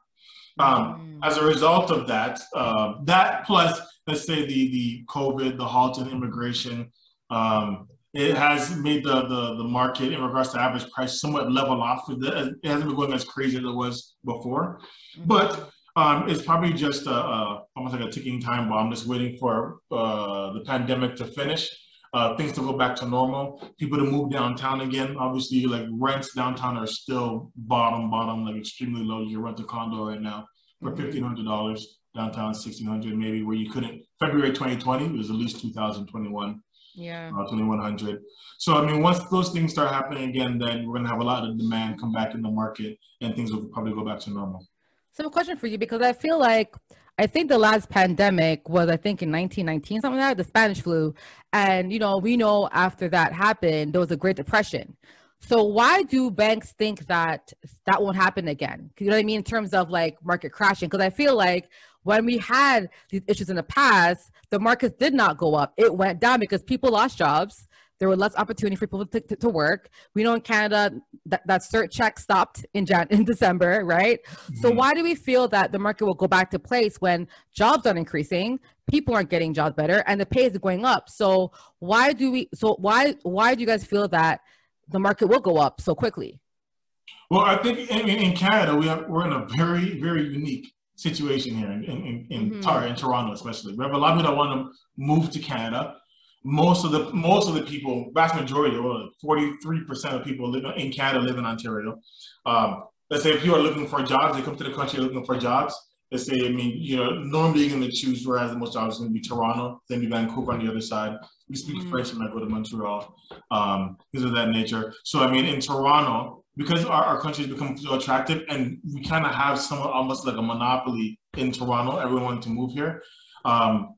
Um, 0.58 1.18
mm. 1.20 1.26
As 1.26 1.36
a 1.36 1.44
result 1.44 1.90
of 1.90 2.06
that, 2.06 2.40
uh, 2.54 2.94
that 3.04 3.46
plus 3.46 3.80
let's 4.06 4.24
say 4.24 4.46
the 4.46 4.70
the 4.70 5.04
COVID, 5.08 5.56
the 5.56 5.64
halt 5.64 5.98
in 5.98 6.08
immigration, 6.08 6.90
um, 7.30 7.88
it 8.14 8.36
has 8.36 8.76
made 8.76 9.04
the, 9.04 9.22
the 9.26 9.56
the 9.56 9.64
market 9.64 10.12
in 10.12 10.22
regards 10.22 10.50
to 10.50 10.60
average 10.60 10.90
price 10.90 11.20
somewhat 11.20 11.52
level 11.52 11.82
off. 11.82 12.04
It 12.08 12.56
hasn't 12.64 12.86
been 12.86 12.96
going 12.96 13.12
as 13.12 13.24
crazy 13.24 13.58
as 13.58 13.64
it 13.64 13.74
was 13.74 14.14
before, 14.24 14.80
mm-hmm. 15.18 15.26
but 15.26 15.70
um, 15.96 16.28
it's 16.28 16.42
probably 16.42 16.74
just 16.74 17.06
a, 17.06 17.10
a, 17.10 17.64
almost 17.74 17.96
like 17.96 18.04
a 18.04 18.10
ticking 18.10 18.40
time 18.40 18.68
bomb, 18.68 18.90
just 18.90 19.06
waiting 19.06 19.36
for 19.38 19.78
uh, 19.90 20.52
the 20.52 20.60
pandemic 20.60 21.16
to 21.16 21.24
finish. 21.24 21.68
Uh, 22.16 22.34
things 22.34 22.52
to 22.52 22.62
go 22.62 22.72
back 22.72 22.96
to 22.96 23.06
normal, 23.06 23.62
people 23.78 23.98
to 23.98 24.04
move 24.04 24.30
downtown 24.30 24.80
again. 24.80 25.14
Obviously, 25.18 25.66
like 25.66 25.86
rents 25.90 26.32
downtown 26.32 26.74
are 26.78 26.86
still 26.86 27.52
bottom, 27.56 28.10
bottom, 28.10 28.46
like 28.46 28.56
extremely 28.56 29.02
low. 29.02 29.20
You 29.20 29.36
can 29.36 29.44
rent 29.44 29.60
a 29.60 29.64
condo 29.64 30.08
right 30.08 30.22
now 30.22 30.46
for 30.80 30.92
mm-hmm. 30.92 31.02
fifteen 31.02 31.22
hundred 31.22 31.44
dollars 31.44 31.98
downtown, 32.14 32.54
sixteen 32.54 32.86
hundred 32.86 33.18
maybe, 33.18 33.42
where 33.42 33.54
you 33.54 33.68
couldn't. 33.70 34.02
February 34.18 34.48
2020 34.48 35.18
was 35.18 35.28
at 35.28 35.36
least 35.36 35.60
2021 35.60 36.62
yeah 36.94 37.30
uh, 37.38 37.44
2100 37.50 38.22
so 38.56 38.74
i 38.74 38.86
mean 38.86 39.02
once 39.02 39.18
those 39.24 39.50
things 39.50 39.70
start 39.70 39.90
happening 39.92 40.30
again 40.30 40.56
then 40.56 40.86
we're 40.86 40.94
going 40.94 41.04
to 41.04 41.10
have 41.10 41.20
a 41.20 41.24
lot 41.32 41.46
of 41.46 41.58
demand 41.58 42.00
come 42.00 42.10
back 42.10 42.32
in 42.32 42.40
the 42.40 42.50
market 42.50 42.96
and 43.20 43.36
things 43.36 43.52
will 43.52 43.66
probably 43.66 43.92
go 43.92 44.02
back 44.02 44.18
to 44.18 44.30
normal 44.30 44.66
so 45.12 45.26
a 45.26 45.30
question 45.30 45.58
for 45.58 45.66
you 45.66 45.76
because 45.76 46.00
i 46.00 46.14
feel 46.14 46.38
like 46.38 46.74
I 47.18 47.26
think 47.26 47.48
the 47.48 47.58
last 47.58 47.88
pandemic 47.88 48.68
was, 48.68 48.90
I 48.90 48.96
think, 48.96 49.22
in 49.22 49.32
1919, 49.32 50.02
something 50.02 50.20
like 50.20 50.30
that, 50.30 50.36
the 50.36 50.48
Spanish 50.48 50.82
flu. 50.82 51.14
And, 51.52 51.90
you 51.90 51.98
know, 51.98 52.18
we 52.18 52.36
know 52.36 52.68
after 52.72 53.08
that 53.08 53.32
happened, 53.32 53.94
there 53.94 54.00
was 54.00 54.10
a 54.10 54.16
Great 54.16 54.36
Depression. 54.36 54.96
So 55.40 55.64
why 55.64 56.02
do 56.02 56.30
banks 56.30 56.72
think 56.72 57.06
that 57.06 57.52
that 57.86 58.02
won't 58.02 58.16
happen 58.16 58.48
again? 58.48 58.90
You 58.98 59.06
know 59.06 59.12
what 59.12 59.20
I 59.20 59.22
mean? 59.22 59.38
In 59.38 59.44
terms 59.44 59.72
of 59.72 59.90
like 59.90 60.22
market 60.24 60.50
crashing? 60.52 60.88
Because 60.88 61.04
I 61.04 61.10
feel 61.10 61.34
like 61.34 61.70
when 62.02 62.26
we 62.26 62.38
had 62.38 62.90
these 63.10 63.22
issues 63.26 63.48
in 63.48 63.56
the 63.56 63.62
past, 63.62 64.30
the 64.50 64.58
markets 64.58 64.94
did 64.98 65.14
not 65.14 65.38
go 65.38 65.54
up. 65.54 65.72
It 65.76 65.94
went 65.94 66.20
down 66.20 66.40
because 66.40 66.62
people 66.62 66.90
lost 66.90 67.16
jobs. 67.18 67.66
There 67.98 68.08
were 68.08 68.16
less 68.16 68.36
opportunity 68.36 68.76
for 68.76 68.86
people 68.86 69.06
to, 69.06 69.20
to, 69.20 69.36
to 69.36 69.48
work. 69.48 69.88
We 70.14 70.22
know 70.22 70.34
in 70.34 70.40
Canada 70.42 71.00
that, 71.26 71.46
that 71.46 71.62
CERB 71.62 71.90
check 71.90 72.18
stopped 72.18 72.66
in 72.74 72.84
Jan 72.84 73.06
in 73.10 73.24
December, 73.24 73.84
right? 73.84 74.20
Mm-hmm. 74.24 74.56
So 74.56 74.70
why 74.70 74.94
do 74.94 75.02
we 75.02 75.14
feel 75.14 75.48
that 75.48 75.72
the 75.72 75.78
market 75.78 76.04
will 76.04 76.14
go 76.14 76.28
back 76.28 76.50
to 76.50 76.58
place 76.58 77.00
when 77.00 77.28
jobs 77.54 77.86
aren't 77.86 77.98
increasing, 77.98 78.60
people 78.86 79.14
aren't 79.14 79.30
getting 79.30 79.54
jobs 79.54 79.74
better, 79.74 80.04
and 80.06 80.20
the 80.20 80.26
pay 80.26 80.44
is 80.44 80.58
going 80.58 80.84
up? 80.84 81.08
So 81.08 81.52
why 81.78 82.12
do 82.12 82.30
we? 82.30 82.48
So 82.54 82.76
why 82.78 83.16
why 83.22 83.54
do 83.54 83.60
you 83.60 83.66
guys 83.66 83.84
feel 83.84 84.08
that 84.08 84.40
the 84.88 84.98
market 84.98 85.26
will 85.26 85.40
go 85.40 85.56
up 85.56 85.80
so 85.80 85.94
quickly? 85.94 86.40
Well, 87.30 87.40
I 87.40 87.56
think 87.56 87.90
in, 87.90 88.08
in 88.08 88.36
Canada 88.36 88.76
we 88.76 88.86
have 88.86 89.08
we're 89.08 89.26
in 89.26 89.32
a 89.32 89.46
very 89.56 89.98
very 90.00 90.22
unique 90.22 90.72
situation 90.96 91.54
here 91.54 91.70
in 91.70 91.84
in, 91.84 92.26
in, 92.30 92.50
mm-hmm. 92.50 92.86
in 92.88 92.94
Toronto, 92.94 93.32
especially. 93.32 93.74
We 93.74 93.84
have 93.84 93.94
a 93.94 93.98
lot 93.98 94.12
of 94.12 94.18
people 94.18 94.32
that 94.32 94.36
want 94.36 94.52
to 94.52 94.78
move 94.96 95.30
to 95.30 95.38
Canada. 95.38 95.96
Most 96.48 96.84
of 96.84 96.92
the 96.92 97.12
most 97.12 97.48
of 97.48 97.54
the 97.54 97.62
people, 97.62 98.10
vast 98.14 98.36
majority, 98.36 98.76
or 98.76 99.08
forty 99.20 99.46
three 99.62 99.82
percent 99.84 100.14
of 100.14 100.24
people 100.24 100.48
live 100.48 100.64
in 100.76 100.92
Canada 100.92 101.24
live 101.28 101.38
in 101.38 101.44
Ontario. 101.44 101.98
Um, 102.44 102.84
let's 103.10 103.24
say 103.24 103.32
if 103.32 103.44
you 103.44 103.52
are 103.56 103.58
looking 103.58 103.88
for 103.88 104.00
jobs, 104.02 104.36
they 104.36 104.42
come 104.44 104.56
to 104.56 104.64
the 104.64 104.72
country 104.72 105.00
looking 105.00 105.24
for 105.24 105.36
jobs. 105.36 105.74
Let's 106.12 106.26
say, 106.26 106.46
I 106.46 106.50
mean, 106.50 106.72
you 106.80 106.96
know, 106.98 107.10
normally 107.10 107.62
you're 107.62 107.76
going 107.76 107.90
to 107.90 107.90
choose 107.90 108.24
whereas 108.24 108.52
the 108.52 108.58
most 108.58 108.74
jobs 108.74 108.98
going 108.98 109.10
to 109.10 109.12
be 109.12 109.20
Toronto, 109.20 109.82
then 109.88 109.98
be 109.98 110.06
Vancouver 110.06 110.52
on 110.52 110.64
the 110.64 110.70
other 110.70 110.80
side. 110.80 111.16
We 111.48 111.56
speak 111.56 111.78
mm-hmm. 111.78 111.90
French 111.90 112.14
when 112.14 112.26
I 112.26 112.30
go 112.30 112.38
to 112.38 112.46
Montreal, 112.46 113.12
um, 113.50 113.96
things 114.12 114.24
of 114.24 114.32
that 114.34 114.50
nature. 114.50 114.94
So, 115.02 115.24
I 115.24 115.28
mean, 115.32 115.46
in 115.46 115.58
Toronto, 115.60 116.44
because 116.56 116.84
our, 116.84 117.02
our 117.04 117.20
country 117.20 117.44
has 117.44 117.52
become 117.52 117.76
so 117.76 117.94
attractive 117.94 118.44
and 118.48 118.78
we 118.94 119.02
kind 119.02 119.26
of 119.26 119.34
have 119.34 119.58
some 119.58 119.80
almost 119.80 120.24
like 120.24 120.36
a 120.36 120.42
monopoly 120.42 121.18
in 121.36 121.50
Toronto, 121.50 121.98
everyone 121.98 122.40
to 122.42 122.50
move 122.50 122.70
here. 122.70 123.02
Um, 123.44 123.95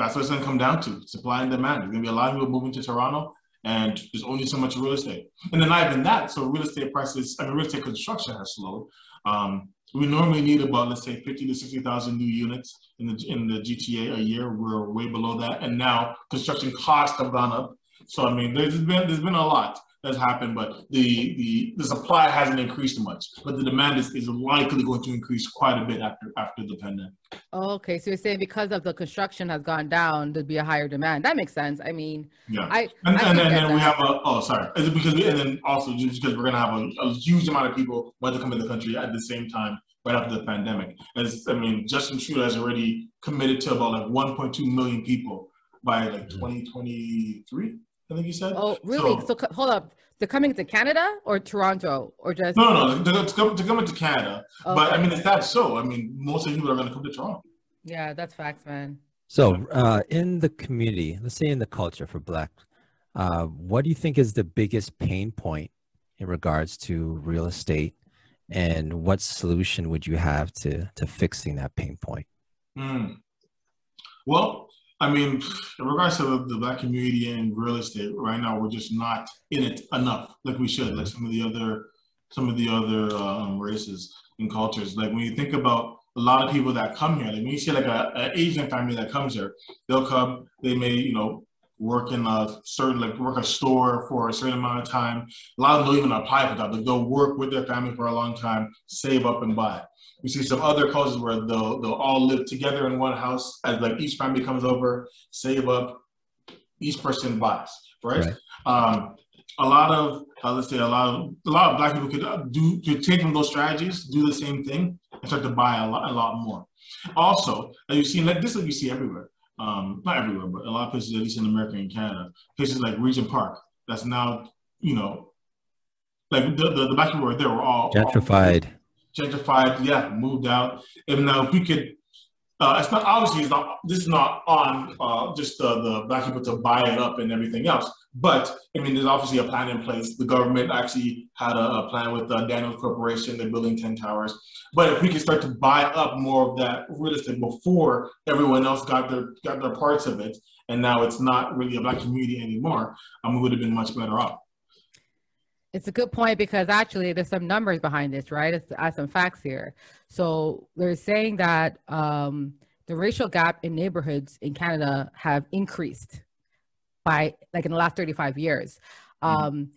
that's 0.00 0.14
what 0.14 0.22
it's 0.22 0.30
going 0.30 0.40
to 0.40 0.46
come 0.46 0.58
down 0.58 0.80
to 0.82 1.02
supply 1.06 1.42
and 1.42 1.50
demand. 1.50 1.82
There's 1.82 1.92
going 1.92 2.02
to 2.02 2.08
be 2.10 2.12
a 2.12 2.16
lot 2.16 2.30
of 2.30 2.34
people 2.34 2.48
moving 2.48 2.72
to 2.72 2.82
Toronto, 2.82 3.34
and 3.64 4.00
there's 4.12 4.24
only 4.24 4.46
so 4.46 4.56
much 4.56 4.76
real 4.76 4.92
estate. 4.92 5.28
And 5.52 5.60
then 5.60 5.68
not 5.68 5.86
even 5.86 6.02
that, 6.04 6.30
so 6.30 6.46
real 6.46 6.62
estate 6.62 6.92
prices, 6.92 7.36
I 7.38 7.44
mean, 7.44 7.54
real 7.54 7.66
estate 7.66 7.82
construction 7.82 8.34
has 8.36 8.54
slowed. 8.54 8.86
Um, 9.26 9.68
we 9.94 10.06
normally 10.06 10.40
need 10.40 10.62
about, 10.62 10.88
let's 10.88 11.02
say, 11.02 11.20
50 11.22 11.46
to 11.46 11.54
60,000 11.54 12.16
new 12.16 12.24
units 12.24 12.92
in 12.98 13.08
the, 13.08 13.24
in 13.28 13.46
the 13.46 13.60
GTA 13.60 14.18
a 14.18 14.22
year. 14.22 14.56
We're 14.56 14.88
way 14.88 15.08
below 15.08 15.38
that. 15.40 15.62
And 15.62 15.76
now 15.76 16.14
construction 16.30 16.72
costs 16.72 17.18
have 17.18 17.32
gone 17.32 17.52
up. 17.52 17.74
So, 18.06 18.26
I 18.26 18.32
mean, 18.32 18.54
there's 18.54 18.78
been, 18.78 19.06
there's 19.08 19.20
been 19.20 19.34
a 19.34 19.46
lot 19.46 19.80
has 20.04 20.16
happened, 20.16 20.54
but 20.54 20.84
the, 20.90 21.34
the, 21.36 21.74
the 21.76 21.84
supply 21.84 22.28
hasn't 22.28 22.58
increased 22.58 22.98
much. 23.00 23.26
But 23.44 23.56
the 23.58 23.64
demand 23.64 23.98
is, 23.98 24.14
is 24.14 24.28
likely 24.28 24.82
going 24.82 25.02
to 25.02 25.10
increase 25.10 25.46
quite 25.48 25.80
a 25.80 25.84
bit 25.84 26.00
after 26.00 26.32
after 26.38 26.62
the 26.66 26.76
pandemic. 26.76 27.12
okay, 27.52 27.98
so 27.98 28.10
you're 28.10 28.16
saying 28.16 28.38
because 28.38 28.70
of 28.72 28.82
the 28.82 28.94
construction 28.94 29.48
has 29.50 29.62
gone 29.62 29.88
down, 29.88 30.32
there'd 30.32 30.46
be 30.46 30.56
a 30.56 30.64
higher 30.64 30.88
demand. 30.88 31.24
That 31.24 31.36
makes 31.36 31.52
sense. 31.52 31.80
I 31.84 31.92
mean, 31.92 32.30
yeah. 32.48 32.66
I 32.70 32.88
and, 33.04 33.18
I 33.18 33.30
and, 33.30 33.40
and 33.40 33.54
then 33.54 33.74
we 33.74 33.80
have 33.80 33.98
a 33.98 34.20
oh 34.24 34.40
sorry, 34.40 34.68
is 34.76 34.88
it 34.88 34.94
because 34.94 35.14
we, 35.14 35.24
and 35.26 35.38
then 35.38 35.60
also 35.64 35.94
just 35.96 36.22
because 36.22 36.36
we're 36.36 36.44
gonna 36.44 36.58
have 36.58 36.74
a, 36.74 36.88
a 37.02 37.12
huge 37.12 37.48
amount 37.48 37.70
of 37.70 37.76
people 37.76 38.14
want 38.20 38.34
to 38.34 38.40
come 38.40 38.52
in 38.52 38.58
the 38.58 38.68
country 38.68 38.96
at 38.96 39.12
the 39.12 39.20
same 39.20 39.48
time 39.48 39.78
right 40.06 40.16
after 40.16 40.34
the 40.34 40.44
pandemic. 40.44 40.96
As 41.16 41.44
I 41.48 41.54
mean, 41.54 41.86
Justin 41.86 42.18
Trudeau 42.18 42.44
has 42.44 42.56
already 42.56 43.10
committed 43.22 43.60
to 43.62 43.72
about 43.74 43.92
like 43.92 44.06
1.2 44.06 44.72
million 44.72 45.04
people 45.04 45.50
by 45.82 46.08
like 46.08 46.28
mm-hmm. 46.28 46.38
2023. 46.38 47.76
I 48.10 48.14
think 48.14 48.26
you 48.26 48.32
said. 48.32 48.54
Oh, 48.56 48.78
really? 48.82 49.20
So, 49.26 49.36
so 49.38 49.46
hold 49.52 49.70
up. 49.70 49.92
They're 50.18 50.28
coming 50.28 50.52
to 50.54 50.64
Canada 50.64 51.16
or 51.24 51.38
Toronto 51.38 52.12
or 52.18 52.34
just? 52.34 52.56
No, 52.56 52.74
no, 52.74 52.98
they're, 53.02 53.22
they're 53.22 53.66
coming 53.66 53.86
to 53.86 53.94
Canada. 53.94 54.44
Okay. 54.66 54.74
But 54.74 54.92
I 54.92 55.00
mean, 55.00 55.12
it's 55.12 55.22
that 55.22 55.44
so. 55.44 55.78
I 55.78 55.82
mean, 55.82 56.14
most 56.14 56.46
of 56.46 56.52
people 56.52 56.70
are 56.70 56.74
going 56.74 56.88
to 56.88 56.94
come 56.94 57.02
to 57.04 57.10
Toronto. 57.10 57.42
Yeah, 57.84 58.12
that's 58.12 58.34
facts, 58.34 58.66
man. 58.66 58.98
So, 59.28 59.66
uh, 59.70 60.02
in 60.10 60.40
the 60.40 60.48
community, 60.48 61.18
let's 61.22 61.36
say 61.36 61.46
in 61.46 61.60
the 61.60 61.66
culture 61.66 62.06
for 62.06 62.18
Black, 62.18 62.50
uh, 63.14 63.44
what 63.44 63.84
do 63.84 63.88
you 63.88 63.94
think 63.94 64.18
is 64.18 64.34
the 64.34 64.44
biggest 64.44 64.98
pain 64.98 65.32
point 65.32 65.70
in 66.18 66.26
regards 66.26 66.76
to 66.76 67.14
real 67.24 67.46
estate, 67.46 67.94
and 68.50 69.04
what 69.04 69.20
solution 69.20 69.88
would 69.88 70.06
you 70.06 70.16
have 70.16 70.52
to 70.52 70.90
to 70.96 71.06
fixing 71.06 71.56
that 71.56 71.74
pain 71.76 71.96
point? 71.96 72.26
Mm. 72.76 73.16
Well, 74.26 74.68
I 75.02 75.08
mean, 75.08 75.42
in 75.78 75.86
regards 75.86 76.18
to 76.18 76.24
the, 76.24 76.44
the, 76.44 76.58
black 76.58 76.78
community 76.78 77.32
and 77.32 77.56
real 77.56 77.76
estate, 77.76 78.12
right 78.14 78.38
now 78.38 78.58
we're 78.58 78.68
just 78.68 78.92
not 78.92 79.28
in 79.50 79.62
it 79.62 79.80
enough, 79.94 80.34
like 80.44 80.58
we 80.58 80.68
should, 80.68 80.94
like 80.94 81.06
some 81.06 81.24
of 81.24 81.32
the 81.32 81.42
other, 81.42 81.86
some 82.30 82.50
of 82.50 82.56
the 82.58 82.68
other 82.68 83.16
um, 83.16 83.58
races 83.58 84.14
and 84.38 84.50
cultures. 84.50 84.96
Like 84.96 85.10
when 85.10 85.20
you 85.20 85.34
think 85.34 85.54
about 85.54 85.96
a 86.16 86.20
lot 86.20 86.44
of 86.46 86.52
people 86.52 86.74
that 86.74 86.96
come 86.96 87.16
here, 87.18 87.32
like 87.32 87.42
when 87.42 87.46
you 87.46 87.58
see 87.58 87.72
like 87.72 87.86
a, 87.86 88.12
a 88.14 88.38
Asian 88.38 88.68
family 88.68 88.94
that 88.96 89.10
comes 89.10 89.32
here, 89.32 89.54
they'll 89.88 90.06
come, 90.06 90.46
they 90.62 90.76
may, 90.76 90.90
you 90.90 91.14
know, 91.14 91.44
work 91.78 92.12
in 92.12 92.26
a 92.26 92.60
certain, 92.64 93.00
like 93.00 93.18
work 93.18 93.38
a 93.38 93.42
store 93.42 94.06
for 94.06 94.28
a 94.28 94.32
certain 94.34 94.58
amount 94.58 94.82
of 94.82 94.88
time. 94.88 95.26
A 95.58 95.62
lot 95.62 95.80
of 95.80 95.86
them 95.86 95.94
don't 95.94 96.04
even 96.04 96.12
apply 96.12 96.46
for 96.46 96.54
that. 96.56 96.84
They'll 96.84 97.08
work 97.08 97.38
with 97.38 97.50
their 97.50 97.64
family 97.64 97.96
for 97.96 98.06
a 98.06 98.12
long 98.12 98.36
time, 98.36 98.70
save 98.86 99.24
up 99.24 99.42
and 99.42 99.56
buy. 99.56 99.82
We 100.22 100.28
see 100.28 100.42
some 100.42 100.60
other 100.60 100.90
cultures 100.90 101.18
where 101.18 101.40
they'll 101.46 101.80
they'll 101.80 101.92
all 101.92 102.26
live 102.26 102.46
together 102.46 102.86
in 102.86 102.98
one 102.98 103.16
house 103.16 103.60
as 103.64 103.80
like 103.80 104.00
each 104.00 104.16
family 104.16 104.44
comes 104.44 104.64
over, 104.64 105.08
save 105.30 105.68
up, 105.68 106.00
each 106.80 107.02
person 107.02 107.38
buys, 107.38 107.70
right? 108.02 108.24
right. 108.24 108.34
Um, 108.66 109.16
a 109.58 109.68
lot 109.68 109.90
of 109.90 110.24
uh, 110.42 110.52
let's 110.52 110.68
say 110.68 110.78
a 110.78 110.86
lot 110.86 111.08
of 111.08 111.34
a 111.46 111.50
lot 111.50 111.72
of 111.72 111.78
black 111.78 111.92
people 111.94 112.08
could 112.08 112.24
uh, 112.24 112.44
do 112.50 112.80
could 112.82 113.02
take 113.02 113.20
from 113.20 113.32
those 113.32 113.48
strategies, 113.48 114.04
do 114.04 114.26
the 114.26 114.32
same 114.32 114.64
thing, 114.64 114.98
and 115.12 115.26
start 115.26 115.42
to 115.42 115.50
buy 115.50 115.84
a 115.84 115.88
lot 115.88 116.10
a 116.10 116.14
lot 116.14 116.42
more. 116.42 116.66
Also, 117.16 117.72
as 117.88 117.96
you 117.96 118.04
see, 118.04 118.22
like 118.22 118.40
this, 118.40 118.52
is 118.52 118.56
what 118.58 118.66
you 118.66 118.72
see 118.72 118.90
everywhere. 118.90 119.30
Um, 119.58 120.02
not 120.06 120.16
everywhere, 120.16 120.46
but 120.46 120.64
a 120.64 120.70
lot 120.70 120.86
of 120.86 120.92
places, 120.92 121.14
at 121.14 121.20
least 121.20 121.38
in 121.38 121.44
America 121.44 121.76
and 121.76 121.92
Canada, 121.92 122.30
places 122.56 122.80
like 122.80 122.96
Regent 122.98 123.28
Park, 123.28 123.58
that's 123.86 124.04
now 124.04 124.50
you 124.80 124.94
know, 124.94 125.32
like 126.30 126.56
the 126.56 126.70
the, 126.70 126.88
the 126.88 126.94
black 126.94 127.12
people 127.12 127.26
were 127.26 127.34
there 127.34 127.48
were 127.48 127.62
all 127.62 127.92
gentrified. 127.92 128.66
All, 128.66 128.79
gentrified, 129.18 129.84
yeah, 129.84 130.08
moved 130.08 130.46
out. 130.46 130.82
And 131.08 131.26
now 131.26 131.46
if 131.46 131.52
we 131.52 131.64
could 131.64 131.94
uh, 132.60 132.76
it's 132.78 132.92
not 132.92 133.02
obviously 133.04 133.40
it's 133.40 133.50
not 133.50 133.78
this 133.84 133.98
is 133.98 134.08
not 134.08 134.42
on 134.46 134.94
uh, 135.00 135.34
just 135.34 135.56
the, 135.56 135.80
the 135.80 136.04
black 136.06 136.26
people 136.26 136.42
to 136.42 136.56
buy 136.56 136.82
it 136.92 136.98
up 136.98 137.18
and 137.18 137.32
everything 137.32 137.66
else. 137.66 137.90
But 138.14 138.54
I 138.76 138.80
mean, 138.80 138.94
there's 138.94 139.06
obviously 139.06 139.38
a 139.38 139.44
plan 139.44 139.70
in 139.70 139.82
place. 139.82 140.16
The 140.16 140.26
government 140.26 140.70
actually 140.70 141.28
had 141.34 141.52
a, 141.52 141.58
a 141.58 141.88
plan 141.88 142.12
with 142.12 142.30
uh, 142.30 142.46
Daniels 142.46 142.76
Corporation. 142.78 143.38
They're 143.38 143.48
building 143.48 143.78
ten 143.78 143.96
towers. 143.96 144.38
But 144.74 144.92
if 144.92 145.00
we 145.00 145.08
could 145.08 145.22
start 145.22 145.40
to 145.42 145.48
buy 145.48 145.84
up 145.84 146.18
more 146.18 146.50
of 146.50 146.58
that 146.58 146.84
real 146.90 147.14
estate 147.14 147.40
before 147.40 148.10
everyone 148.26 148.66
else 148.66 148.84
got 148.84 149.08
their 149.08 149.28
got 149.42 149.62
their 149.62 149.74
parts 149.74 150.04
of 150.04 150.20
it, 150.20 150.36
and 150.68 150.82
now 150.82 151.02
it's 151.02 151.18
not 151.18 151.56
really 151.56 151.76
a 151.76 151.80
black 151.80 152.00
community 152.00 152.42
anymore, 152.42 152.94
um, 153.24 153.36
we 153.36 153.40
would 153.40 153.52
have 153.52 153.60
been 153.60 153.74
much 153.74 153.96
better 153.96 154.18
off. 154.18 154.39
It's 155.72 155.86
a 155.86 155.92
good 155.92 156.10
point 156.10 156.38
because 156.38 156.68
actually 156.68 157.12
there's 157.12 157.28
some 157.28 157.46
numbers 157.46 157.80
behind 157.80 158.12
this, 158.12 158.30
right? 158.30 158.54
It's 158.54 158.72
add 158.76 158.94
some 158.94 159.08
facts 159.08 159.40
here. 159.42 159.74
So 160.08 160.66
they're 160.76 160.96
saying 160.96 161.36
that 161.36 161.78
um, 161.88 162.54
the 162.86 162.96
racial 162.96 163.28
gap 163.28 163.60
in 163.62 163.76
neighborhoods 163.76 164.36
in 164.42 164.52
Canada 164.52 165.10
have 165.14 165.46
increased 165.52 166.22
by 167.04 167.34
like 167.54 167.64
in 167.64 167.70
the 167.70 167.78
last 167.78 167.96
35 167.96 168.36
years. 168.36 168.80
Mm-hmm. 169.22 169.42
Um, 169.42 169.70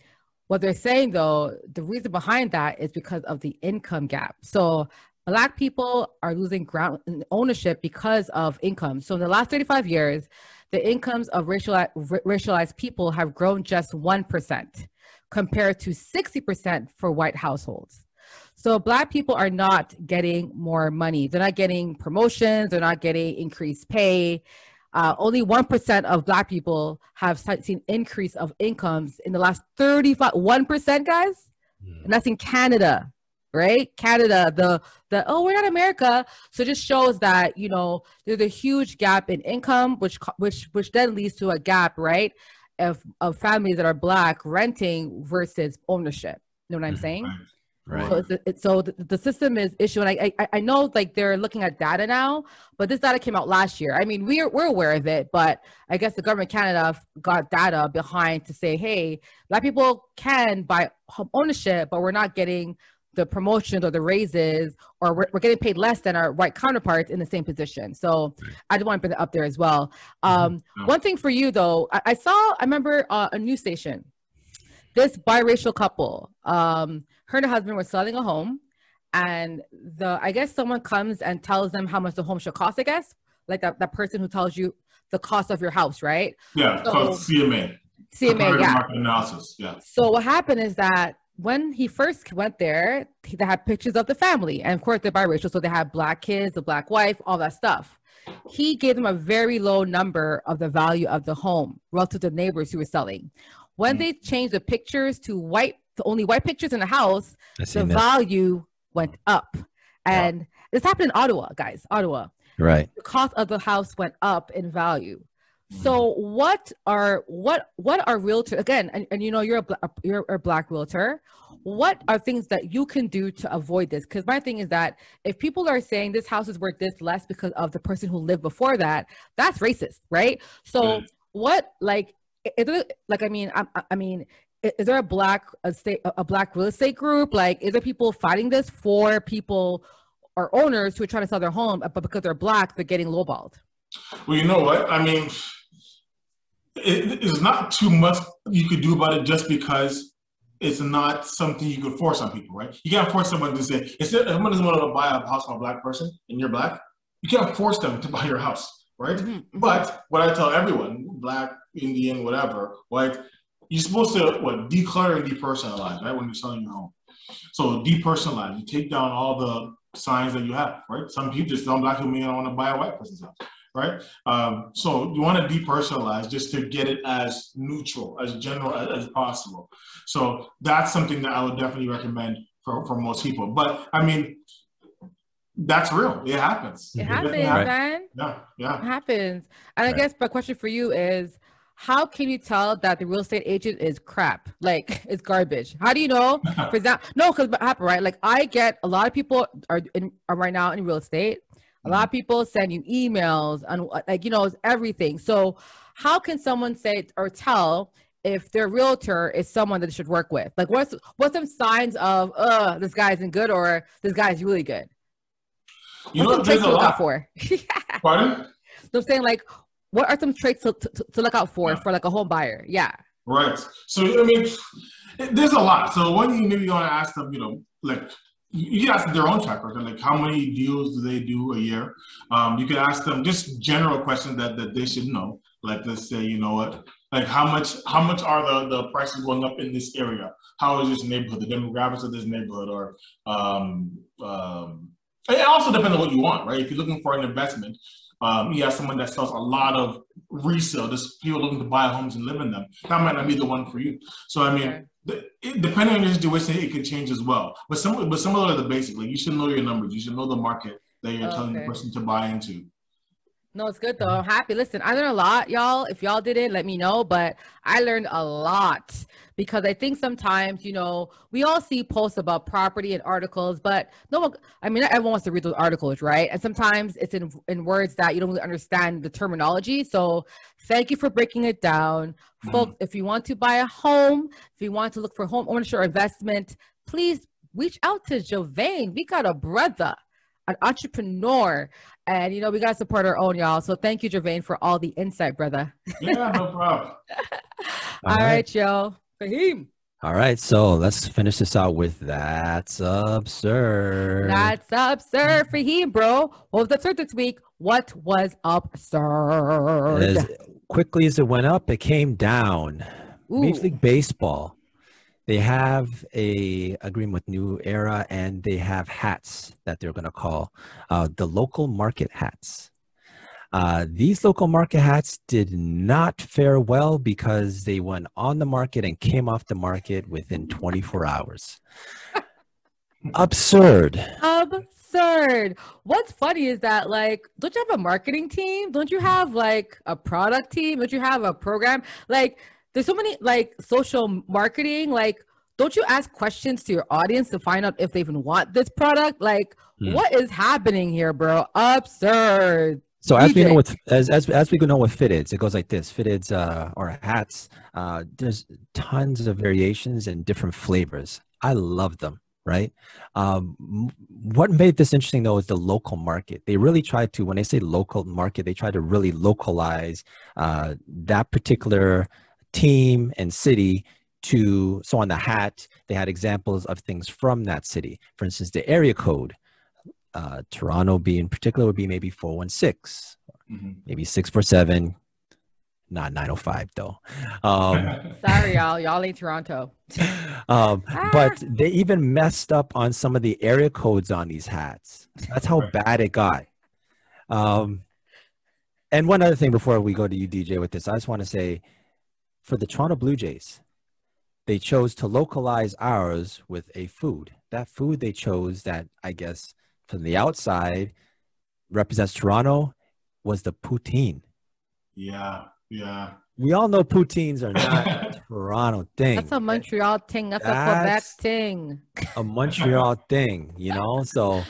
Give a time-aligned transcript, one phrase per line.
[0.48, 4.36] what they're saying though, the reason behind that is because of the income gap.
[4.42, 4.90] So
[5.26, 7.00] black people are losing ground
[7.32, 9.00] ownership because of income.
[9.00, 10.28] So in the last 35 years,
[10.72, 11.92] the incomes of racialized,
[12.26, 14.88] racialized people have grown just 1%
[15.34, 18.06] compared to 60% for white households.
[18.56, 21.28] So black people are not getting more money.
[21.28, 22.70] They're not getting promotions.
[22.70, 24.44] They're not getting increased pay.
[24.94, 30.34] Uh, only 1% of black people have seen increase of incomes in the last 35,
[30.34, 31.50] 1% guys?
[31.84, 32.04] Mm.
[32.04, 33.12] And that's in Canada,
[33.56, 33.90] right?
[33.98, 36.24] Canada, the, the, oh, we're not America.
[36.52, 40.70] So it just shows that, you know, there's a huge gap in income, which, which,
[40.74, 42.32] which then leads to a gap, right?
[42.80, 46.42] Of, of families that are black renting versus ownership.
[46.70, 47.02] You know what I'm mm-hmm.
[47.02, 47.38] saying?
[47.86, 48.10] Right.
[48.10, 50.08] So, it's, it's, so the, the, system is issuing.
[50.08, 52.46] I, I I know like they're looking at data now,
[52.78, 53.94] but this data came out last year.
[53.94, 55.60] I mean, we're we're aware of it, but
[55.90, 59.20] I guess the government Canada got data behind to say, hey,
[59.50, 62.78] black people can buy home ownership, but we're not getting
[63.14, 67.12] the promotions or the raises, or we're, we're, getting paid less than our white counterparts
[67.12, 67.94] in the same position.
[67.94, 68.36] So
[68.70, 69.92] I just want to bring that up there as well.
[70.24, 70.44] Mm-hmm.
[70.44, 70.64] Um.
[70.86, 74.06] One thing for you though, I, I saw, I remember uh, a news station,
[74.96, 78.60] this biracial couple, um, her and her husband were selling a home
[79.14, 82.80] and the, I guess someone comes and tells them how much the home should cost,
[82.80, 83.14] I guess,
[83.48, 84.74] like that, that person who tells you
[85.12, 86.36] the cost of your house, right?
[86.56, 87.78] Yeah, so, called CMA.
[88.16, 88.74] CMA, yeah.
[88.74, 89.76] Market analysis, yeah.
[89.80, 94.16] So what happened is that when he first went there, they had pictures of the
[94.16, 94.62] family.
[94.62, 97.54] And of course, they're biracial, so they had black kids, a black wife, all that
[97.54, 98.00] stuff.
[98.50, 102.30] He gave them a very low number of the value of the home relative to
[102.30, 103.32] the neighbors who were selling.
[103.76, 107.36] When mm they changed the pictures to white, to only white pictures in the house,
[107.58, 109.58] the value went up.
[110.06, 110.46] And wow.
[110.72, 112.28] this happened in Ottawa, guys, Ottawa.
[112.60, 112.90] Right.
[112.96, 115.24] The cost of the house went up in value.
[115.82, 118.90] So what are what what are realtor again?
[118.94, 121.22] And, and you know you're a you're a black realtor.
[121.64, 124.04] What are things that you can do to avoid this?
[124.04, 127.26] Because my thing is that if people are saying this house is worth this less
[127.26, 129.08] because of the person who lived before that,
[129.38, 130.42] that's racist, right?
[130.66, 131.08] So mm.
[131.32, 132.14] what like
[132.46, 134.26] is it, like I mean I, I mean
[134.64, 138.12] is there a black a state a black real estate group like is there people
[138.12, 139.84] fighting this for people
[140.36, 143.08] or owners who are trying to sell their home but because they're black they're getting
[143.08, 143.54] lowballed
[144.26, 145.30] well you know what i mean
[146.76, 148.18] it is not too much
[148.50, 150.14] you could do about it just because
[150.60, 152.76] it's not something you could force on people, right?
[152.84, 155.58] You can't force someone to say, if someone doesn't want to buy a house from
[155.58, 156.82] a black person and you're black,
[157.22, 159.18] you can't force them to buy your house, right?
[159.18, 159.30] Mm-hmm.
[159.30, 159.60] mm-hmm.
[159.60, 163.18] But what I tell everyone, black, Indian, whatever, white,
[163.70, 166.16] you're supposed to what declutter and depersonalize, right?
[166.16, 166.94] When you're selling your home.
[167.54, 171.10] So depersonalize, you take down all the signs that you have, right?
[171.10, 173.36] Some people just don't black people may not want to buy a white person's house
[173.76, 174.02] right?
[174.26, 179.06] Um, so you want to depersonalize just to get it as neutral, as general as,
[179.06, 179.70] as, possible.
[180.06, 183.48] So that's something that I would definitely recommend for, for most people.
[183.48, 184.38] But I mean,
[185.56, 186.24] that's real.
[186.26, 186.92] It happens.
[186.96, 188.08] It, it happens, man.
[188.16, 188.78] Yeah, yeah.
[188.80, 189.48] It happens.
[189.78, 189.96] And right.
[189.96, 191.38] I guess my question for you is,
[191.76, 194.50] how can you tell that the real estate agent is crap?
[194.62, 195.76] Like it's garbage.
[195.80, 196.40] How do you know?
[196.70, 198.02] For example, no, because happen right.
[198.02, 201.40] Like I get a lot of people are in are right now in real estate
[201.86, 205.20] a lot of people send you emails and like you know everything.
[205.20, 205.58] So
[205.94, 210.32] how can someone say or tell if their realtor is someone that they should work
[210.32, 210.52] with?
[210.58, 214.44] Like what's what's some signs of uh this guy isn't good or this guy is
[214.44, 214.90] really good?
[216.14, 216.98] You what's know, there's a lot.
[216.98, 217.28] for?
[218.02, 218.48] Pardon?
[218.92, 219.42] So I'm saying like
[219.92, 221.80] what are some traits to, to, to look out for yeah.
[221.80, 222.66] for like a home buyer?
[222.68, 222.92] Yeah.
[223.26, 223.60] Right.
[223.88, 224.48] So I mean,
[225.18, 225.94] there's a lot.
[225.94, 228.10] So one you maybe want to ask them, you know, like
[228.54, 231.96] you can ask their own record, like how many deals do they do a year?
[232.30, 235.40] Um, you can ask them just general questions that, that they should know.
[235.64, 239.26] Like let's say, you know what, like how much how much are the, the prices
[239.26, 240.34] going up in this area?
[240.60, 242.96] How is this neighborhood, the demographics of this neighborhood, or
[243.26, 244.90] um, um,
[245.30, 246.60] it also depends on what you want, right?
[246.60, 247.78] If you're looking for an investment,
[248.22, 251.88] um, you have someone that sells a lot of resale, just people looking to buy
[251.88, 252.66] homes and live in them.
[252.90, 254.00] That might not be the one for you.
[254.28, 257.56] So I mean, it, depending on your situation, it could change as well.
[257.70, 259.94] But some, but some of the basic, like you should know your numbers.
[259.94, 261.36] You should know the market that you're okay.
[261.36, 262.66] telling the person to buy into.
[263.56, 264.08] No, it's good though.
[264.08, 264.56] I'm happy.
[264.56, 265.86] Listen, I learned a lot, y'all.
[265.86, 267.04] If y'all did it, let me know.
[267.04, 272.18] But I learned a lot because I think sometimes, you know, we all see posts
[272.18, 274.34] about property and articles, but no one,
[274.64, 276.30] I mean, not everyone wants to read those articles, right?
[276.32, 279.84] And sometimes it's in, in words that you don't really understand the terminology.
[279.84, 280.26] So
[280.62, 282.10] thank you for breaking it down.
[282.10, 282.52] Mm-hmm.
[282.52, 285.46] Folks, if you want to buy a home, if you want to look for home
[285.48, 286.56] ownership or investment,
[286.88, 288.96] please reach out to Djuvayne.
[288.96, 289.94] We got a brother
[290.48, 291.70] an entrepreneur.
[292.06, 293.62] And you know, we gotta support our own, y'all.
[293.62, 295.74] So thank you, Djuvayne, for all the insight, brother.
[296.02, 296.92] Yeah, no problem.
[298.06, 298.24] all, all right.
[298.24, 298.96] right, y'all.
[299.22, 299.68] Fahim.
[300.04, 304.30] All right, so let's finish this out with that's absurd.
[304.30, 306.30] That's absurd for him, bro.
[306.50, 307.40] What was absurd this week?
[307.58, 310.04] What was absurd?
[310.04, 310.28] As
[310.68, 312.86] quickly as it went up, it came down.
[313.32, 313.40] Ooh.
[313.40, 314.58] Major League Baseball
[315.26, 320.12] they have a agreement with New Era, and they have hats that they're going to
[320.12, 320.52] call
[320.90, 322.72] uh, the local market hats.
[323.54, 328.84] Uh, these local market hats did not fare well because they went on the market
[328.84, 331.62] and came off the market within 24 hours.
[333.14, 334.04] Absurd.
[334.24, 335.58] Absurd.
[335.84, 338.72] What's funny is that, like, don't you have a marketing team?
[338.72, 340.80] Don't you have like a product team?
[340.80, 341.84] Don't you have a program?
[342.10, 342.40] Like,
[342.74, 345.24] there's so many like social marketing like
[345.58, 348.70] don't you ask questions to your audience to find out if they even want this
[348.70, 349.94] product like hmm.
[349.94, 353.36] what is happening here bro absurd so as DJ.
[353.36, 356.32] we know with as, as as we know with fitteds, it goes like this: fitteds
[356.32, 357.50] uh, or hats.
[357.74, 361.20] Uh, there's tons of variations and different flavors.
[361.42, 362.22] I love them.
[362.46, 362.72] Right.
[363.16, 366.44] Um, what made this interesting though is the local market.
[366.46, 370.04] They really tried to, when they say local market, they try to really localize
[370.36, 372.08] uh, that particular
[372.54, 373.84] team and city
[374.24, 375.68] to so on the hat.
[375.88, 378.00] They had examples of things from that city.
[378.18, 379.34] For instance the area code
[380.14, 383.18] uh, toronto be in particular would be maybe 416
[383.52, 383.72] mm-hmm.
[383.86, 384.96] maybe 647
[385.90, 386.98] not 905 though.
[387.44, 388.80] Um, sorry y'all.
[388.80, 389.72] Y'all ain't toronto.
[390.50, 391.10] Um, ah.
[391.14, 395.08] but they even messed up on some of the area codes on these hats.
[395.30, 396.48] That's how bad it got.
[397.30, 397.86] Um,
[398.94, 401.22] and one other thing before we go to you dj with this i just want
[401.22, 401.62] to say
[402.44, 403.62] for the Toronto Blue Jays,
[404.46, 407.32] they chose to localize ours with a food.
[407.50, 409.54] That food they chose that I guess
[409.88, 410.94] from the outside
[411.72, 412.74] represents Toronto
[413.24, 414.22] was the poutine.
[414.96, 416.12] Yeah, yeah.
[416.38, 419.16] We all know poutines are not a Toronto thing.
[419.16, 420.30] That's a Montreal thing.
[420.32, 421.82] That's, That's a Quebec thing.
[422.18, 424.04] a Montreal thing, you know?
[424.04, 424.44] So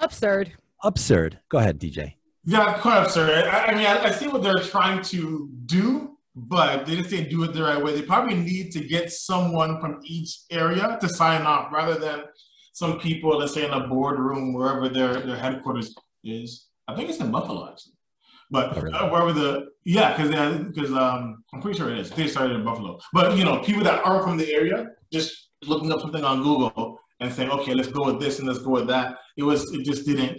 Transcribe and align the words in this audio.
absurd. 0.00 0.52
Absurd. 0.82 1.38
Go 1.50 1.58
ahead, 1.58 1.78
DJ. 1.78 2.14
Yeah, 2.44 2.78
quite 2.78 3.02
absurd. 3.02 3.30
I, 3.30 3.66
I 3.66 3.74
mean, 3.74 3.86
I, 3.86 4.04
I 4.04 4.10
see 4.10 4.28
what 4.28 4.42
they're 4.42 4.54
trying 4.64 5.02
to 5.04 5.50
do, 5.66 6.16
but 6.46 6.86
they 6.86 6.96
just 6.96 7.10
didn't 7.10 7.30
do 7.30 7.42
it 7.42 7.52
the 7.52 7.62
right 7.62 7.82
way. 7.82 7.94
They 7.94 8.02
probably 8.02 8.36
need 8.36 8.70
to 8.72 8.80
get 8.80 9.12
someone 9.12 9.80
from 9.80 10.00
each 10.04 10.40
area 10.50 10.96
to 11.00 11.08
sign 11.08 11.42
off 11.42 11.72
rather 11.72 11.98
than 11.98 12.24
some 12.72 13.00
people, 13.00 13.36
let's 13.38 13.54
say 13.54 13.66
in 13.66 13.72
a 13.72 13.88
boardroom, 13.88 14.52
wherever 14.52 14.88
their, 14.88 15.20
their 15.20 15.36
headquarters 15.36 15.94
is. 16.22 16.68
I 16.86 16.94
think 16.94 17.10
it's 17.10 17.18
in 17.18 17.32
Buffalo, 17.32 17.68
actually. 17.68 17.94
But 18.50 18.76
uh, 18.78 19.08
wherever 19.10 19.32
the, 19.32 19.70
yeah, 19.84 20.16
because 20.16 20.64
because 20.64 20.92
um, 20.92 21.42
I'm 21.52 21.60
pretty 21.60 21.76
sure 21.76 21.90
it 21.90 21.98
is. 21.98 22.10
They 22.10 22.28
started 22.28 22.54
in 22.54 22.64
Buffalo. 22.64 22.98
But, 23.12 23.36
you 23.36 23.44
know, 23.44 23.58
people 23.58 23.82
that 23.82 24.04
aren't 24.04 24.24
from 24.24 24.36
the 24.36 24.50
area, 24.52 24.90
just 25.12 25.48
looking 25.64 25.92
up 25.92 26.00
something 26.00 26.24
on 26.24 26.42
Google 26.42 27.00
and 27.20 27.32
saying, 27.32 27.50
okay, 27.50 27.74
let's 27.74 27.88
go 27.88 28.04
with 28.04 28.20
this 28.20 28.38
and 28.38 28.46
let's 28.46 28.60
go 28.60 28.70
with 28.70 28.86
that. 28.86 29.16
It 29.36 29.42
was, 29.42 29.70
it 29.72 29.84
just 29.84 30.06
didn't, 30.06 30.38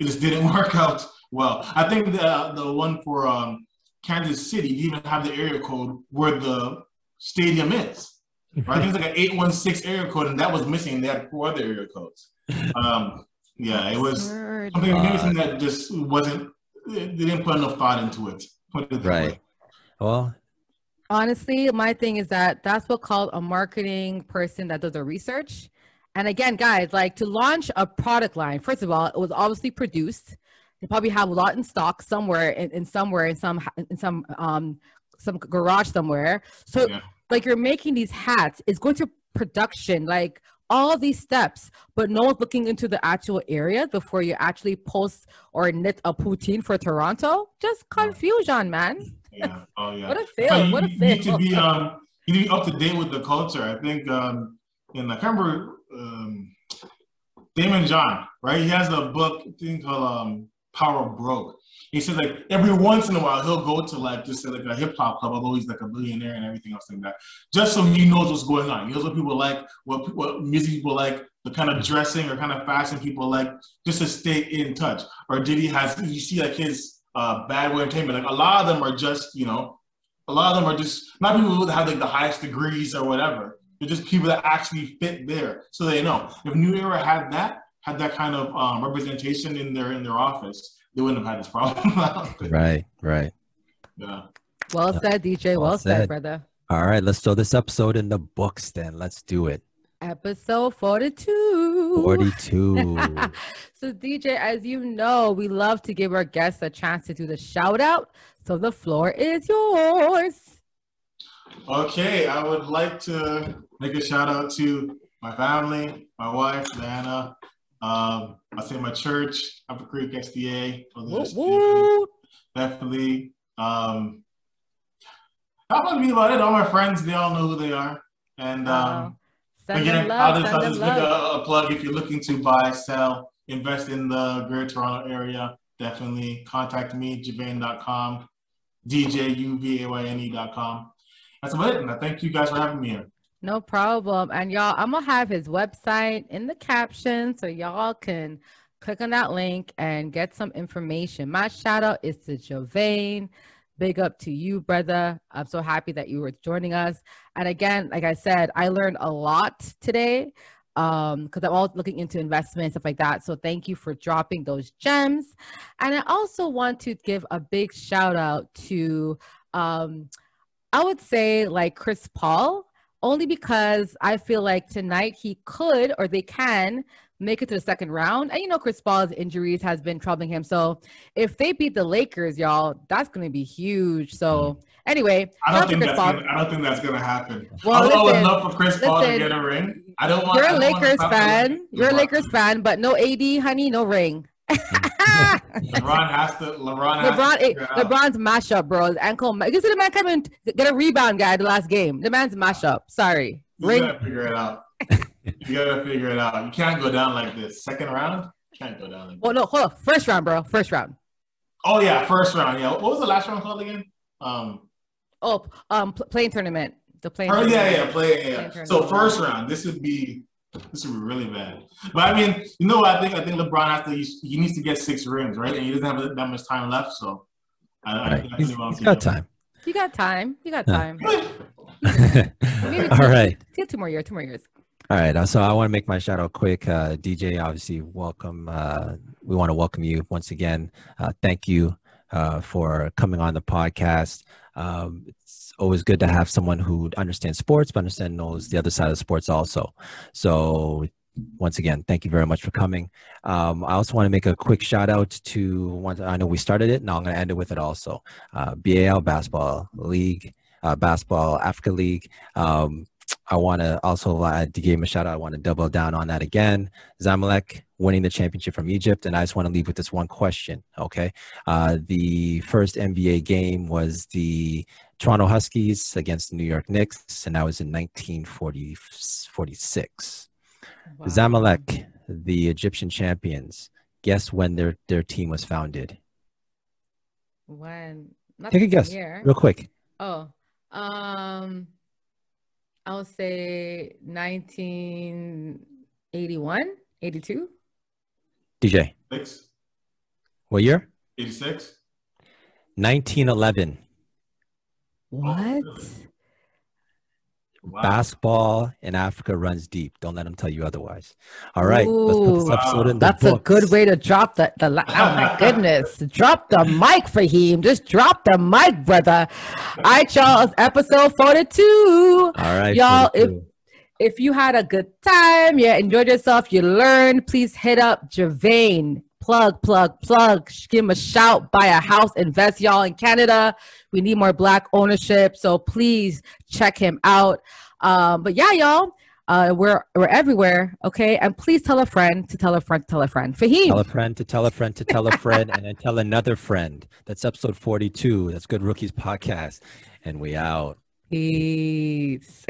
it 0.00 0.04
just 0.04 0.20
didn't 0.20 0.44
work 0.52 0.74
out 0.74 1.06
well. 1.30 1.64
I 1.76 1.88
think 1.88 2.06
the, 2.06 2.52
the 2.56 2.72
one 2.72 3.00
for, 3.02 3.28
um, 3.28 3.67
Kansas 4.08 4.50
City 4.50 4.68
you 4.68 4.86
even 4.88 5.00
have 5.04 5.24
the 5.24 5.34
area 5.34 5.60
code 5.60 5.98
where 6.10 6.40
the 6.40 6.82
stadium 7.18 7.72
is. 7.72 8.14
Right? 8.56 8.68
I 8.68 8.74
think 8.80 8.94
it's 8.94 9.04
like 9.04 9.10
an 9.10 9.18
816 9.18 9.92
area 9.92 10.10
code, 10.10 10.28
and 10.28 10.40
that 10.40 10.50
was 10.50 10.66
missing. 10.66 11.02
They 11.02 11.08
had 11.08 11.30
four 11.30 11.48
other 11.48 11.62
area 11.62 11.86
codes. 11.94 12.30
Um, 12.82 13.26
yeah, 13.58 13.90
it 13.90 13.98
was 13.98 14.28
something, 14.28 14.94
uh, 14.94 15.32
that 15.34 15.58
just 15.60 15.94
wasn't, 15.94 16.50
they 16.88 17.08
didn't 17.08 17.42
put 17.42 17.56
enough 17.56 17.76
thought 17.76 18.02
into 18.02 18.28
it. 18.28 18.42
it 18.74 19.04
right. 19.04 19.32
Way. 19.32 19.40
Well, 20.00 20.34
honestly, 21.10 21.70
my 21.72 21.92
thing 21.92 22.16
is 22.16 22.28
that 22.28 22.62
that's 22.62 22.88
what 22.88 23.02
called 23.02 23.30
a 23.32 23.40
marketing 23.40 24.22
person 24.22 24.68
that 24.68 24.80
does 24.80 24.92
the 24.92 25.04
research. 25.04 25.68
And 26.14 26.28
again, 26.28 26.56
guys, 26.56 26.92
like 26.92 27.16
to 27.16 27.26
launch 27.26 27.70
a 27.76 27.86
product 27.86 28.36
line, 28.36 28.60
first 28.60 28.82
of 28.82 28.90
all, 28.90 29.06
it 29.06 29.18
was 29.18 29.32
obviously 29.32 29.72
produced 29.72 30.36
they 30.80 30.86
probably 30.86 31.10
have 31.10 31.28
a 31.28 31.32
lot 31.32 31.56
in 31.56 31.64
stock 31.64 32.02
somewhere 32.02 32.50
in, 32.50 32.70
in 32.70 32.84
somewhere 32.84 33.26
in 33.26 33.36
some 33.36 33.60
in 33.90 33.96
some 33.96 34.24
um 34.38 34.78
some 35.18 35.38
garage 35.38 35.88
somewhere. 35.88 36.42
So 36.66 36.86
yeah. 36.88 37.00
like 37.30 37.44
you're 37.44 37.56
making 37.56 37.94
these 37.94 38.10
hats, 38.10 38.62
it's 38.66 38.78
going 38.78 38.94
to 38.96 39.10
production, 39.34 40.06
like 40.06 40.40
all 40.70 40.98
these 40.98 41.18
steps, 41.18 41.70
but 41.96 42.10
no 42.10 42.22
one's 42.22 42.40
looking 42.40 42.68
into 42.68 42.88
the 42.88 43.04
actual 43.04 43.42
area 43.48 43.88
before 43.88 44.22
you 44.22 44.36
actually 44.38 44.76
post 44.76 45.26
or 45.52 45.72
knit 45.72 46.00
a 46.04 46.12
poutine 46.12 46.62
for 46.62 46.76
Toronto. 46.76 47.50
Just 47.60 47.88
confusion, 47.88 48.70
man. 48.70 49.12
Yeah. 49.32 49.64
Oh 49.76 49.92
yeah. 49.92 50.08
what 50.08 50.20
a 50.20 50.26
fail. 50.26 50.70
what 50.70 50.84
a 50.84 50.88
fail. 50.88 51.08
you 51.10 51.14
need 51.16 51.22
to 51.22 51.38
be 51.38 51.54
um 51.54 52.00
you 52.26 52.34
need 52.34 52.44
to 52.44 52.48
be 52.48 52.54
up 52.54 52.64
to 52.66 52.72
date 52.72 52.96
with 52.96 53.10
the 53.10 53.20
culture. 53.20 53.62
I 53.62 53.80
think 53.82 54.08
um 54.08 54.58
in 54.94 55.10
I 55.10 55.16
can't 55.16 55.38
remember 55.38 55.76
um 55.94 56.54
Daymond 57.56 57.86
John, 57.86 58.26
right? 58.42 58.60
He 58.60 58.68
has 58.68 58.88
a 58.88 59.06
book 59.06 59.42
thing 59.58 59.82
called 59.82 60.04
um 60.04 60.48
power 60.78 61.08
broke. 61.08 61.58
He 61.92 62.00
says 62.00 62.16
like 62.16 62.44
every 62.50 62.72
once 62.72 63.08
in 63.08 63.16
a 63.16 63.20
while 63.20 63.42
he'll 63.42 63.64
go 63.64 63.86
to 63.86 63.98
like 63.98 64.24
just 64.24 64.46
like 64.46 64.64
a 64.64 64.76
hip 64.76 64.94
hop 64.96 65.20
club, 65.20 65.32
although 65.32 65.54
he's 65.54 65.66
like 65.66 65.80
a 65.80 65.88
billionaire 65.88 66.34
and 66.34 66.44
everything 66.44 66.72
else 66.72 66.86
like 66.90 67.00
that, 67.00 67.16
just 67.52 67.72
so 67.72 67.82
he 67.82 68.04
knows 68.04 68.30
what's 68.30 68.44
going 68.44 68.70
on. 68.70 68.88
He 68.88 68.94
knows 68.94 69.04
what 69.04 69.14
people 69.14 69.36
like, 69.36 69.66
what 69.84 70.14
what 70.14 70.42
music 70.42 70.70
people 70.70 70.94
like, 70.94 71.24
the 71.44 71.50
kind 71.50 71.70
of 71.70 71.82
dressing 71.82 72.28
or 72.28 72.36
kind 72.36 72.52
of 72.52 72.66
fashion 72.66 72.98
people 72.98 73.28
like, 73.28 73.50
just 73.86 74.00
to 74.00 74.06
stay 74.06 74.40
in 74.40 74.74
touch. 74.74 75.02
Or 75.30 75.40
did 75.40 75.58
he 75.58 75.66
has 75.68 75.98
you 76.02 76.20
see 76.20 76.40
like 76.40 76.54
his 76.54 76.98
uh, 77.14 77.46
bad 77.48 77.74
way 77.74 77.82
entertainment? 77.82 78.22
Like 78.22 78.30
a 78.30 78.34
lot 78.34 78.60
of 78.60 78.66
them 78.68 78.82
are 78.82 78.94
just 78.94 79.34
you 79.34 79.46
know, 79.46 79.80
a 80.28 80.32
lot 80.32 80.54
of 80.54 80.62
them 80.62 80.70
are 80.70 80.76
just 80.76 81.10
not 81.20 81.36
people 81.36 81.54
who 81.54 81.66
have 81.66 81.88
like 81.88 81.98
the 81.98 82.06
highest 82.06 82.42
degrees 82.42 82.94
or 82.94 83.04
whatever. 83.04 83.58
They're 83.80 83.88
just 83.88 84.04
people 84.06 84.28
that 84.28 84.44
actually 84.44 84.98
fit 85.00 85.26
there, 85.26 85.64
so 85.70 85.86
they 85.86 86.02
know. 86.02 86.30
If 86.44 86.54
New 86.54 86.74
Era 86.74 87.02
had 87.02 87.30
that, 87.32 87.62
had 87.88 87.98
that 87.98 88.14
kind 88.14 88.34
of 88.34 88.54
um, 88.54 88.84
representation 88.84 89.56
in 89.56 89.72
their 89.72 89.92
in 89.92 90.02
their 90.02 90.18
office, 90.18 90.78
they 90.94 91.02
wouldn't 91.02 91.24
have 91.24 91.34
had 91.34 91.42
this 91.42 91.50
problem. 91.50 91.94
right, 92.50 92.84
right. 93.00 93.32
Yeah. 93.96 94.22
Well 94.74 94.92
said, 95.00 95.22
DJ. 95.22 95.56
Well, 95.56 95.70
well 95.70 95.78
said. 95.78 96.00
said, 96.00 96.08
brother. 96.08 96.44
All 96.70 96.86
right, 96.86 97.02
let's 97.02 97.20
throw 97.20 97.34
this 97.34 97.54
episode 97.54 97.96
in 97.96 98.10
the 98.10 98.18
books 98.18 98.70
then. 98.72 98.98
Let's 98.98 99.22
do 99.22 99.46
it. 99.46 99.62
Episode 100.00 100.74
42. 100.74 102.02
42. 102.04 102.76
42. 102.76 103.32
so, 103.74 103.92
DJ, 103.92 104.36
as 104.36 104.64
you 104.64 104.84
know, 104.84 105.32
we 105.32 105.48
love 105.48 105.80
to 105.82 105.94
give 105.94 106.12
our 106.12 106.24
guests 106.24 106.62
a 106.62 106.70
chance 106.70 107.06
to 107.06 107.14
do 107.14 107.26
the 107.26 107.36
shout 107.36 107.80
out. 107.80 108.10
So, 108.46 108.58
the 108.58 108.70
floor 108.70 109.10
is 109.10 109.48
yours. 109.48 110.60
Okay, 111.66 112.26
I 112.26 112.44
would 112.44 112.66
like 112.66 113.00
to 113.00 113.64
make 113.80 113.94
a 113.94 114.04
shout 114.04 114.28
out 114.28 114.52
to 114.52 115.00
my 115.22 115.34
family, 115.34 116.08
my 116.18 116.32
wife, 116.32 116.66
Diana. 116.76 117.36
Um, 117.80 118.36
I 118.56 118.64
say 118.64 118.78
my 118.78 118.90
church, 118.90 119.62
Upper 119.68 119.84
Creek 119.84 120.12
SDA. 120.12 120.84
Woo, 120.96 121.24
woo. 121.34 122.06
Definitely. 122.54 123.32
Um, 123.56 124.24
how 125.70 125.82
about 125.82 126.00
me 126.00 126.10
about 126.10 126.32
it? 126.32 126.40
All 126.40 126.52
my 126.52 126.64
friends, 126.64 127.04
they 127.04 127.12
all 127.12 127.34
know 127.34 127.48
who 127.48 127.56
they 127.56 127.72
are. 127.72 128.00
And 128.38 128.66
um, 128.68 129.18
Send 129.66 129.82
again, 129.82 130.08
them 130.08 130.18
I'll 130.18 130.40
just, 130.40 130.50
I'll 130.52 130.62
just 130.62 130.80
make 130.80 130.90
a, 130.90 131.30
a 131.34 131.42
plug 131.44 131.70
if 131.70 131.82
you're 131.82 131.92
looking 131.92 132.20
to 132.20 132.42
buy, 132.42 132.70
sell, 132.70 133.32
invest 133.48 133.90
in 133.90 134.08
the 134.08 134.46
Greater 134.48 134.66
Toronto 134.66 135.12
area. 135.12 135.58
Definitely 135.78 136.42
contact 136.46 136.94
me, 136.94 137.22
djuvayne.com, 137.22 138.26
D-J-U-V-A-Y-N-E.com. 138.86 140.90
That's 141.42 141.54
about 141.54 141.74
it. 141.74 141.82
And 141.82 141.90
I 141.90 141.98
thank 141.98 142.22
you 142.22 142.30
guys 142.30 142.48
for 142.50 142.56
having 142.56 142.80
me 142.80 142.88
here. 142.90 143.08
No 143.40 143.60
problem. 143.60 144.30
And 144.32 144.50
y'all, 144.50 144.74
I'm 144.76 144.90
gonna 144.90 145.06
have 145.06 145.28
his 145.28 145.46
website 145.46 146.26
in 146.28 146.46
the 146.46 146.56
caption 146.56 147.36
so 147.36 147.46
y'all 147.46 147.94
can 147.94 148.40
click 148.80 149.00
on 149.00 149.10
that 149.10 149.32
link 149.32 149.72
and 149.78 150.12
get 150.12 150.34
some 150.34 150.50
information. 150.52 151.30
My 151.30 151.48
shout 151.48 151.84
out 151.84 151.98
is 152.02 152.18
to 152.18 152.36
Djuvayne. 152.36 153.28
Big 153.78 154.00
up 154.00 154.18
to 154.20 154.32
you, 154.32 154.60
brother. 154.60 155.20
I'm 155.30 155.46
so 155.46 155.62
happy 155.62 155.92
that 155.92 156.08
you 156.08 156.20
were 156.20 156.32
joining 156.42 156.74
us. 156.74 157.00
And 157.36 157.46
again, 157.46 157.90
like 157.92 158.02
I 158.02 158.14
said, 158.14 158.50
I 158.56 158.68
learned 158.68 158.96
a 159.00 159.10
lot 159.10 159.72
today 159.80 160.32
um 160.78 161.24
because 161.24 161.42
i'm 161.42 161.52
all 161.52 161.70
looking 161.74 161.98
into 161.98 162.20
investment 162.20 162.72
stuff 162.72 162.84
like 162.84 162.98
that 162.98 163.24
so 163.24 163.34
thank 163.34 163.66
you 163.66 163.74
for 163.74 163.94
dropping 163.94 164.44
those 164.44 164.70
gems 164.72 165.34
and 165.80 165.94
i 165.94 166.02
also 166.06 166.48
want 166.48 166.78
to 166.78 166.94
give 166.94 167.26
a 167.32 167.40
big 167.40 167.72
shout 167.72 168.14
out 168.14 168.52
to 168.54 169.18
um 169.54 170.08
i 170.72 170.82
would 170.82 171.00
say 171.00 171.48
like 171.48 171.74
chris 171.74 172.08
paul 172.14 172.67
only 173.02 173.26
because 173.26 173.96
I 174.00 174.16
feel 174.16 174.42
like 174.42 174.68
tonight 174.68 175.16
he 175.20 175.38
could 175.44 175.92
or 175.98 176.08
they 176.08 176.22
can 176.22 176.84
make 177.20 177.42
it 177.42 177.48
to 177.48 177.54
the 177.54 177.60
second 177.60 177.90
round. 177.90 178.30
And 178.30 178.40
you 178.40 178.48
know, 178.48 178.58
Chris 178.58 178.80
Paul's 178.80 179.12
injuries 179.12 179.62
has 179.62 179.80
been 179.80 179.98
troubling 179.98 180.28
him. 180.28 180.44
So 180.44 180.80
if 181.14 181.36
they 181.36 181.52
beat 181.52 181.74
the 181.74 181.84
Lakers, 181.84 182.38
y'all, 182.38 182.80
that's 182.88 183.08
going 183.08 183.26
to 183.26 183.30
be 183.30 183.42
huge. 183.42 184.14
So 184.14 184.52
hmm. 184.52 184.60
anyway, 184.86 185.30
I 185.46 185.58
don't 185.58 185.68
think 185.68 185.80
that's 185.80 185.98
gonna, 185.98 186.24
I 186.30 186.36
don't 186.36 186.50
think 186.50 186.62
that's 186.62 186.80
gonna 186.80 186.98
happen. 186.98 187.48
Well, 187.64 187.82
I 187.82 188.02
would 188.02 188.06
listen, 188.06 188.24
love 188.24 188.50
for 188.50 188.56
Chris 188.56 188.78
Paul 188.78 189.00
to 189.00 189.06
listen, 189.06 189.28
get 189.28 189.32
a 189.32 189.42
ring. 189.42 189.82
I 189.98 190.06
don't 190.06 190.26
want. 190.26 190.38
You're 190.38 190.54
a 190.54 190.58
Lakers 190.58 190.98
fan. 191.10 191.66
You're 191.72 191.90
a 191.90 191.94
Lakers 191.94 192.28
fan, 192.30 192.62
but 192.62 192.78
no 192.78 192.96
AD, 192.96 193.40
honey, 193.40 193.70
no 193.70 193.84
ring. 193.84 194.26
Hmm. 194.50 194.87
LeBron 195.18 196.10
has 196.10 196.30
to. 196.38 196.44
LeBron 196.58 197.00
has 197.00 197.14
LeBron, 197.18 197.38
to 197.38 197.50
it. 197.50 197.58
LeBron's 197.58 198.16
mashup, 198.16 198.68
bro. 198.68 198.86
His 198.86 198.96
ankle. 199.00 199.36
You 199.46 199.60
see 199.60 199.68
the 199.68 199.76
man 199.76 199.90
come 199.90 200.06
in, 200.08 200.24
get 200.56 200.70
a 200.70 200.74
rebound, 200.74 201.18
guy, 201.18 201.36
the 201.36 201.44
last 201.44 201.68
game. 201.68 202.00
The 202.00 202.10
man's 202.10 202.34
mashup. 202.34 202.80
Sorry, 202.88 203.42
You 203.58 203.68
ring. 203.68 203.82
gotta 203.82 204.00
figure 204.00 204.26
it 204.28 204.34
out. 204.36 204.64
you 204.90 205.54
gotta 205.54 205.84
figure 205.84 206.10
it 206.10 206.18
out. 206.18 206.44
You 206.44 206.50
can't 206.50 206.80
go 206.80 206.90
down 206.90 207.14
like 207.14 207.34
this. 207.36 207.64
Second 207.64 207.88
round, 207.88 208.30
can't 208.58 208.78
go 208.78 208.88
down 208.88 209.08
like 209.08 209.18
Well, 209.20 209.32
no, 209.34 209.44
hold 209.46 209.64
on. 209.64 209.76
First 209.82 210.08
round, 210.08 210.24
bro. 210.24 210.42
First 210.44 210.72
round. 210.72 210.94
Oh 211.64 211.80
yeah, 211.80 212.04
first 212.06 212.34
round. 212.34 212.60
Yeah. 212.60 212.70
What 212.72 212.82
was 212.82 213.00
the 213.00 213.06
last 213.06 213.28
round 213.28 213.42
called 213.42 213.60
again? 213.62 213.84
Um. 214.20 214.68
Oh, 215.20 215.46
um, 215.70 215.92
play-in 215.92 216.30
tournament. 216.30 216.74
The 217.02 217.10
play-in. 217.10 217.32
Oh 217.32 217.40
yeah, 217.42 217.70
tournament. 217.70 217.76
yeah, 217.86 217.92
play. 217.92 218.22
Yeah, 218.22 218.28
yeah. 218.42 218.48
Playing 218.50 218.66
So 218.66 218.82
first 218.86 219.18
round, 219.20 219.48
this 219.48 219.64
would 219.64 219.82
be 219.82 220.22
this 220.72 220.84
would 220.86 220.94
be 220.94 220.98
really 221.00 221.26
bad. 221.26 221.62
But 221.92 222.14
I 222.14 222.14
mean, 222.20 222.44
you 222.58 222.66
know 222.66 222.78
what? 222.78 222.96
I 222.96 223.00
think 223.00 223.14
I 223.14 223.24
think 223.24 223.40
LeBron 223.40 223.68
has 223.68 223.84
to. 223.86 224.26
He 224.26 224.38
needs 224.40 224.54
to 224.54 224.62
get 224.62 224.78
six 224.78 225.06
rings, 225.06 225.36
right? 225.36 225.54
And 225.54 225.64
he 225.64 225.70
doesn't 225.72 225.84
have 225.84 226.16
that 226.16 226.26
much 226.28 226.46
time 226.48 226.70
left, 226.70 226.92
so. 226.94 227.26
I, 227.84 227.92
I 227.92 228.10
Right. 228.10 228.22
definitely 228.22 228.44
He's, 228.46 228.58
want 228.58 228.70
he's 228.72 228.78
to 228.80 228.84
got 228.84 229.04
him. 229.04 229.12
time. 229.12 229.26
You 229.66 229.72
got 229.74 229.94
time. 229.94 230.36
You 230.44 230.50
got 230.50 230.66
time. 230.66 230.98
Maybe 231.82 232.88
All 232.90 232.96
two- 232.98 233.04
right. 233.06 233.36
Two, 233.54 233.66
two 233.66 233.76
more 233.76 233.88
years. 233.88 234.04
Two 234.04 234.14
more 234.14 234.22
years. 234.22 234.42
All 234.90 234.96
right. 234.96 235.14
uh, 235.16 235.26
So 235.26 235.40
I 235.42 235.52
want 235.52 235.66
to 235.68 235.72
make 235.72 235.86
my 235.86 235.98
shout 235.98 236.18
out 236.20 236.32
quick. 236.32 236.66
Uh, 236.68 236.96
DJ, 236.96 237.42
obviously, 237.42 237.80
welcome. 237.80 238.48
Uh, 238.48 238.94
we 239.22 239.36
want 239.36 239.50
to 239.50 239.54
welcome 239.54 239.84
you 239.84 240.04
once 240.10 240.30
again. 240.30 240.70
Uh, 240.98 241.12
thank 241.22 241.46
you 241.46 241.76
uh, 242.10 242.40
for 242.40 242.90
coming 242.96 243.20
on 243.20 243.34
the 243.34 243.42
podcast. 243.42 244.24
Um, 244.56 245.04
it's 245.06 245.17
always 245.58 245.82
good 245.82 246.00
to 246.00 246.06
have 246.06 246.28
someone 246.28 246.58
who 246.58 246.90
understands 246.96 247.38
sports, 247.38 247.70
but 247.70 247.80
understand 247.80 248.16
knows 248.16 248.48
the 248.48 248.58
other 248.58 248.70
side 248.70 248.90
of 248.90 248.98
sports 248.98 249.28
also. 249.28 249.74
So 250.12 250.86
once 251.38 251.58
again, 251.58 251.82
thank 251.86 252.04
you 252.04 252.10
very 252.10 252.26
much 252.26 252.42
for 252.42 252.50
coming. 252.50 252.90
Um, 253.24 253.64
I 253.64 253.72
also 253.72 253.94
want 253.94 254.06
to 254.06 254.10
make 254.10 254.26
a 254.26 254.36
quick 254.36 254.62
shout 254.62 254.88
out 254.88 255.10
to 255.24 255.68
one. 255.68 256.00
I 256.00 256.16
know 256.16 256.26
we 256.26 256.38
started 256.38 256.70
it. 256.70 256.82
Now 256.82 256.96
I'm 256.96 257.04
going 257.04 257.14
to 257.14 257.20
end 257.20 257.30
it 257.30 257.34
with 257.34 257.52
it 257.52 257.58
also. 257.58 258.02
Uh, 258.32 258.54
BAL 258.54 259.00
Basketball 259.00 259.68
League, 259.74 260.34
uh, 260.62 260.76
Basketball 260.76 261.38
Africa 261.40 261.72
League. 261.72 262.10
Um, 262.36 262.86
I 263.26 263.36
want 263.36 263.62
to 263.62 263.80
also 263.82 264.22
uh, 264.22 264.46
give 264.46 264.64
him 264.64 264.82
a 264.82 264.86
shout 264.86 265.06
out. 265.06 265.14
I 265.14 265.16
want 265.16 265.34
to 265.34 265.40
double 265.40 265.68
down 265.68 265.94
on 265.94 266.08
that 266.08 266.22
again. 266.22 266.70
Zamalek 267.02 267.62
winning 267.78 268.02
the 268.02 268.10
championship 268.10 268.54
from 268.54 268.68
Egypt, 268.68 269.06
and 269.06 269.16
I 269.16 269.22
just 269.22 269.34
want 269.36 269.46
to 269.46 269.52
leave 269.52 269.66
with 269.66 269.76
this 269.76 269.90
one 269.92 270.08
question. 270.08 270.62
Okay, 270.76 271.12
uh, 271.46 271.78
the 271.86 272.40
first 272.40 272.74
NBA 272.76 273.24
game 273.24 273.68
was 273.68 274.04
the 274.06 274.66
Toronto 274.98 275.26
Huskies 275.26 275.96
against 275.96 276.30
the 276.30 276.36
New 276.36 276.44
York 276.44 276.68
Knicks, 276.68 277.26
and 277.26 277.36
that 277.36 277.44
was 277.44 277.60
in 277.60 277.70
1946. 277.72 280.28
Wow. 280.96 281.06
Zamalek, 281.06 281.86
the 282.08 282.48
Egyptian 282.48 282.90
champions. 282.90 283.70
Guess 284.02 284.32
when 284.32 284.54
their 284.56 284.76
their 284.88 285.02
team 285.02 285.30
was 285.30 285.44
founded? 285.44 285.98
When? 287.46 288.14
Not 288.38 288.52
Take 288.52 288.62
a 288.62 288.66
guess, 288.68 288.92
year. 288.92 289.22
real 289.24 289.34
quick. 289.34 289.70
Oh, 289.98 290.28
um, 290.70 291.66
I'll 292.86 293.04
say 293.04 293.96
1981, 294.02 296.60
82. 297.02 297.48
DJ, 298.60 298.94
Six, 299.12 299.48
what 300.48 300.62
year? 300.62 300.88
86. 301.18 301.74
1911. 302.76 303.78
What? 305.10 305.64
Wow. 307.62 307.82
Basketball 307.82 308.72
in 308.80 308.94
Africa 308.94 309.36
runs 309.36 309.66
deep. 309.68 309.98
Don't 310.00 310.14
let 310.14 310.24
them 310.24 310.34
tell 310.34 310.48
you 310.48 310.64
otherwise. 310.64 311.14
All 311.54 311.66
right, 311.66 311.86
let's 311.86 312.18
put 312.18 312.34
this 312.34 312.48
Ooh. 312.48 312.52
episode 312.52 312.86
in 312.86 312.98
the 312.98 313.06
That's 313.06 313.24
a 313.24 313.34
good 313.38 313.70
way 313.70 313.84
to 313.84 313.96
drop 313.96 314.36
the, 314.36 314.52
the 314.58 314.66
oh 314.68 314.70
my 314.86 315.36
goodness. 315.40 315.98
Drop 315.98 316.48
the 316.50 316.64
mic, 316.64 317.04
Fahim. 317.06 317.60
Just 317.60 317.84
drop 317.84 318.24
the 318.24 318.38
mic, 318.38 318.84
brother. 318.86 319.26
All 319.78 319.82
right, 319.84 320.14
y'all. 320.14 320.52
Episode 320.56 321.14
42. 321.16 322.32
All 322.36 322.58
right, 322.58 322.74
Y'all, 322.74 323.10
42. 323.14 323.36
if 323.36 323.42
you 324.18 324.32
had 324.32 324.54
a 324.54 324.62
good 324.62 324.90
time, 325.02 325.58
you 325.58 325.70
enjoyed 325.70 326.08
yourself, 326.08 326.52
you 326.52 326.62
learned, 326.62 327.26
please 327.26 327.54
hit 327.54 327.78
up 327.78 328.10
Djuvayne. 328.10 329.02
Plug, 329.20 329.60
plug, 329.60 330.00
plug. 330.00 330.48
Give 330.70 330.84
him 330.84 330.90
a 330.90 330.94
shout. 330.94 331.52
Buy 331.52 331.66
a 331.66 331.80
house. 331.80 332.10
Invest, 332.16 332.62
y'all, 332.62 332.82
in 332.82 332.94
Canada. 332.94 333.54
We 333.92 334.00
need 334.00 334.16
more 334.16 334.32
black 334.32 334.68
ownership. 334.72 335.36
So 335.36 335.58
please 335.58 336.22
check 336.48 336.78
him 336.78 336.98
out. 337.04 337.42
Um, 337.80 338.22
but 338.22 338.36
yeah, 338.36 338.52
y'all, 338.52 338.92
uh, 339.28 339.52
we're 339.54 339.84
we're 339.94 340.06
everywhere. 340.06 340.74
Okay, 340.84 341.18
and 341.18 341.36
please 341.36 341.60
tell 341.60 341.78
a 341.80 341.86
friend 341.86 342.28
to 342.30 342.38
tell 342.38 342.54
a 342.54 342.60
friend 342.60 342.82
to 342.84 342.86
tell 342.88 343.02
a 343.02 343.08
friend. 343.08 343.36
Fahim. 343.36 343.66
tell 343.66 343.78
a 343.78 343.84
friend 343.84 344.16
to 344.16 344.24
tell 344.24 344.46
a 344.46 344.50
friend 344.50 344.74
to 344.76 344.84
tell 344.84 345.06
a 345.06 345.16
friend 345.18 345.50
and 345.52 345.66
then 345.66 345.76
tell 345.76 345.98
another 345.98 346.34
friend. 346.34 346.88
That's 347.04 347.24
episode 347.24 347.56
42. 347.56 348.32
That's 348.32 348.46
Good 348.46 348.62
Rookies 348.62 348.92
Podcast. 348.92 349.60
And 350.04 350.20
we 350.20 350.34
out. 350.34 350.78
Peace. 351.10 352.44